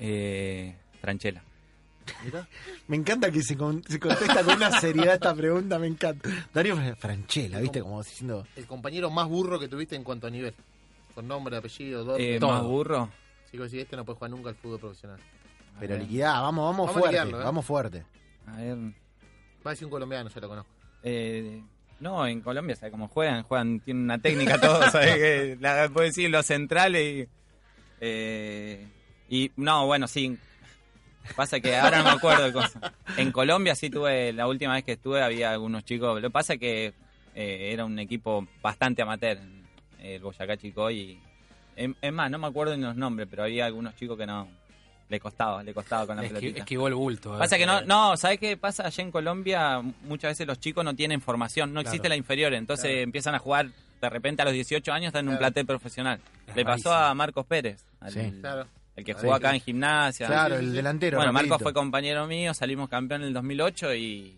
Eh, 0.00 0.74
Franchella. 1.00 1.42
Me 2.88 2.96
encanta 2.96 3.30
que 3.30 3.42
se, 3.42 3.56
con- 3.56 3.84
se 3.86 4.00
contesta 4.00 4.42
con 4.42 4.56
una 4.56 4.80
seriedad 4.80 5.14
esta 5.14 5.34
pregunta, 5.34 5.78
me 5.78 5.86
encanta. 5.86 6.28
Darío 6.52 6.76
Franchella, 6.96 7.60
¿viste? 7.60 7.82
Como 7.82 8.02
diciendo... 8.02 8.46
El 8.56 8.66
compañero 8.66 9.10
más 9.10 9.28
burro 9.28 9.60
que 9.60 9.68
tuviste 9.68 9.94
en 9.96 10.02
cuanto 10.02 10.26
a 10.26 10.30
nivel. 10.30 10.54
Con 11.14 11.28
nombre, 11.28 11.56
apellido, 11.56 12.04
dos. 12.04 12.18
Eh, 12.20 12.38
todo. 12.40 12.52
más 12.52 12.62
burro. 12.62 13.10
Chico, 13.50 13.68
si 13.68 13.80
este 13.80 13.96
no 13.96 14.04
puede 14.04 14.16
jugar 14.16 14.30
nunca 14.30 14.48
al 14.50 14.54
fútbol 14.54 14.78
profesional. 14.78 15.18
Pero 15.78 15.96
liquidá, 15.96 16.40
vamos, 16.40 16.64
vamos, 16.64 16.86
Vamos 16.86 16.90
a 16.90 16.92
fuerte, 16.92 17.08
liquidarlo, 17.08 17.40
¿eh? 17.40 17.44
vamos 17.44 17.66
fuerte. 17.66 18.04
A 18.46 18.56
ver. 18.56 18.76
Va 19.66 19.70
a 19.70 19.70
decir 19.70 19.86
un 19.86 19.90
colombiano, 19.90 20.28
ya 20.28 20.40
lo 20.40 20.48
conozco. 20.48 20.70
Eh, 21.02 21.62
no, 22.00 22.26
en 22.26 22.40
Colombia, 22.40 22.76
¿sabes 22.76 22.92
cómo 22.92 23.08
juegan? 23.08 23.42
Juegan, 23.42 23.80
tienen 23.80 24.04
una 24.04 24.18
técnica 24.18 24.60
todo, 24.60 24.82
¿sabes? 24.90 25.16
Que 25.16 25.58
la, 25.60 25.88
puedo 25.92 26.06
decir 26.06 26.30
los 26.30 26.46
centrales 26.46 27.02
y. 27.02 27.28
eh, 28.00 28.88
y 29.28 29.52
no, 29.56 29.86
bueno, 29.86 30.08
sí. 30.08 30.36
Pasa 31.36 31.60
que 31.60 31.76
ahora 31.76 31.98
no 31.98 32.04
me 32.04 32.10
acuerdo 32.10 32.44
de 32.44 32.52
cosas. 32.52 32.92
En 33.16 33.30
Colombia 33.30 33.74
sí 33.76 33.88
tuve, 33.90 34.32
la 34.32 34.48
última 34.48 34.74
vez 34.74 34.84
que 34.84 34.92
estuve 34.92 35.22
había 35.22 35.52
algunos 35.52 35.84
chicos. 35.84 36.16
Lo 36.16 36.20
que 36.20 36.32
pasa 36.32 36.56
que 36.56 36.92
eh, 37.34 37.70
era 37.72 37.84
un 37.84 37.98
equipo 37.98 38.46
bastante 38.60 39.02
amateur, 39.02 39.38
el 40.02 40.20
Boyacá 40.22 40.56
Chico, 40.56 40.90
y. 40.90 41.18
Es 41.76 41.90
es 42.02 42.12
más, 42.12 42.30
no 42.30 42.38
me 42.38 42.46
acuerdo 42.48 42.76
ni 42.76 42.82
los 42.82 42.96
nombres, 42.96 43.26
pero 43.30 43.44
había 43.44 43.66
algunos 43.66 43.94
chicos 43.96 44.18
que 44.18 44.26
no. 44.26 44.48
Le 45.08 45.18
costaba, 45.18 45.62
le 45.64 45.74
costaba 45.74 46.06
con 46.06 46.16
la 46.16 46.22
Esqui- 46.22 46.28
pelotita. 46.28 46.58
esquivó 46.60 46.86
el 46.86 46.94
bulto. 46.94 47.36
Pasa 47.36 47.56
eh. 47.56 47.58
que 47.58 47.66
no, 47.66 47.80
no, 47.82 48.16
¿sabes 48.16 48.38
qué 48.38 48.56
pasa? 48.56 48.86
Allá 48.86 49.02
en 49.02 49.10
Colombia 49.10 49.80
muchas 50.02 50.30
veces 50.32 50.46
los 50.46 50.60
chicos 50.60 50.84
no 50.84 50.94
tienen 50.94 51.20
formación, 51.20 51.72
no 51.72 51.80
existe 51.80 52.08
la 52.08 52.14
inferior, 52.14 52.54
entonces 52.54 52.86
Claro. 52.86 53.00
empiezan 53.02 53.34
a 53.34 53.38
jugar 53.40 53.70
de 54.00 54.08
repente 54.08 54.42
a 54.42 54.44
los 54.44 54.54
18 54.54 54.92
años 54.92 55.08
están 55.08 55.24
en 55.24 55.30
un 55.30 55.32
Claro. 55.38 55.52
plantel 55.52 55.66
profesional. 55.66 56.20
Es 56.46 56.54
Le 56.54 56.64
pasó 56.64 56.92
a 56.94 57.12
Marcos 57.14 57.44
Pérez, 57.44 57.84
al- 57.98 58.12
Sí. 58.12 58.32
Claro. 58.40 58.66
el 58.94 59.04
que 59.04 59.14
jugó 59.14 59.34
acá 59.34 59.52
en 59.52 59.60
gimnasia. 59.60 60.28
Claro, 60.28 60.56
el 60.56 60.72
delantero. 60.72 61.16
Bueno, 61.18 61.32
rapidito. 61.32 61.48
Marcos 61.54 61.62
fue 61.64 61.72
compañero 61.72 62.26
mío, 62.28 62.54
salimos 62.54 62.88
campeón 62.88 63.22
en 63.22 63.28
el 63.28 63.34
2008 63.34 63.92
y, 63.94 64.00
y 64.00 64.36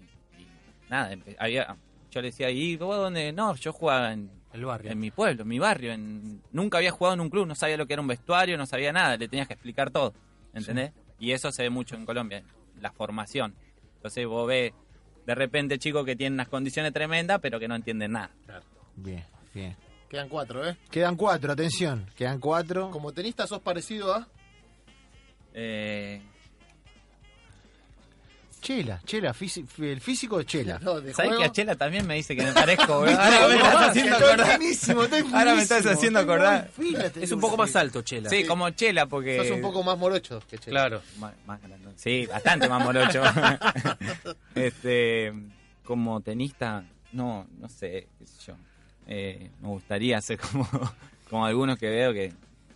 nada, 0.88 1.14
había, 1.38 1.76
yo 2.10 2.20
le 2.22 2.28
decía, 2.28 2.48
¿y 2.50 2.76
vos 2.76 2.96
dónde? 2.96 3.30
No, 3.32 3.54
yo 3.56 3.74
jugaba 3.74 4.12
en, 4.14 4.30
El 4.52 4.64
barrio. 4.64 4.90
en 4.90 4.98
mi 4.98 5.10
pueblo, 5.10 5.42
en 5.42 5.48
mi 5.48 5.58
barrio. 5.58 5.92
En... 5.92 6.42
Nunca 6.52 6.78
había 6.78 6.90
jugado 6.90 7.14
en 7.14 7.20
un 7.20 7.30
club, 7.30 7.46
no 7.46 7.54
sabía 7.54 7.76
lo 7.76 7.86
que 7.86 7.94
era 7.94 8.02
un 8.02 8.08
vestuario, 8.08 8.56
no 8.56 8.66
sabía 8.66 8.92
nada, 8.92 9.16
le 9.16 9.28
tenías 9.28 9.46
que 9.46 9.54
explicar 9.54 9.90
todo, 9.90 10.14
¿entendés? 10.54 10.92
Y 11.18 11.32
eso 11.32 11.50
se 11.52 11.62
ve 11.62 11.70
mucho 11.70 11.96
en 11.96 12.04
Colombia, 12.04 12.42
la 12.80 12.92
formación. 12.92 13.54
Entonces 13.96 14.26
vos 14.26 14.46
ves 14.46 14.72
de 15.26 15.34
repente 15.34 15.78
chicos 15.78 16.04
que 16.04 16.16
tienen 16.16 16.34
unas 16.34 16.48
condiciones 16.48 16.92
tremendas, 16.92 17.38
pero 17.40 17.58
que 17.60 17.68
no 17.68 17.74
entienden 17.74 18.12
nada. 18.12 18.30
Bien, 18.96 19.24
bien. 19.54 19.76
Quedan 20.08 20.28
cuatro, 20.28 20.68
¿eh? 20.68 20.76
Quedan 20.90 21.16
cuatro, 21.16 21.52
atención. 21.52 22.06
Quedan 22.14 22.38
cuatro. 22.38 22.90
Como 22.90 23.12
tenista 23.12 23.46
sos 23.46 23.60
parecido 23.60 24.14
a... 24.14 24.28
Eh, 25.54 26.20
Chela, 28.62 29.00
Chela, 29.04 29.34
físi- 29.34 29.66
el 29.82 30.00
físico 30.00 30.38
de 30.38 30.46
Chela. 30.46 30.78
No, 30.78 31.00
de 31.00 31.12
¿Sabés 31.12 31.30
juego. 31.32 31.42
que 31.42 31.48
a 31.48 31.52
Chela 31.52 31.74
también 31.76 32.06
me 32.06 32.14
dice 32.14 32.34
que 32.34 32.42
me 32.44 32.52
parezco? 32.52 32.94
Ahora 32.94 33.10
me 33.48 33.56
estás 33.56 33.88
haciendo 33.90 34.12
Estoy 34.16 34.28
acordar. 34.32 34.58
finísimo, 34.58 35.02
estoy 35.02 35.20
Ahora 35.34 35.54
me 35.56 35.62
estás 35.62 35.86
haciendo 35.86 36.18
acordar. 36.20 36.70
Es 37.20 37.32
un 37.32 37.40
poco 37.40 37.56
más 37.58 37.76
alto, 37.76 38.02
Chela. 38.02 38.30
Sí, 38.30 38.44
como 38.46 38.70
Chela, 38.70 39.06
porque... 39.06 39.36
Sos 39.36 39.50
un 39.50 39.60
poco 39.60 39.82
más 39.82 39.98
morocho 39.98 40.40
que 40.48 40.56
Chela. 40.58 40.80
Claro. 40.80 41.02
Más, 41.18 41.34
más 41.46 41.60
grande. 41.60 41.88
Sí, 41.96 42.24
bastante 42.26 42.68
más 42.68 42.82
morocho. 42.84 43.22
este, 44.54 45.32
como 45.84 46.20
tenista, 46.20 46.84
no, 47.12 47.46
no 47.58 47.68
sé, 47.68 48.08
qué 48.18 48.26
sé 48.26 48.34
yo. 48.46 48.54
Eh, 49.06 49.50
me 49.60 49.68
gustaría 49.68 50.20
ser 50.20 50.38
como, 50.38 50.68
como 51.30 51.44
algunos 51.46 51.78
que 51.78 51.90
veo 51.90 52.12
que... 52.12 52.32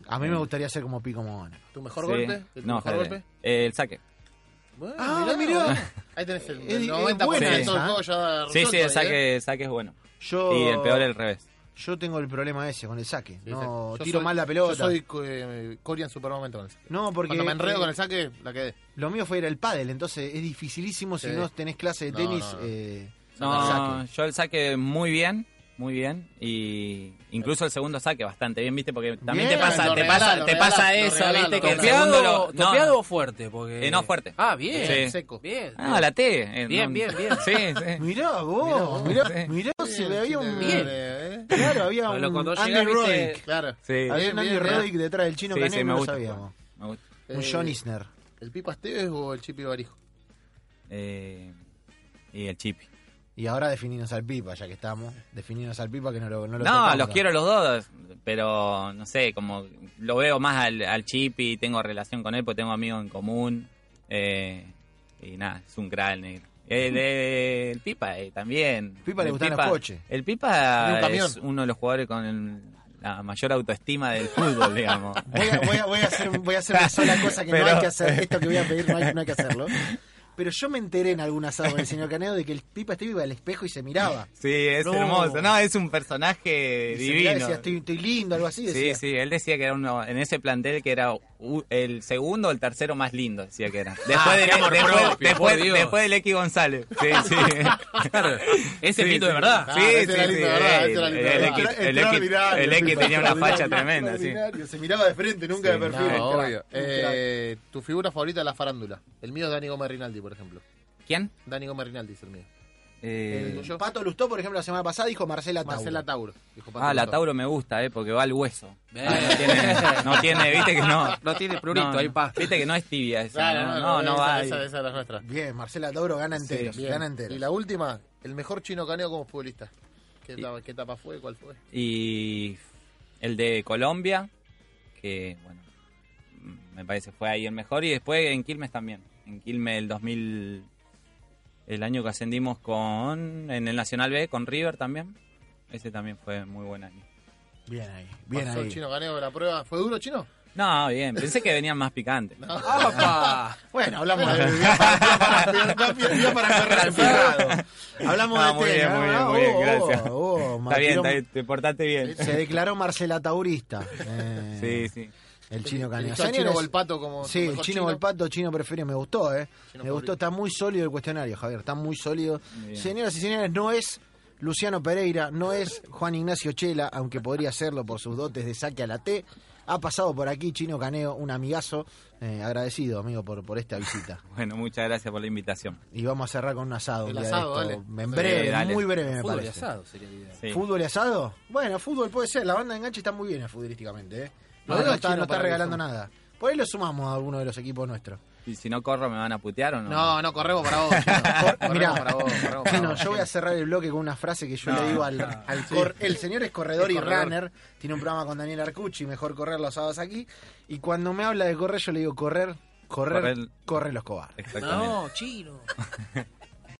A 0.09 0.19
mí 0.19 0.29
me 0.29 0.37
gustaría 0.37 0.69
ser 0.69 0.83
como 0.83 1.01
Pico 1.03 1.23
Mónaco. 1.23 1.63
¿Tu 1.73 1.83
mejor 1.83 2.05
Sí. 2.05 2.11
golpe? 2.11 2.43
¿Tu 2.55 2.63
No, 2.67 2.77
mejor 2.77 2.97
golpe? 2.97 3.23
Eh, 3.43 3.67
el 3.67 3.73
saque. 3.73 4.01
Bueno, 4.77 4.95
Ah, 4.99 5.35
mirá, 5.37 5.37
mirá. 5.37 5.93
Ahí 6.15 6.27
tenés 6.27 6.49
el, 6.49 6.61
Es- 6.63 6.73
el 6.75 6.83
es 6.85 6.89
90% 6.91 7.27
buena 7.27 7.51
de 7.51 7.65
todo 7.65 7.77
el 7.77 7.83
esa, 7.83 7.85
juego 7.87 8.01
ya 8.03 8.47
Sí, 8.47 8.53
sí, 8.53 8.59
resuelto 8.65 8.85
el 8.87 8.91
saque, 8.91 9.37
¿eh? 9.37 9.41
saque 9.41 9.63
es 9.65 9.69
bueno. 9.71 9.95
Yo, 10.21 10.53
Y 10.57 10.63
el 10.69 10.81
peor 10.81 11.01
el 11.03 11.15
revés. 11.15 11.47
Yo 11.79 11.99
tengo 11.99 12.19
el 12.19 12.27
problema 12.27 12.67
ese 12.71 12.87
con 12.87 12.99
el 12.99 13.05
saque. 13.05 13.39
No. 13.45 13.97
Yo 13.99 14.05
tiro 14.05 14.19
soy- 14.21 14.25
mal 14.25 14.35
la 14.37 14.47
pelota. 14.47 14.73
Yo 14.75 14.85
soy 14.87 15.05
eh, 15.25 15.77
Corian 15.83 16.09
super 16.09 16.31
momento 16.31 16.57
con 16.59 16.65
el 16.67 16.71
saque. 16.73 16.87
No, 16.89 17.13
porque 17.13 17.29
Cuando 17.29 17.45
me 17.45 17.53
enredo 17.53 17.77
eh, 17.77 17.81
con 17.81 17.89
el 17.91 17.95
saque, 17.95 18.31
la 18.43 18.53
quedé. 18.55 18.75
Lo 18.97 19.11
mío 19.11 19.27
fue 19.27 19.39
ir 19.39 19.47
al 19.47 19.59
pádel, 19.59 19.91
entonces 19.91 20.35
es 20.35 20.43
dificilísimo 20.43 21.19
si 21.19 21.29
no 21.29 21.49
tenés 21.51 21.77
clase 21.77 22.07
de 22.07 22.13
tenis. 22.13 22.45
no, 22.45 22.53
no. 22.53 22.59
eh, 22.63 23.11
No, 23.39 23.67
saque. 23.67 24.13
yo 24.15 24.25
el 24.25 24.33
saque 24.33 24.77
muy 24.79 25.11
bien, 25.11 25.47
muy 25.79 25.93
bien. 25.95 26.29
Y 26.41 27.13
incluso 27.33 27.65
el 27.67 27.71
segundo 27.71 28.01
saque 28.01 28.25
bastante 28.25 28.61
bien, 28.63 28.75
¿viste? 28.75 28.93
Porque 28.93 29.17
también 29.19 29.49
Bien, 29.49 29.61
te 29.61 29.65
pasa, 29.67 29.95
te 29.95 30.05
pasa, 30.05 30.45
te 30.45 30.57
pasa 30.57 30.95
eso, 30.95 31.25
¿viste? 31.33 31.61
Que 31.61 31.73
el 31.73 31.81
segundo 31.81 32.17
¿Topeado, 32.53 32.53
lo. 32.53 32.89
No, 32.93 32.99
o 32.99 33.03
fuerte? 33.03 33.51
Porque... 33.51 33.87
Eh, 33.87 33.91
no, 33.91 34.03
fuerte. 34.03 34.33
Ah, 34.37 34.57
bien. 34.57 34.87
Sí. 34.87 35.11
Seco. 35.11 35.39
Bien. 35.41 35.75
Ah, 35.77 36.01
la 36.01 36.13
T. 36.13 36.43
eh, 36.63 36.67
Bien, 36.67 36.89
no- 36.91 36.95
bien, 36.95 37.11
bien. 37.17 37.31
Sí, 37.45 37.53
sí. 37.55 38.01
Mirá 38.01 38.43
vos, 38.43 39.05
Mirá 39.07 39.47
mirá, 39.49 39.73
se 39.87 40.09
le 40.09 40.19
había 40.19 40.39
un... 40.39 40.59
Bien. 40.59 41.47
Claro, 41.49 41.85
había 41.85 42.09
Bueno, 42.09 42.29
un 42.29 42.33
cuando 42.33 42.55
Andy 42.59 42.83
Roddick. 42.85 43.43
Claro. 43.45 43.77
Sí. 43.83 43.93
Había 44.11 44.15
Bien, 44.17 44.33
un 44.33 44.39
Andy. 44.39 44.59
Roddick 44.59 44.95
detrás 44.95 45.27
del 45.27 45.37
chino 45.37 45.55
Sí, 45.57 45.61
no 45.85 45.93
lo 45.93 45.97
gusta. 45.99 46.13
sabíamos. 46.15 46.53
Me 46.79 46.87
gusta. 46.87 47.05
Un 47.29 47.43
Eh, 47.43 47.49
John 47.53 47.69
Isner. 47.69 48.07
¿El 48.41 48.51
Pipa 48.51 48.73
Esteves 48.73 49.09
o 49.11 49.35
el 49.35 49.41
Chipi 49.41 49.63
Barijo? 49.65 49.97
Eh, 50.91 51.53
y 52.33 52.47
el 52.47 52.57
Chipi. 52.57 52.87
Y 53.39 53.47
ahora 53.49 53.69
definimos 53.69 54.11
al 54.15 54.25
Pipa, 54.25 54.55
ya 54.55 54.67
que 54.67 54.73
estamos. 54.73 55.13
Definimos 55.33 55.79
al 55.79 55.91
Pipa 55.91 56.11
que 56.13 56.21
no 56.21 56.31
lo 56.31 56.47
No, 56.47 56.59
lo 56.59 56.65
No, 56.65 56.71
tocamos. 56.73 56.97
los 56.99 57.09
quiero 57.09 57.33
los 57.33 57.45
dos, 57.45 57.87
pero 58.25 58.93
no 58.95 59.05
sé, 59.05 59.35
como 59.35 59.67
lo 59.99 60.17
veo 60.17 60.41
más 60.41 60.65
al, 60.65 60.83
al 60.83 61.05
Chipi, 61.05 61.59
tengo 61.59 61.83
relación 61.83 62.23
con 62.23 62.35
él 62.35 62.45
porque 62.45 62.57
tengo 62.63 62.73
amigos 62.73 63.03
en 63.03 63.09
común. 63.11 63.69
eh, 64.09 64.65
y 65.23 65.37
nada, 65.37 65.63
es 65.67 65.77
un 65.79 65.91
el 66.15 66.21
negro. 66.23 66.47
El, 66.69 66.97
el 66.97 67.81
Pipa 67.81 68.19
eh, 68.19 68.31
también. 68.33 68.95
Pipa 69.05 69.23
le 69.23 69.29
El 69.29 69.33
gustan 69.33 69.51
los 69.57 69.67
coches. 69.69 70.01
El 70.09 70.25
Pipa 70.25 70.89
un 71.01 71.27
es 71.27 71.37
uno 71.37 71.61
de 71.63 71.67
los 71.67 71.77
jugadores 71.77 72.07
con 72.07 72.25
el- 72.25 72.61
la 73.03 73.23
mayor 73.23 73.53
autoestima 73.53 74.13
del 74.13 74.27
fútbol, 74.27 74.75
digamos. 74.75 75.17
Voy 75.27 75.49
a, 75.49 75.59
voy, 75.61 75.77
a, 75.77 75.87
voy, 75.87 76.01
a 76.01 76.07
hacer, 76.07 76.31
voy 76.41 76.55
a 76.55 76.59
hacer 76.59 76.77
una 76.77 76.89
sola 76.89 77.21
cosa 77.21 77.45
que 77.45 77.53
no 77.53 77.59
Pero- 77.59 77.75
hay 77.75 77.81
que 77.81 77.87
hacer. 77.87 78.19
Esto 78.21 78.41
que 78.41 78.47
voy 78.47 78.57
a 78.57 78.65
pedir 78.67 78.89
no 78.89 78.97
hay, 78.97 79.15
no 79.15 79.21
hay 79.21 79.27
que 79.27 79.33
hacerlo. 79.33 79.67
Pero 80.37 80.51
yo 80.51 80.69
me 80.71 80.79
enteré 80.79 81.13
en 81.13 81.21
algún 81.21 81.45
asado 81.47 81.75
del 81.77 81.87
señor 81.87 82.09
Caneo 82.11 82.35
de 82.35 82.45
que 82.45 82.53
el 82.53 82.61
Pipa 82.61 82.95
Steve 82.95 83.13
iba 83.13 83.23
al 83.23 83.33
espejo 83.33 83.65
y 83.65 83.69
se 83.69 83.83
miraba. 83.83 84.29
Sí, 84.41 84.53
es 84.53 84.85
No. 84.85 84.95
hermoso. 84.95 85.41
No, 85.43 85.57
es 85.59 85.75
un 85.75 85.89
personaje 85.91 86.93
Y 86.93 86.97
se 86.97 87.03
divino. 87.03 87.19
miraba 87.21 87.37
y 87.37 87.41
decía, 87.41 87.55
estoy, 87.57 87.77
estoy 87.79 87.99
lindo, 87.99 88.35
algo 88.35 88.47
así. 88.47 88.63
Sí, 88.69 88.73
Decía. 88.73 88.95
sí, 88.95 89.15
él 89.17 89.31
decía 89.31 89.57
que 89.57 89.65
era 89.65 89.73
uno, 89.75 90.05
en 90.05 90.19
ese 90.19 90.39
plantel 90.39 90.83
que 90.83 90.93
era 90.93 91.13
el 91.71 92.03
segundo 92.03 92.49
o 92.49 92.51
el 92.51 92.59
tercero 92.61 92.95
más 92.95 93.13
lindo, 93.13 93.45
decía 93.45 93.71
que 93.71 93.79
era. 93.81 93.93
Después, 94.07 94.19
Ah, 94.19 94.37
después, 95.19 95.55
propio, 95.55 95.75
después, 95.75 96.03
del 96.05 96.13
X 96.15 96.35
González. 96.35 96.87
Sí, 97.01 97.09
sí. 97.29 97.35
Claro, 98.11 98.37
ese 98.83 99.03
Sí, 99.03 99.09
mito 99.09 99.27
sí. 99.27 99.29
de 99.29 99.35
verdad. 99.35 99.67
Sí, 99.75 99.81
Ah, 99.83 99.91
ese 99.91 100.07
sí, 100.07 100.13
era 100.21 100.27
sí. 100.87 100.93
el-. 102.59 102.73
X- 102.73 102.99
tenía 102.99 103.21
una 103.21 103.37
facha 103.37 103.69
tremenda, 103.69 104.17
sí. 104.19 104.33
Se 104.67 104.79
miraba 104.79 105.07
de 105.07 105.15
frente, 105.15 105.49
nunca 105.49 105.69
Sí, 105.69 105.73
de 105.75 105.79
perfil. 105.79 106.09
No, 106.19 106.29
obvio. 106.31 106.65
Eh, 106.73 107.57
tu 107.71 107.83
figura 107.83 108.11
favorita 108.11 108.41
de 108.41 108.45
la 108.45 108.55
farándula. 108.55 109.01
El 109.23 109.33
mío 109.33 109.47
es 109.47 109.51
Dani 109.53 109.69
Gómez 109.69 109.89
Rinaldi, 109.91 110.21
por 110.21 110.33
ejemplo. 110.33 110.61
¿Quién? 111.07 111.31
Dani 111.47 111.67
Gómez 111.67 111.87
Rinaldi 111.89 112.13
es 112.15 112.23
el 112.23 112.31
mío. 112.31 112.43
Eh? 113.03 113.63
Pato 113.79 114.03
Lustó, 114.03 114.29
por 114.29 114.41
ejemplo, 114.41 114.59
la 114.59 114.63
semana 114.63 114.83
pasada 114.83 115.09
dijo 115.09 115.27
Marcela 115.27 115.63
Tauro. 115.63 115.77
Marcela 115.77 116.03
Tauro. 116.03 116.33
dijo 116.55 116.71
Pato 116.71 116.85
ah, 116.85 116.95
la 116.95 117.03
Lutó. 117.03 117.11
Tauro 117.13 117.35
me 117.35 117.45
gusta, 117.45 117.85
eh, 117.85 117.91
porque 117.91 118.11
va 118.13 118.23
al 118.23 118.33
hueso. 118.33 118.75
Bien. 118.91 119.07
No 119.07 119.37
tiene, 119.37 120.05
no 120.05 120.21
tiene, 120.21 120.51
viste 120.51 120.75
que 120.75 120.81
no. 120.81 121.17
No 121.23 121.35
tiene 121.35 121.61
prurito, 121.61 121.93
no, 121.93 121.99
ahí 121.99 122.09
pa. 122.09 122.33
Viste 122.37 122.59
que 122.59 122.67
no 122.67 122.75
es 122.75 122.85
tibia 122.85 123.23
esa. 123.23 123.39
Claro, 123.39 123.67
no, 123.67 123.81
no, 123.81 124.03
no 124.03 124.15
esa, 124.15 124.23
va. 124.23 124.43
esa, 124.43 124.65
es 124.65 124.73
la 124.73 124.91
nuestra. 124.91 125.19
Bien, 125.21 125.55
Marcela 125.55 125.93
Tauro 125.93 126.17
gana 126.17 126.37
entero. 126.37 126.73
Gana 126.75 127.07
entero. 127.07 127.35
Y 127.35 127.39
la 127.39 127.51
última, 127.51 128.01
el 128.25 128.35
mejor 128.35 128.63
chino 128.63 128.87
caneo 128.87 129.11
como 129.11 129.25
futbolista. 129.25 129.71
¿Qué 130.27 130.33
etapa, 130.33 130.61
qué 130.61 130.73
etapa 130.73 130.97
fue? 130.97 131.21
¿Cuál 131.21 131.37
fue? 131.37 131.55
Y 131.73 132.59
el 133.21 133.37
de 133.37 133.63
Colombia, 133.63 134.29
que 135.01 135.37
bueno, 135.45 135.61
me 136.75 136.85
parece 136.85 137.13
fue 137.13 137.29
ahí 137.29 137.47
el 137.47 137.53
mejor. 137.53 137.85
Y 137.85 137.91
después 137.91 138.27
en 138.27 138.43
Quilmes 138.43 138.73
también. 138.73 139.03
En 139.27 139.41
Quilmes 139.41 139.79
el 139.79 139.89
2000, 139.89 140.65
el 141.67 141.83
año 141.83 142.03
que 142.03 142.09
ascendimos 142.11 142.59
con, 142.59 143.51
en 143.51 143.69
el 143.69 143.77
Nacional 143.77 144.11
B, 144.11 144.29
con 144.29 144.47
River 144.47 144.77
también. 144.77 145.17
Ese 145.71 145.91
también 145.91 146.17
fue 146.25 146.45
muy 146.45 146.65
buen 146.65 146.85
año. 146.85 147.03
Bien 147.67 147.91
ahí, 147.91 148.07
bien 148.27 148.47
Pasó 148.47 148.61
ahí. 148.61 148.69
chino 148.69 148.89
caneo 148.89 149.19
la 149.21 149.31
prueba. 149.31 149.65
¿Fue 149.65 149.79
duro 149.79 149.99
chino? 149.99 150.27
No, 150.55 150.89
bien, 150.89 151.15
pensé 151.15 151.43
que 151.43 151.53
venían 151.53 151.77
más 151.77 151.93
picantes. 151.93 152.39
¡Apa! 152.49 153.59
Bueno, 153.73 153.99
hablamos 153.99 154.27
de 154.39 154.53
día 154.53 156.33
para. 156.33 157.65
Hablamos 158.07 158.39
Ah, 158.41 158.49
de 158.49 158.55
muy 158.55 158.71
bien, 158.71 158.91
muy 158.93 159.01
bien, 159.03 159.13
¿no? 159.15 159.31
muy 159.31 159.41
bien, 159.41 159.53
Oh, 159.55 159.61
gracias. 159.61 160.03
oh, 160.07 160.57
oh, 160.57 160.63
Está 160.69 160.79
bien, 160.79 160.91
tiró- 160.93 161.01
está 161.03 161.11
bien, 161.11 161.25
te 161.27 161.45
portaste 161.45 161.85
bien. 161.87 162.17
Se 162.17 162.33
declaró 162.33 162.75
Marcela 162.75 163.21
Taurista. 163.21 163.85
eh, 164.07 164.59
Sí, 164.61 164.89
sí. 164.89 165.11
El 165.51 165.65
chino 165.65 165.89
caneo. 165.89 166.09
Eligió 166.09 166.25
al 166.25 166.33
chino 166.33 166.53
Volpato 166.53 166.99
como 167.01 167.25
Sí, 167.25 167.41
el 167.45 167.49
mejor 167.51 167.65
chino 167.65 167.83
Volpato, 167.85 168.29
chino 168.29 168.51
preferido, 168.51 168.87
me 168.87 168.95
gustó, 168.95 169.35
¿eh? 169.35 169.49
Chino 169.73 169.85
me 169.85 169.91
gustó, 169.91 170.13
está 170.15 170.31
muy 170.31 170.51
sólido 170.51 170.85
el 170.85 170.91
cuestionario, 170.91 171.37
Javier, 171.37 171.61
está 171.61 171.75
muy 171.75 171.97
sólido. 171.97 172.41
Muy. 172.61 172.77
Señoras 172.77 173.17
y 173.17 173.21
señores, 173.21 173.51
no 173.53 173.71
es 173.71 174.01
Luciano 174.41 174.83
Pereira, 174.83 175.31
no 175.31 175.53
es 175.53 175.83
Juan 175.89 176.15
Ignacio 176.15 176.53
Chela, 176.53 176.89
aunque 176.93 177.21
podría 177.21 177.53
serlo 177.53 177.85
por 177.87 178.01
sus 178.01 178.17
dotes 178.17 178.45
de 178.45 178.55
saque 178.55 178.83
a 178.83 178.87
la 178.87 178.99
T. 178.99 179.25
Ha 179.69 179.81
pasado 179.81 180.15
por 180.15 180.29
aquí 180.29 180.53
Chino 180.53 180.79
Caneo, 180.79 181.15
un 181.15 181.29
amigazo, 181.29 181.87
eh, 182.21 182.41
agradecido, 182.41 183.01
amigo, 183.01 183.25
por, 183.25 183.45
por 183.45 183.59
esta 183.59 183.79
visita. 183.79 184.21
Bueno, 184.37 184.55
muchas 184.57 184.85
gracias 184.85 185.11
por 185.11 185.21
la 185.21 185.27
invitación. 185.27 185.77
Y 185.93 186.05
vamos 186.05 186.31
a 186.31 186.33
cerrar 186.33 186.55
con 186.55 186.69
un 186.69 186.73
asado. 186.73 187.09
El 187.09 187.17
un 187.17 187.23
día 187.23 187.29
asado, 187.29 187.59
de 187.61 187.73
esto. 187.75 187.85
dale. 187.89 188.03
En 188.03 188.11
Sí, 188.11 188.17
breve, 188.17 188.51
dale. 188.51 188.75
muy 188.75 188.85
breve 188.85 189.15
me 189.15 189.23
Fútbol 189.23 189.35
y 189.35 189.39
parece. 189.39 189.59
asado 189.65 189.85
sería 189.87 190.09
la 190.09 190.15
idea. 190.15 190.35
Sí. 190.41 190.51
¿Fútbol 190.53 190.81
y 190.81 190.85
asado? 190.85 191.35
Bueno, 191.49 191.79
fútbol 191.81 192.11
puede 192.11 192.29
ser, 192.29 192.47
la 192.47 192.55
banda 192.55 192.75
de 192.75 192.79
enganche 192.79 193.01
está 193.01 193.11
muy 193.11 193.29
bien 193.29 193.49
futbolísticamente, 193.49 194.25
¿eh? 194.27 194.33
No, 194.67 194.75
No, 194.75 194.81
no 194.81 194.87
no, 194.89 194.95
está, 194.95 195.17
no 195.17 195.27
regalando 195.27 195.77
nada. 195.77 196.11
Por 196.39 196.51
ahí 196.51 196.57
lo 196.57 196.67
sumamos 196.67 197.07
a 197.11 197.15
alguno 197.15 197.39
de 197.39 197.45
los 197.47 197.57
equipos 197.59 197.89
nuestros. 197.89 198.19
Y 198.47 198.55
si 198.55 198.69
no 198.71 198.81
corro, 198.83 199.11
¿me 199.11 199.17
van 199.17 199.33
a 199.33 199.39
putear 199.39 199.75
o 199.75 199.83
no? 199.83 199.89
No, 199.91 200.23
no, 200.23 200.33
corremos 200.33 200.63
para 200.63 200.83
vos, 200.83 200.95
chino. 201.05 201.17
Corremos 201.59 201.71
Mirá, 201.73 201.95
para 201.95 202.15
vos, 202.15 202.25
corremos 202.25 202.63
para 202.65 202.71
Chino, 202.77 202.89
vos, 202.91 203.01
yo 203.03 203.11
voy 203.11 203.19
a 203.21 203.27
cerrar 203.27 203.55
el 203.55 203.65
bloque 203.65 203.91
con 203.91 203.99
una 204.01 204.15
frase 204.15 204.47
que 204.47 204.57
yo 204.57 204.71
No. 204.73 204.83
le 204.83 204.89
digo 204.89 205.03
al, 205.03 205.21
al 205.47 205.67
cor- 205.67 205.97
el 205.99 206.17
señor 206.17 206.43
es 206.45 206.51
corredor 206.53 206.91
Es 206.91 206.97
y 206.97 207.01
corredor. 207.01 207.25
runner, 207.25 207.53
tiene 207.79 207.95
un 207.95 208.01
programa 208.01 208.25
con 208.27 208.39
Daniel 208.39 208.61
Arcucci, 208.61 209.05
mejor 209.07 209.35
correr 209.35 209.59
los 209.59 209.75
sábados 209.75 209.99
aquí, 209.99 210.29
y 210.69 210.79
cuando 210.79 211.13
me 211.13 211.25
habla 211.25 211.47
de 211.47 211.57
correr 211.57 211.81
yo 211.81 211.91
le 211.93 212.01
digo 212.01 212.15
correr, 212.15 212.55
correr, 212.87 213.23
Correr- 213.25 213.49
corre 213.65 213.93
los 213.93 214.05
cobardes. 214.05 214.47
No, 214.63 215.09
chino. 215.15 215.59